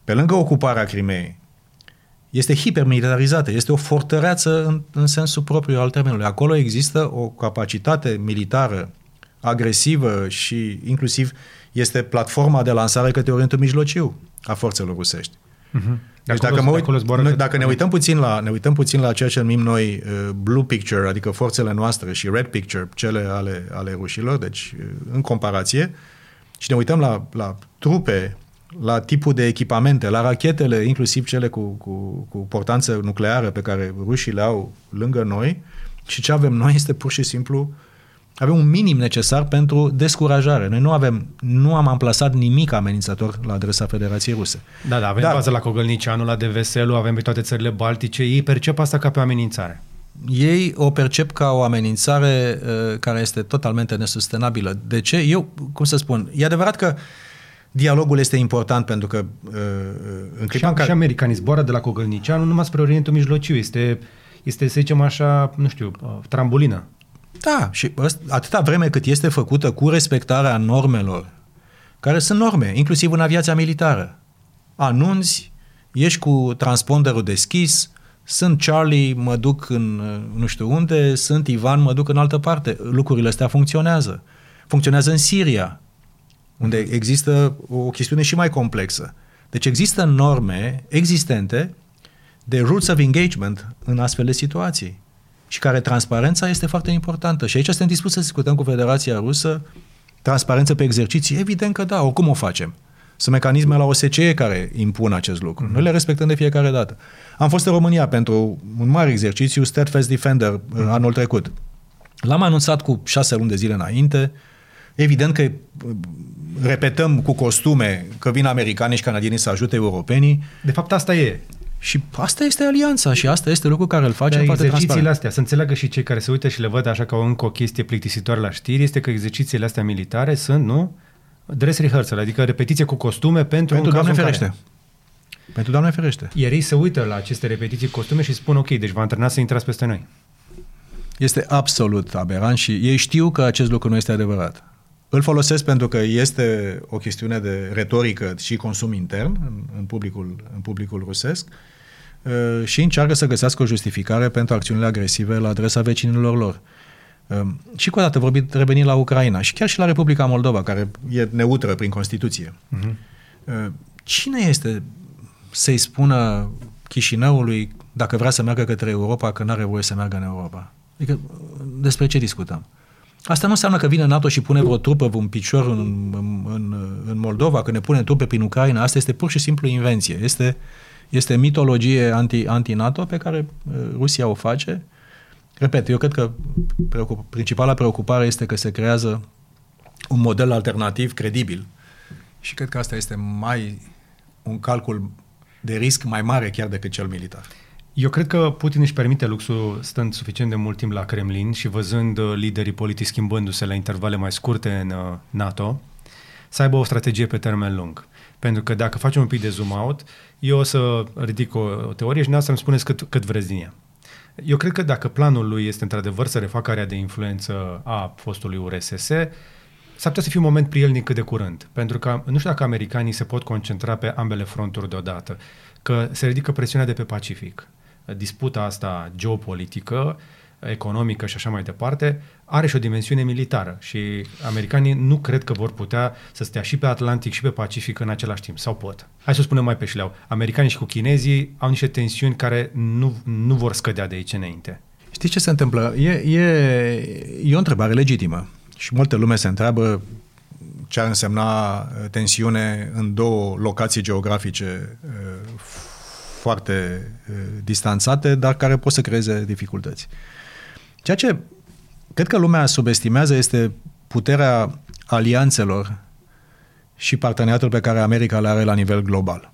[0.04, 1.38] Pe lângă ocuparea Crimeei,
[2.34, 6.26] este hipermilitarizată, este o fortăreață în, în sensul propriu al termenului.
[6.26, 8.92] Acolo există o capacitate militară
[9.40, 11.32] agresivă și inclusiv
[11.72, 15.36] este platforma de lansare către Orientul Mijlociu a forțelor rusești.
[15.78, 15.98] Uh-huh.
[16.24, 19.30] Deci dacă, mă uit, noi, dacă ne uităm puțin la ne uităm puțin la ceea
[19.30, 23.92] ce numim noi uh, blue picture, adică forțele noastre și red picture, cele ale ale
[23.92, 25.94] rușilor, deci uh, în comparație,
[26.58, 28.38] și ne uităm la, la trupe,
[28.82, 33.94] la tipul de echipamente, la rachetele, inclusiv cele cu, cu, cu portanță nucleară pe care
[34.06, 35.62] rușii le au lângă noi,
[36.06, 37.74] și ce avem noi este pur și simplu
[38.36, 40.68] Avem un minim necesar pentru descurajare.
[40.68, 44.62] Noi nu avem, nu am amplasat nimic amenințător la adresa Federației Ruse.
[44.88, 48.42] Da, da, avem Dar, bază la Cogălnicianu, la DVSL, avem pe toate țările baltice, ei
[48.42, 49.84] percep asta ca pe o amenințare.
[50.28, 54.80] Ei o percep ca o amenințare uh, care este totalmente nesustenabilă.
[54.88, 55.18] De ce?
[55.18, 56.96] Eu, cum să spun, e adevărat că
[57.76, 59.54] dialogul este important pentru că uh,
[60.40, 60.84] în clipa și, în care...
[60.84, 63.56] și americanii zboară de la Cogălnicianu numai spre Orientul Mijlociu.
[63.56, 64.00] Este,
[64.44, 66.84] este, să zicem așa, nu știu, uh, trambulină.
[67.40, 67.94] Da, și
[68.30, 71.30] atâta vreme cât este făcută cu respectarea normelor,
[72.00, 74.20] care sunt norme, inclusiv în aviația militară.
[74.76, 75.54] Anunți,
[75.94, 77.92] ești cu transponderul deschis,
[78.24, 80.02] sunt Charlie, mă duc în
[80.36, 82.78] nu știu unde, sunt Ivan, mă duc în altă parte.
[82.80, 84.24] Lucrurile astea funcționează.
[84.68, 85.82] Funcționează în Siria,
[86.58, 89.14] unde există o chestiune și mai complexă.
[89.50, 91.74] Deci există norme existente
[92.44, 95.02] de rules of engagement în astfel de situații
[95.48, 97.48] și care transparența este foarte importantă.
[97.48, 99.62] Și aici suntem dispus să discutăm cu Federația Rusă
[100.22, 101.38] transparență pe exerciții.
[101.38, 102.74] Evident că da, oricum o facem.
[103.16, 105.68] Sunt mecanisme la OSCE care impun acest lucru.
[105.68, 105.72] Mm-hmm.
[105.72, 106.98] Noi le respectăm de fiecare dată.
[107.38, 110.88] Am fost în România pentru un mare exercițiu, Steadfast Defender, mm-hmm.
[110.88, 111.52] anul trecut.
[112.20, 114.32] L-am anunțat cu șase luni de zile înainte.
[114.96, 115.52] Evident că
[116.62, 120.44] repetăm cu costume că vin americanii și canadienii să ajute europenii.
[120.62, 121.40] De fapt, asta e.
[121.80, 125.30] Și asta este alianța și asta este lucru care îl face în foarte exercițiile astea,
[125.30, 127.50] să înțeleagă și cei care se uită și le văd așa ca o încă o
[127.50, 130.98] chestie plictisitoare la știri, este că exercițiile astea militare sunt, nu?
[131.46, 134.46] Dress rehearsal, adică repetiție cu costume pentru, pentru Doamne ferește.
[134.46, 134.56] Care...
[135.54, 136.30] Pentru Doamne ferește.
[136.34, 139.34] Iar ei se uită la aceste repetiții cu costume și spun, ok, deci vă antrenați
[139.34, 140.06] să intrați peste noi.
[141.18, 144.64] Este absolut aberant și ei știu că acest lucru nu este adevărat.
[145.16, 150.36] Îl folosesc pentru că este o chestiune de retorică și consum intern în, în, publicul,
[150.54, 151.48] în publicul rusesc
[152.22, 156.60] uh, și încearcă să găsească o justificare pentru acțiunile agresive la adresa vecinilor lor.
[157.28, 157.42] Uh,
[157.76, 160.90] și cu o dată vorbit, revenind la Ucraina și chiar și la Republica Moldova, care
[161.10, 162.54] e neutră prin Constituție.
[162.54, 163.72] Uh-huh.
[164.04, 164.84] Cine este
[165.52, 166.50] să-i spună
[166.88, 170.74] Chișinăului dacă vrea să meargă către Europa, că nu are voie să meargă în Europa?
[170.96, 171.20] Adică
[171.82, 172.66] despre ce discutăm?
[173.24, 176.76] Asta nu înseamnă că vine NATO și pune vreo trupă, un picior în, în, în,
[177.06, 178.82] în Moldova, că ne pune trupe prin Ucraina.
[178.82, 180.20] Asta este pur și simplu invenție.
[180.22, 180.58] Este,
[181.10, 184.86] este mitologie anti, anti-NATO pe care uh, Rusia o face.
[185.58, 186.32] Repet, eu cred că
[186.90, 189.22] preocup, principala preocupare este că se creează
[190.10, 191.66] un model alternativ credibil.
[192.40, 193.82] Și cred că asta este mai
[194.42, 195.12] un calcul
[195.62, 197.46] de risc mai mare chiar decât cel militar.
[197.94, 201.68] Eu cred că Putin își permite luxul stând suficient de mult timp la Kremlin și
[201.68, 205.82] văzând uh, liderii politici schimbându-se la intervale mai scurte în uh, NATO,
[206.50, 208.08] să aibă o strategie pe termen lung.
[208.40, 210.04] Pentru că dacă facem un pic de zoom out,
[210.40, 213.58] eu o să ridic o, o teorie și dumneavoastră îmi spuneți cât, cât vreți din
[213.58, 213.74] ea.
[214.44, 218.58] Eu cred că dacă planul lui este într-adevăr să refacă area de influență a fostului
[218.58, 221.68] URSS, s-ar putea să fie un moment prielnic cât de curând.
[221.72, 225.38] Pentru că nu știu dacă americanii se pot concentra pe ambele fronturi deodată.
[225.82, 227.68] Că se ridică presiunea de pe Pacific
[228.06, 230.20] disputa asta geopolitică,
[230.60, 235.54] economică și așa mai departe, are și o dimensiune militară și americanii nu cred că
[235.54, 239.08] vor putea să stea și pe Atlantic și pe Pacific în același timp, sau pot.
[239.24, 240.16] Hai să o spunem mai pe șleau.
[240.28, 244.82] Americanii și cu chinezii au niște tensiuni care nu, nu vor scădea de aici înainte.
[245.12, 245.94] Știți ce se întâmplă?
[245.98, 246.44] E, e,
[247.44, 248.48] e o întrebare legitimă
[248.78, 250.02] și multă lume se întreabă
[250.88, 251.80] ce ar însemna
[252.12, 254.98] tensiune în două locații geografice
[256.44, 260.08] foarte uh, distanțate, dar care pot să creeze dificultăți.
[260.96, 261.38] Ceea ce
[262.14, 263.72] cred că lumea subestimează este
[264.08, 265.98] puterea alianțelor
[266.96, 269.52] și parteneriatul pe care America le are la nivel global.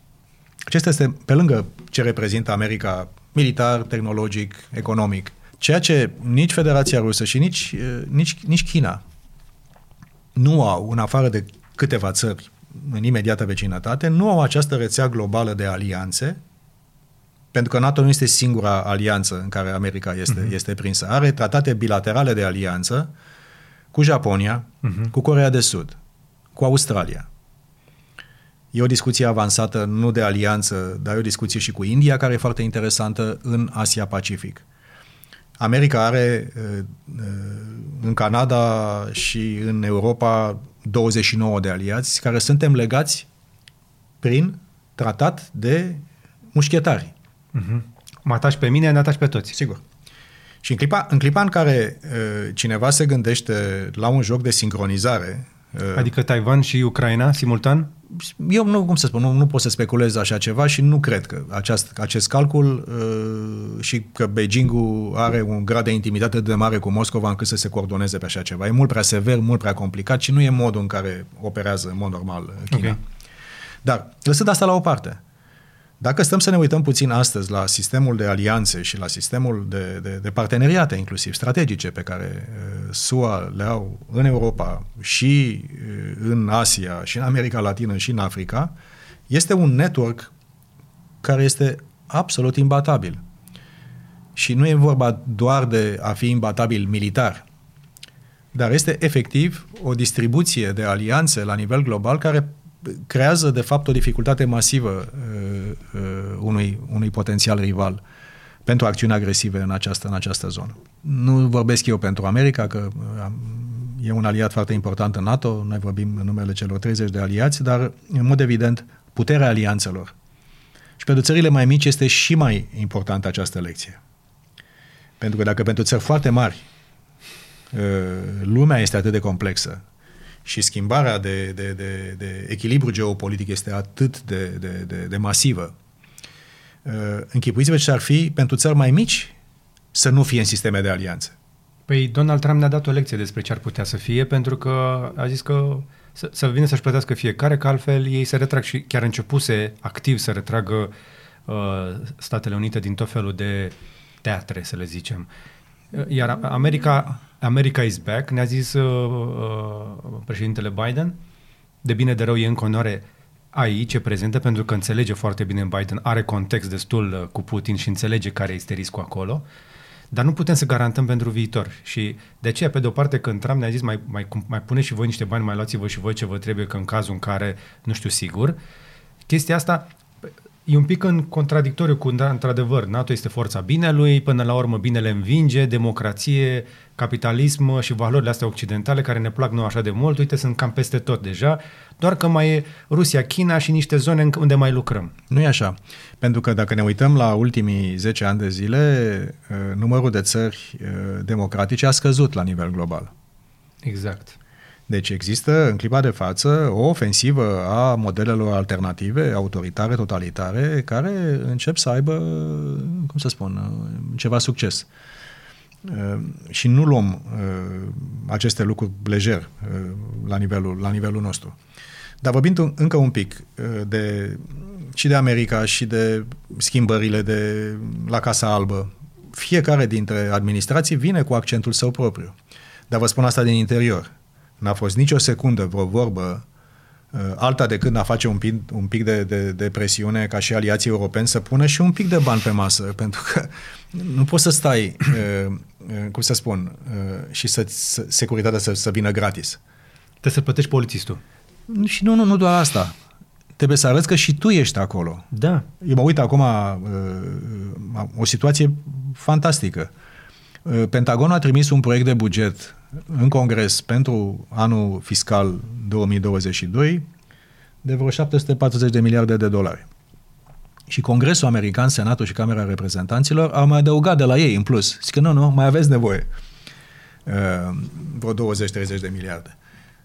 [0.64, 7.24] Acesta este, pe lângă ce reprezintă America militar, tehnologic, economic, ceea ce nici Federația Rusă
[7.24, 7.76] și nici,
[8.08, 9.02] nici, nici China
[10.34, 11.46] nu au, în afară de
[11.76, 12.52] câteva țări
[12.92, 16.38] în imediată vecinătate, nu au această rețea globală de alianțe
[17.52, 20.54] pentru că NATO nu este singura alianță în care America este, uh-huh.
[20.54, 21.08] este prinsă.
[21.10, 23.10] Are tratate bilaterale de alianță
[23.92, 25.10] cu Japonia, uh-huh.
[25.12, 25.98] cu Corea de Sud,
[26.54, 27.30] cu Australia.
[28.72, 32.34] E o discuție avansată, nu de alianță, dar e o discuție și cu India, care
[32.34, 34.64] e foarte interesantă în Asia-Pacific.
[35.58, 36.84] America are uh,
[37.18, 37.26] uh,
[38.02, 43.28] în Canada și în Europa 29 de aliați care suntem legați
[44.20, 44.60] prin
[44.96, 45.96] tratat de
[46.52, 47.14] mușchetari.
[47.58, 47.82] Uh-huh.
[48.24, 49.52] Mă atași pe mine, ne atași pe toți.
[49.52, 49.82] Sigur.
[50.62, 53.54] Și în clipa în, clipa în care uh, cineva se gândește
[53.94, 55.48] la un joc de sincronizare
[55.96, 57.88] Adică Taiwan și Ucraina simultan?
[58.50, 61.26] Eu nu, cum să spun, nu, nu pot să speculez așa ceva și nu cred
[61.26, 66.78] că aceast, acest calcul uh, și că Beijingul are un grad de intimitate de mare
[66.78, 68.66] cu Moscova încât să se coordoneze pe așa ceva.
[68.66, 71.98] E mult prea sever, mult prea complicat și nu e modul în care operează în
[71.98, 72.80] mod normal China.
[72.80, 72.98] Okay.
[73.82, 75.22] Dar, lăsând asta la o parte,
[76.02, 80.00] dacă stăm să ne uităm puțin astăzi la sistemul de alianțe și la sistemul de,
[80.04, 86.16] de, de parteneriate, inclusiv strategice, pe care uh, SUA le au în Europa și uh,
[86.20, 88.74] în Asia, și în America Latină, și în Africa,
[89.28, 90.32] este un network
[91.22, 91.76] care este
[92.08, 93.20] absolut imbatabil.
[94.34, 97.46] Și nu e vorba doar de a fi imbatabil militar,
[98.52, 102.54] dar este efectiv o distribuție de alianțe la nivel global care
[103.08, 106.02] creează, de fapt, o dificultate masivă uh, uh,
[106.40, 108.04] unui, unui potențial rival
[108.64, 110.78] pentru acțiuni agresive în această, în această zonă.
[111.02, 113.26] Nu vorbesc eu pentru America, că uh,
[114.02, 117.64] e un aliat foarte important în NATO, noi vorbim în numele celor 30 de aliați,
[117.64, 120.16] dar, în mod evident, puterea alianțelor.
[120.98, 124.02] Și pentru țările mai mici este și mai importantă această lecție.
[125.18, 126.64] Pentru că dacă pentru țări foarte mari
[127.74, 127.80] uh,
[128.42, 129.82] lumea este atât de complexă,
[130.42, 135.74] și schimbarea de, de, de, de echilibru geopolitic este atât de, de, de, de masivă,
[136.82, 136.94] uh,
[137.28, 139.34] închipuiți-vă ce ar fi pentru țări mai mici
[139.92, 141.38] să nu fie în sisteme de alianțe.
[141.86, 144.70] Păi Donald Trump ne-a dat o lecție despre ce ar putea să fie, pentru că
[145.16, 145.80] a zis că
[146.12, 150.18] să, să vină să-și plătească fiecare, că altfel ei se retrag și chiar începuse activ
[150.18, 150.94] să retragă
[151.46, 151.56] uh,
[152.18, 153.72] Statele Unite din tot felul de
[154.22, 155.28] teatre, să le zicem.
[156.08, 161.14] Iar America America is back, ne-a zis uh, uh, președintele Biden.
[161.82, 163.04] De bine de rău e în continuare
[163.50, 167.76] aici, e prezentă, pentru că înțelege foarte bine Biden, are context destul uh, cu Putin
[167.76, 169.44] și înțelege care este riscul acolo.
[170.10, 171.68] Dar nu putem să garantăm pentru viitor.
[171.84, 174.82] Și de aceea, pe de o parte, când Trump ne-a zis mai, mai, mai pune
[174.82, 177.20] și voi niște bani, mai luați-vă și voi ce vă trebuie, că în cazul în
[177.20, 178.56] care, nu știu sigur,
[179.26, 179.88] chestia asta
[180.70, 184.78] e un pic în contradictoriu cu, da, într-adevăr, NATO este forța binelui, până la urmă
[184.78, 186.66] binele învinge, democrație,
[186.96, 190.72] capitalism și valorile astea occidentale care ne plac nouă așa de mult, uite, sunt cam
[190.72, 191.60] peste tot deja,
[192.00, 195.12] doar că mai e Rusia, China și niște zone unde mai lucrăm.
[195.28, 195.74] Nu e așa.
[196.20, 200.78] Pentru că dacă ne uităm la ultimii 10 ani de zile, uh, numărul de țări
[200.82, 200.88] uh,
[201.26, 203.14] democratice a scăzut la nivel global.
[203.80, 204.39] Exact.
[204.90, 211.78] Deci există în clipa de față o ofensivă a modelelor alternative, autoritare, totalitare, care încep
[211.78, 212.18] să aibă,
[213.08, 213.72] cum să spun,
[214.16, 214.88] ceva succes.
[215.82, 217.88] Uh, și nu luăm uh,
[218.28, 219.92] aceste lucruri lejer uh,
[220.28, 221.58] la nivelul, la nivelul nostru.
[222.20, 223.44] Dar vorbind încă un pic
[223.88, 224.38] de,
[224.94, 226.26] și de America și de
[226.58, 227.74] schimbările de
[228.08, 228.94] la Casa Albă,
[229.32, 232.36] fiecare dintre administrații vine cu accentul său propriu.
[232.88, 234.18] Dar vă spun asta din interior.
[234.60, 236.46] N-a fost nicio secundă vreo vorbă
[237.12, 240.54] uh, alta decât a face un pic, un pic de, de, de presiune ca și
[240.54, 243.48] aliații europeni să pună și un pic de bani pe masă, pentru că
[244.16, 245.52] nu poți să stai, uh,
[245.88, 246.76] uh, cum să spun,
[247.32, 249.60] și să, să securitatea să, să vină gratis.
[250.10, 251.18] Trebuie să plătești polițistul.
[251.86, 252.96] Și nu, nu, nu doar asta.
[253.56, 255.26] Trebuie să arăți că și tu ești acolo.
[255.30, 255.64] Da.
[255.88, 256.44] Eu mă uit acum
[258.16, 258.74] o situație
[259.14, 259.92] fantastică.
[260.90, 262.76] Pentagonul a trimis un proiect de buget
[263.20, 267.04] în Congres pentru anul fiscal 2022
[267.82, 269.88] de vreo 740 de miliarde de dolari.
[270.88, 275.00] Și Congresul American, Senatul și Camera Reprezentanților au mai adăugat de la ei în plus.
[275.02, 276.28] Zic că nu, nu, mai aveți nevoie.
[277.24, 277.78] Uh,
[278.20, 279.58] vreo 20-30 de miliarde.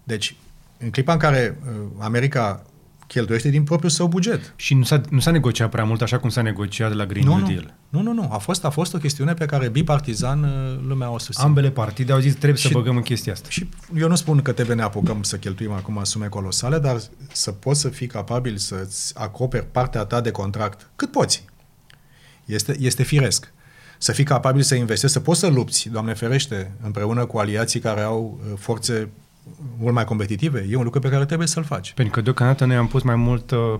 [0.03, 0.35] Deci,
[0.77, 2.63] în clipa în care uh, America
[3.07, 4.53] cheltuiește din propriul său buget.
[4.55, 7.31] Și nu s-a, nu s-a negociat prea mult așa cum s-a negociat la Green nu,
[7.31, 7.47] New nu.
[7.47, 7.73] Deal.
[7.89, 8.29] Nu, nu, nu.
[8.31, 11.47] A fost, a fost o chestiune pe care bipartizan uh, lumea o susține.
[11.47, 13.49] Ambele partide au zis trebuie și, să băgăm în chestia asta.
[13.49, 17.01] Și eu nu spun că trebuie ne apucăm să cheltuim acum sume colosale, dar
[17.31, 21.45] să poți să fii capabil să-ți acoperi partea ta de contract cât poți.
[22.45, 23.53] Este, este firesc.
[23.97, 28.01] Să fii capabil să investești, să poți să lupți, Doamne ferește, împreună cu aliații care
[28.01, 29.09] au uh, forțe
[29.77, 31.93] mult mai competitive, e un lucru pe care trebuie să-l faci.
[31.93, 33.79] Pentru că deocamdată noi am pus mai mult, uh,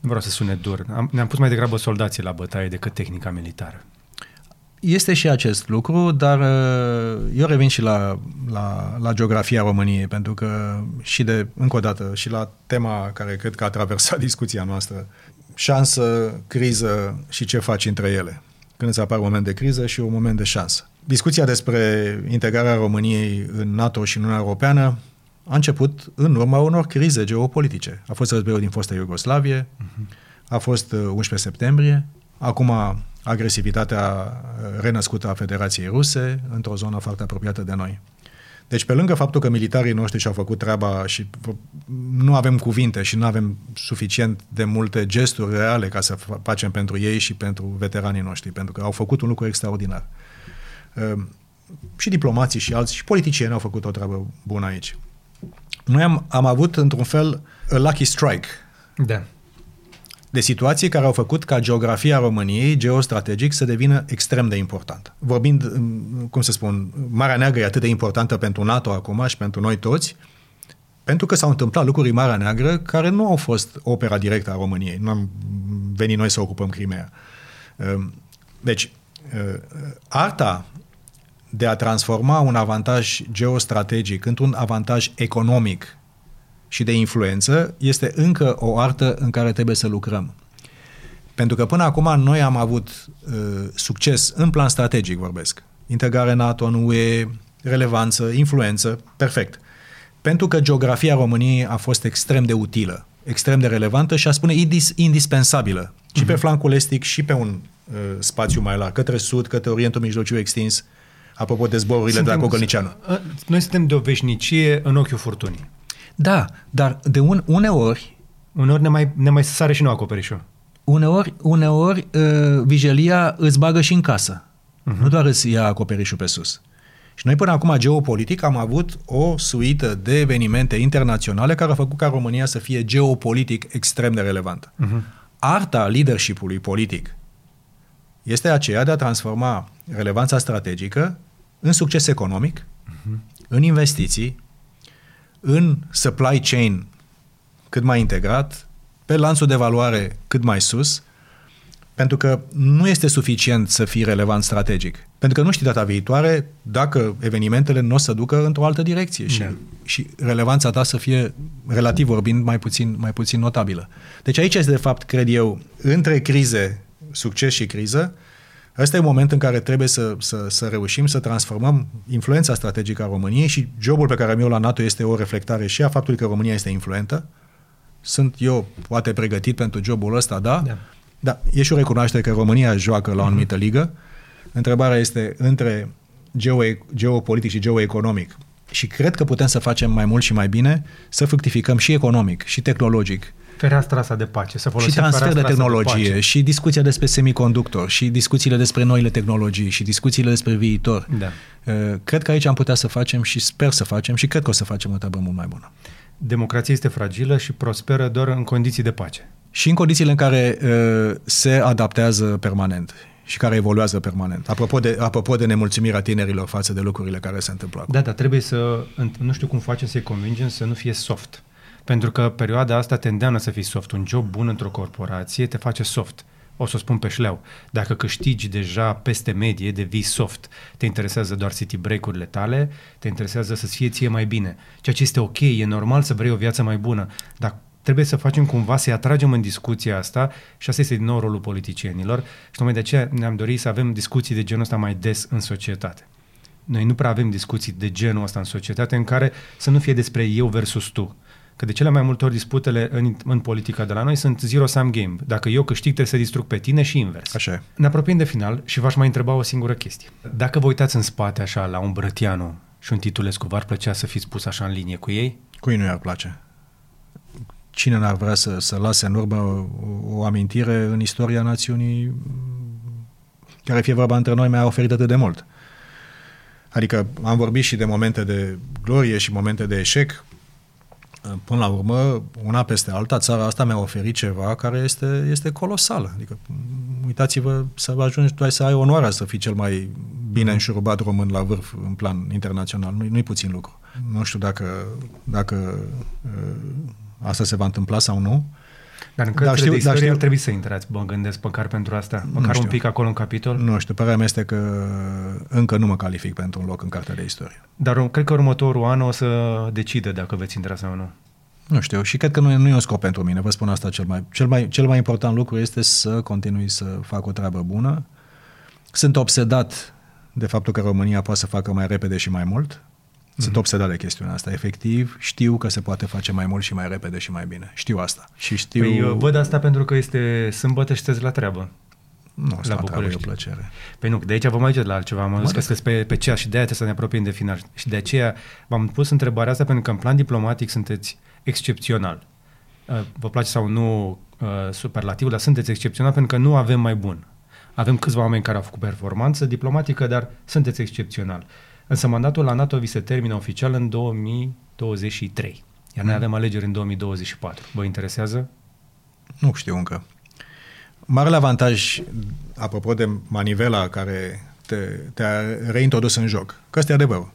[0.00, 3.30] nu vreau să sune dur, am, ne-am pus mai degrabă soldații la bătaie decât tehnica
[3.30, 3.84] militară.
[4.80, 8.18] Este și acest lucru, dar uh, eu revin și la,
[8.50, 13.36] la, la geografia României, pentru că și de, încă o dată, și la tema care
[13.36, 15.06] cred că a traversat discuția noastră,
[15.54, 18.42] șansă, criză și ce faci între ele.
[18.76, 20.88] Când îți apare un moment de criză și un moment de șansă.
[21.08, 24.98] Discuția despre integrarea României în NATO și în Uniunea Europeană
[25.44, 28.02] a început în urma unor crize geopolitice.
[28.06, 30.48] A fost războiul din fosta Iugoslavie, uh-huh.
[30.48, 32.06] a fost 11 uh, septembrie,
[32.38, 32.72] acum
[33.22, 38.00] agresivitatea uh, renăscută a Federației Ruse într-o zonă foarte apropiată de noi.
[38.68, 41.30] Deci pe lângă faptul că militarii noștri și-au făcut treaba și
[42.16, 46.98] nu avem cuvinte și nu avem suficient de multe gesturi reale ca să facem pentru
[46.98, 50.06] ei și pentru veteranii noștri, pentru că au făcut un lucru extraordinar.
[50.06, 50.25] Ehm,
[51.96, 54.96] și diplomații și alții și politicieni au făcut o treabă bună aici.
[55.84, 58.48] Noi am, am avut, într-un fel, a lucky strike.
[58.96, 59.22] Da
[60.36, 65.14] de situații care au făcut ca geografia României, geostrategic, să devină extrem de importantă.
[65.18, 69.36] Vorbind, mm, cum să spun, Marea Neagră e atât de importantă pentru NATO acum și
[69.36, 70.16] pentru noi toți,
[71.04, 74.54] pentru că s-au întâmplat lucruri în Marea Neagră care nu au fost opera directă a
[74.54, 74.98] României.
[75.00, 75.30] Nu am
[75.94, 77.12] venit noi să ocupăm Crimea.
[77.76, 78.14] Ehm,
[78.60, 78.90] deci,
[79.32, 79.62] ehm,
[80.08, 80.64] arta
[81.56, 85.96] de a transforma un avantaj geostrategic într-un avantaj economic
[86.68, 90.34] și de influență este încă o artă în care trebuie să lucrăm.
[91.34, 93.32] Pentru că până acum noi am avut uh,
[93.74, 95.62] succes în plan strategic, vorbesc.
[95.86, 97.28] Integrare NATO în UE,
[97.62, 99.60] relevanță, influență, perfect.
[100.20, 104.54] Pentru că geografia României a fost extrem de utilă, extrem de relevantă și a spune
[104.54, 105.92] indis- indispensabilă.
[105.92, 106.14] Uh-huh.
[106.14, 106.40] Și pe mhm.
[106.40, 110.84] flancul estic și pe un uh, spațiu mai larg, către sud, către Orientul Mijlociu extins,
[111.36, 112.92] apropo de zborurile suntem, de la Cogălnicianu.
[113.46, 115.70] Noi suntem de o veșnicie în ochiul furtunii.
[116.14, 118.16] Da, dar de un, uneori...
[118.52, 120.44] Uneori ne mai, ne mai sare și nu acoperișul.
[120.84, 124.44] Uneori, uneori uh, vigilia îți bagă și în casă.
[124.44, 124.98] Uh-huh.
[125.00, 126.60] Nu doar îți ia acoperișul pe sus.
[127.14, 131.98] Și noi până acum, geopolitic, am avut o suită de evenimente internaționale care au făcut
[131.98, 134.72] ca România să fie geopolitic extrem de relevantă.
[134.84, 135.00] Uh-huh.
[135.38, 137.14] Arta leadership-ului politic
[138.22, 141.18] este aceea de a transforma relevanța strategică
[141.66, 143.18] în succes economic, uh-huh.
[143.48, 144.36] în investiții,
[145.40, 146.86] în supply chain
[147.68, 148.66] cât mai integrat,
[149.04, 151.02] pe lanțul de valoare cât mai sus,
[151.94, 154.96] pentru că nu este suficient să fii relevant strategic.
[155.18, 159.26] Pentru că nu știi data viitoare dacă evenimentele nu o să ducă într-o altă direcție
[159.26, 159.52] și, da.
[159.84, 161.34] și relevanța ta să fie,
[161.66, 163.88] relativ vorbind, mai puțin, mai puțin notabilă.
[164.22, 168.14] Deci aici este, de fapt, cred eu, între crize, succes și criză,
[168.78, 173.02] Ăsta e un moment în care trebuie să, să, să reușim să transformăm influența strategică
[173.02, 175.88] a României și jobul pe care am eu la NATO este o reflectare și a
[175.88, 177.26] faptului că România este influentă.
[178.00, 180.62] Sunt eu poate pregătit pentru jobul ăsta, da?
[180.66, 180.78] Da.
[181.20, 183.64] Da, e și o recunoaștere că România joacă la o anumită mhm.
[183.64, 183.92] ligă.
[184.52, 185.90] Întrebarea este între
[186.36, 186.58] geo,
[186.94, 188.36] geopolitic și geoeconomic.
[188.70, 192.42] Și cred că putem să facem mai mult și mai bine, să fructificăm și economic,
[192.44, 196.82] și tehnologic, fereastra asta de pace, să folosim Și transfer de tehnologie, de și discuția
[196.82, 201.08] despre semiconductor, și discuțiile despre noile tehnologii, și discuțiile despre viitor.
[201.18, 201.26] Da.
[201.64, 204.50] Uh, cred că aici am putea să facem și sper să facem și cred că
[204.50, 205.70] o să facem o treabă mult mai bună.
[206.18, 209.30] Democrația este fragilă și prosperă doar în condiții de pace.
[209.50, 214.48] Și în condițiile în care uh, se adaptează permanent și care evoluează permanent.
[214.48, 217.92] Apropo de, apropo de nemulțumirea tinerilor față de lucrurile care se întâmplă acum.
[217.94, 218.84] Da, dar trebuie să,
[219.18, 221.42] nu știu cum facem să-i convingem să nu fie soft.
[221.86, 223.90] Pentru că perioada asta te îndeamnă să fii soft.
[223.90, 226.24] Un job bun într-o corporație te face soft.
[226.56, 227.40] O să o spun pe șleau.
[227.70, 230.48] Dacă câștigi deja peste medie, devii soft.
[230.76, 234.56] Te interesează doar city break-urile tale, te interesează să-ți fie ție mai bine.
[234.80, 237.06] Ceea ce este ok, e normal să vrei o viață mai bună,
[237.36, 241.20] dar trebuie să facem cumva să-i atragem în discuția asta și asta este din nou
[241.20, 244.94] rolul politicienilor și tocmai de aceea ne-am dorit să avem discuții de genul ăsta mai
[244.94, 246.06] des în societate.
[246.64, 249.92] Noi nu prea avem discuții de genul ăsta în societate în care să nu fie
[249.92, 251.16] despre eu versus tu
[251.56, 254.90] Că de cele mai multe ori disputele în, în politica de la noi sunt zero-sum
[254.90, 255.16] game.
[255.26, 257.34] Dacă eu câștig, trebuie să distrug pe tine și invers.
[257.34, 257.62] Așa e.
[257.76, 260.08] Ne apropiem de final și v-aș mai întreba o singură chestie.
[260.34, 264.06] Dacă vă uitați în spate așa la un Brătianu și un Titulescu, v-ar plăcea să
[264.06, 265.38] fiți pus așa în linie cu ei?
[265.60, 266.40] Cui nu i-ar place?
[267.70, 269.66] Cine n-ar vrea să, să lase în urmă o,
[270.18, 272.14] o amintire în istoria națiunii
[273.64, 275.46] care, fie vorba între noi, mi-a oferit atât de mult?
[276.68, 280.24] Adică am vorbit și de momente de glorie și momente de eșec,
[281.44, 286.10] până la urmă, una peste alta, țara asta mi-a oferit ceva care este, este colosal.
[286.14, 286.38] Adică,
[287.06, 289.90] uitați-vă să ajungi tu să ai onoarea să fii cel mai
[290.32, 290.52] bine mm.
[290.52, 292.94] înșurubat român la vârf în plan internațional.
[292.94, 293.80] Nu, nu-i puțin lucru.
[294.12, 294.64] Nu știu dacă,
[295.24, 295.78] dacă
[296.22, 296.56] uh,
[297.18, 298.44] asta se va întâmpla sau nu.
[299.16, 301.66] Dar în cărțile dar știu, de istorie știu, ar trebui să intrați, mă gândesc, măcar
[301.66, 302.26] pentru asta.
[302.32, 303.56] Măcar un pic acolo în capitol.
[303.58, 304.86] Nu știu, părerea mea este că
[305.48, 307.60] încă nu mă calific pentru un loc în cartea de istorie.
[307.76, 309.28] Dar cred că următorul an o să
[309.72, 311.10] decide dacă veți intra sau nu.
[311.66, 313.88] Nu știu, și cred că nu, nu e un scop pentru mine, vă spun asta
[313.88, 317.62] cel mai, cel mai, cel mai important lucru este să continui să fac o treabă
[317.62, 318.04] bună.
[318.92, 319.94] Sunt obsedat
[320.32, 322.82] de faptul că România poate să facă mai repede și mai mult.
[323.38, 323.58] Sunt mm-hmm.
[323.58, 324.52] obsedat de chestiunea asta.
[324.52, 327.70] Efectiv, știu că se poate face mai mult și mai repede și mai bine.
[327.74, 328.24] Știu asta.
[328.36, 328.82] Și știu...
[328.82, 331.70] Păi, eu văd asta pentru că este sâmbătă și la treabă.
[332.34, 333.70] Nu, asta la e o plăcere.
[333.98, 335.22] Păi nu, de aici vom ajunge la altceva.
[335.22, 337.60] Am zis că pe, pe ceas și de aia trebuie să ne apropiem de final.
[337.74, 338.34] Și de aceea
[338.66, 342.26] v-am pus întrebarea asta pentru că în plan diplomatic sunteți excepțional.
[342.84, 346.94] Uh, vă place sau nu uh, superlativul, dar sunteți excepțional pentru că nu avem mai
[346.94, 347.26] bun.
[347.74, 351.46] Avem câțiva oameni care au făcut performanță diplomatică, dar sunteți excepțional.
[351.86, 355.64] Însă mandatul la NATO vi se termină oficial în 2023.
[355.94, 356.20] Iar noi mm.
[356.20, 357.64] avem alegeri în 2024.
[357.74, 358.48] Vă interesează?
[359.38, 360.04] Nu știu încă.
[361.04, 362.02] Marele avantaj,
[362.56, 364.76] apropo de manivela care te,
[365.14, 365.40] te-a
[365.70, 367.32] reintrodus în joc, că ăsta e adevărul.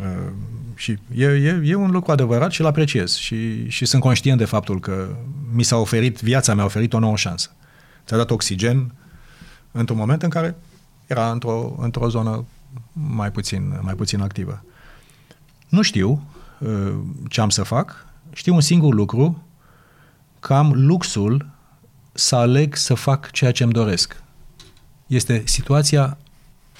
[0.00, 0.32] Uh,
[0.74, 4.44] și e, e, e un lucru adevărat și îl apreciez și, și sunt conștient de
[4.44, 5.16] faptul că
[5.52, 7.50] mi s-a oferit, viața mi-a oferit o nouă șansă.
[8.06, 8.94] Ți-a dat oxigen
[9.72, 10.56] într-un moment în care
[11.06, 12.44] era într-o, într-o zonă
[12.92, 14.64] mai puțin, mai puțin activă.
[15.68, 16.22] Nu știu
[16.58, 16.94] uh,
[17.28, 19.42] ce am să fac, știu un singur lucru,
[20.40, 21.48] că am luxul
[22.12, 24.22] să aleg să fac ceea ce îmi doresc.
[25.06, 26.18] Este situația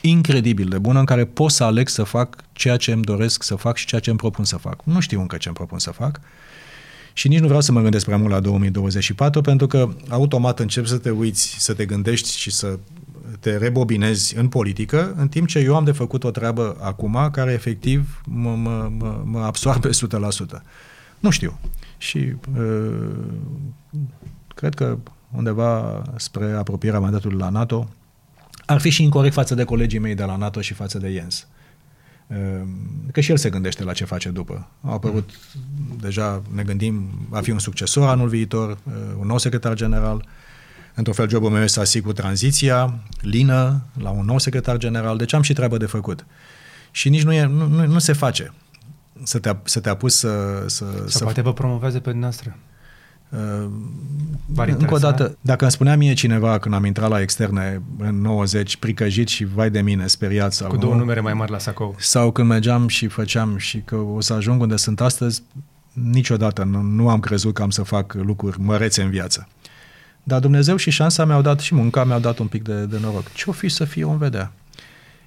[0.01, 3.55] incredibil de bună în care pot să aleg să fac ceea ce îmi doresc să
[3.55, 4.85] fac și ceea ce îmi propun să fac.
[4.85, 6.21] Nu știu încă ce îmi propun să fac
[7.13, 10.89] și nici nu vreau să mă gândesc prea mult la 2024 pentru că automat începi
[10.89, 12.79] să te uiți, să te gândești și să
[13.41, 17.53] te rebobinezi în politică, în timp ce eu am de făcut o treabă acum care
[17.53, 19.93] efectiv mă, mă, mă, mă absorbe 100%.
[21.19, 21.59] Nu știu.
[21.99, 23.09] Și uh,
[24.55, 24.99] cred că
[25.37, 27.89] undeva spre apropierea mandatului la NATO,
[28.67, 31.47] ar fi și incorrect față de colegii mei de la NATO și față de Jens.
[32.27, 32.69] Ehm,
[33.13, 34.69] că și el se gândește la ce face după.
[34.81, 35.97] Au apărut, mm.
[36.01, 40.29] deja ne gândim, va fi un succesor anul viitor, eh, un nou secretar general.
[40.97, 45.17] Într-un fel, jobul meu este să asigur tranziția lină la un nou secretar general.
[45.17, 46.27] Deci am și treabă de făcut.
[46.91, 48.53] Și nici nu, e, nu, nu, nu se face
[49.23, 50.63] să te, să te apuci să...
[50.67, 52.57] să Sau să poate vă promovează pe noastră.
[53.29, 53.69] Uh,
[54.57, 58.77] încă o dată, dacă îmi spunea mie cineva când am intrat la externe în 90,
[58.77, 61.95] pricăjit și vai de mine, speriat sau Cu două nu, numere mai mari la sacou.
[61.99, 65.43] Sau când mergeam și făceam și că o să ajung unde sunt astăzi,
[65.93, 69.49] niciodată nu, nu am crezut că am să fac lucruri mărețe în viață.
[70.29, 73.33] Dar Dumnezeu și șansa mi-au dat și munca mi-au dat un pic de, de noroc.
[73.33, 74.53] Ce-o fi să fie om vedea?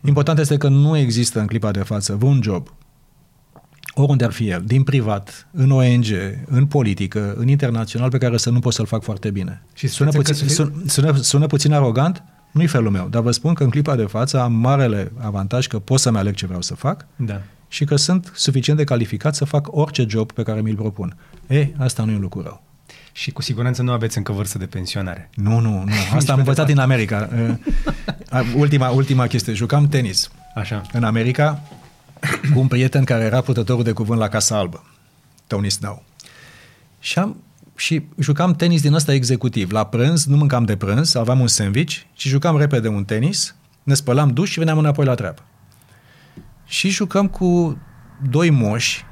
[0.06, 2.74] Important este că nu există în clipa de față un job,
[3.94, 6.06] oriunde ar fi el, din privat, în ONG,
[6.46, 9.62] în politică, în internațional, pe care să nu pot să-l fac foarte bine.
[9.74, 10.48] Și sună puțin, fie...
[10.48, 14.06] sună, sună, sună puțin arogant, nu-i felul meu, dar vă spun că în clipa de
[14.06, 17.42] față am marele avantaj că pot să-mi aleg ce vreau să fac da.
[17.68, 21.18] și că sunt suficient de calificat să fac orice job pe care mi-l propun.
[21.48, 22.69] E, asta nu e un lucru rău.
[23.20, 25.30] Și cu siguranță nu aveți încă vârstă de pensionare.
[25.34, 25.92] Nu, nu, nu.
[26.16, 27.30] Asta am învățat în America.
[28.56, 29.54] ultima, ultima chestie.
[29.54, 30.32] Jucam tenis.
[30.56, 30.82] Așa.
[30.94, 31.62] În America,
[32.54, 34.84] cu un prieten care era purtătorul de cuvânt la Casa Albă,
[35.48, 36.04] Tony Snow.
[37.00, 37.44] Și, am,
[37.76, 39.72] și jucam tenis din ăsta executiv.
[39.72, 43.94] La prânz, nu mâncam de prânz, aveam un sandwich și jucam repede un tenis, ne
[43.94, 45.42] spălam duș și veneam înapoi la treabă.
[46.66, 47.78] Și jucăm cu
[48.30, 49.06] doi moși,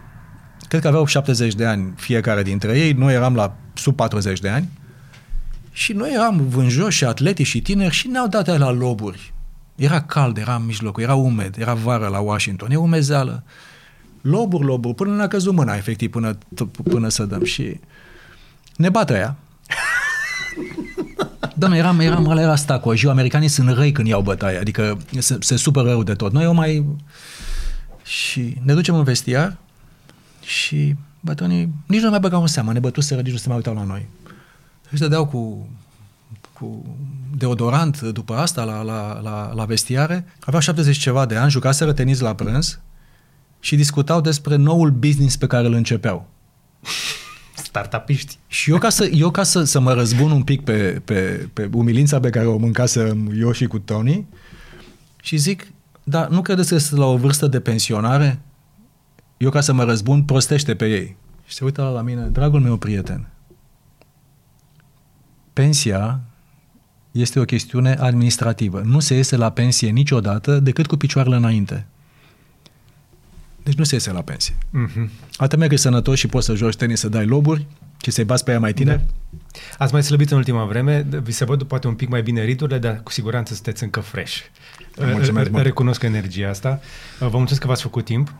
[0.67, 3.55] cred că aveau 70 de ani fiecare dintre ei, noi eram la
[3.87, 4.69] sub 40 de ani,
[5.71, 9.33] și noi eram vânjoși și atletici și tineri și ne-au dat la loburi.
[9.75, 13.43] Era cald, era în mijlocul, era umed, era vară la Washington, e umezeală.
[14.21, 16.37] Loburi, loburi, până ne-a căzut mâna, efectiv, până,
[16.83, 17.43] până să dăm.
[17.43, 17.79] Și
[18.75, 19.35] ne bată ea.
[21.59, 25.89] Doamne, eram, eram era stacoji, americanii sunt răi când iau bătaie, adică se, se supără
[25.89, 26.31] rău de tot.
[26.31, 26.85] Noi o mai...
[28.03, 29.57] Și ne ducem în vestiar
[30.43, 33.73] și bătonii nici nu mai băgau în seamă, ne bătuseră, nici nu se mai uitau
[33.73, 34.07] la noi.
[34.93, 35.67] Și dădeau cu
[36.59, 36.85] cu
[37.37, 40.25] deodorant după asta la, la, la, la vestiare.
[40.39, 42.79] Aveau 70 ceva de ani, jucaseră tenis la prânz
[43.59, 46.27] și discutau despre noul business pe care îl începeau.
[47.55, 48.37] Startupiști.
[48.47, 51.69] Și eu ca, să, eu ca să, să mă răzbun un pic pe, pe, pe
[51.73, 54.27] umilința pe care o mâncasem eu și cu Tony
[55.21, 55.67] și zic,
[56.03, 58.39] dar nu credeți că este la o vârstă de pensionare?
[59.37, 61.15] Eu ca să mă răzbun, prostește pe ei.
[61.45, 63.29] Și se uită la mine, dragul meu prieten,
[65.53, 66.19] pensia
[67.11, 68.81] este o chestiune administrativă.
[68.85, 71.85] Nu se iese la pensie niciodată decât cu picioarele înainte.
[73.63, 74.55] Deci nu se iese la pensie.
[74.55, 75.09] Mm-hmm.
[75.35, 77.65] Atât mergi sănătos și poți să joci tenis, să dai loburi
[78.01, 79.01] și să-i bați pe ea mai tineri.
[79.29, 79.39] Da.
[79.77, 82.77] Ați mai slăbit în ultima vreme, vi se văd poate un pic mai bine riturile,
[82.77, 84.37] dar cu siguranță sunteți încă fresh.
[84.97, 85.63] Mulțumesc mult.
[85.63, 86.79] Recunosc energia asta.
[87.19, 88.33] Vă mulțumesc că v-ați făcut timp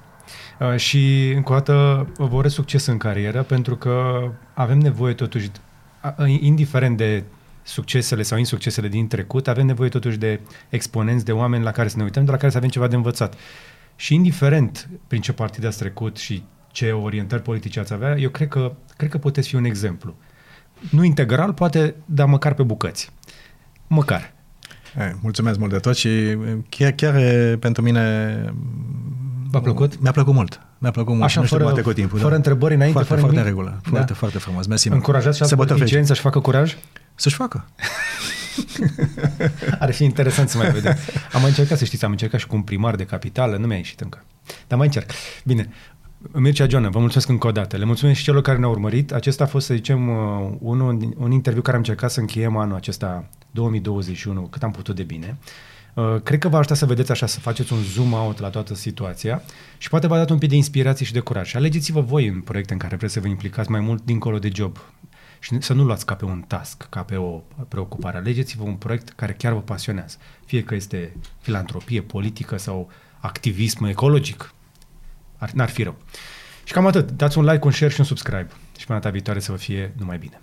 [0.76, 5.52] și încă o dată vă urez succes în carieră pentru că avem nevoie totuși,
[6.40, 7.24] indiferent de
[7.64, 10.40] succesele sau insuccesele din trecut, avem nevoie totuși de
[10.70, 12.96] exponenți, de oameni la care să ne uităm, de la care să avem ceva de
[12.96, 13.36] învățat.
[13.96, 18.48] Și indiferent prin ce partid ați trecut și ce orientări politice ați avea, eu cred
[18.48, 20.16] că, cred că puteți fi un exemplu.
[20.92, 23.12] Nu integral, poate, dar măcar pe bucăți.
[23.88, 24.34] Măcar.
[24.96, 26.38] Hai, mulțumesc mult de tot și
[26.70, 27.22] chiar, chiar
[27.58, 28.54] pentru mine
[29.52, 30.00] V-a plăcut?
[30.02, 30.62] Mi-a plăcut mult.
[30.78, 31.24] Mi-a plăcut mult.
[31.24, 32.18] Așa, nu știu, fără, poate cu timpul.
[32.18, 32.36] fără da.
[32.36, 33.56] întrebări înainte, foarte, fără foarte nimic?
[33.56, 33.82] regulă.
[33.84, 34.68] Foarte, foarte frumos.
[34.68, 34.88] Mersi.
[34.88, 36.78] Încurajați și alți Sărbători politicieni să-și facă curaj?
[37.16, 37.66] Să-și facă.
[39.80, 40.96] Ar fi interesant să mai vedem.
[41.34, 43.78] Am mai încercat, să știți, am încercat și cu un primar de capitală, nu mi-a
[43.78, 44.24] ieșit încă.
[44.68, 45.12] Dar mai încerc.
[45.44, 45.70] Bine,
[46.34, 47.78] Mircea Joana, vă mulțumesc încă o dată.
[47.78, 49.12] Le mulțumesc și celor care ne-au urmărit.
[49.12, 52.76] Acesta a fost, să zicem, uh, unul, un interviu care am încercat să încheiem anul
[52.76, 55.38] acesta 2021 cât am putut de bine.
[55.98, 58.76] Uh, cred că v-a ajutat să vedeți așa, să faceți un zoom out la toată
[58.76, 59.42] situația
[59.78, 61.48] și poate v-a dat un pic de inspirație și de curaj.
[61.48, 64.50] Și alegeți-vă voi în proiecte în care vreți să vă implicați mai mult dincolo de
[64.54, 64.78] job.
[65.40, 68.18] Și să nu luați ca pe un task, ca pe o preocupare.
[68.18, 70.18] Alegeți-vă un proiect care chiar vă pasionează.
[70.46, 74.54] Fie că este filantropie, politică sau activism ecologic.
[75.38, 75.96] Ar, n-ar fi rău.
[76.64, 77.12] Și cam atât.
[77.12, 78.48] Dați un like, un share și un subscribe.
[78.78, 80.42] Și până data viitoare să vă fie numai bine.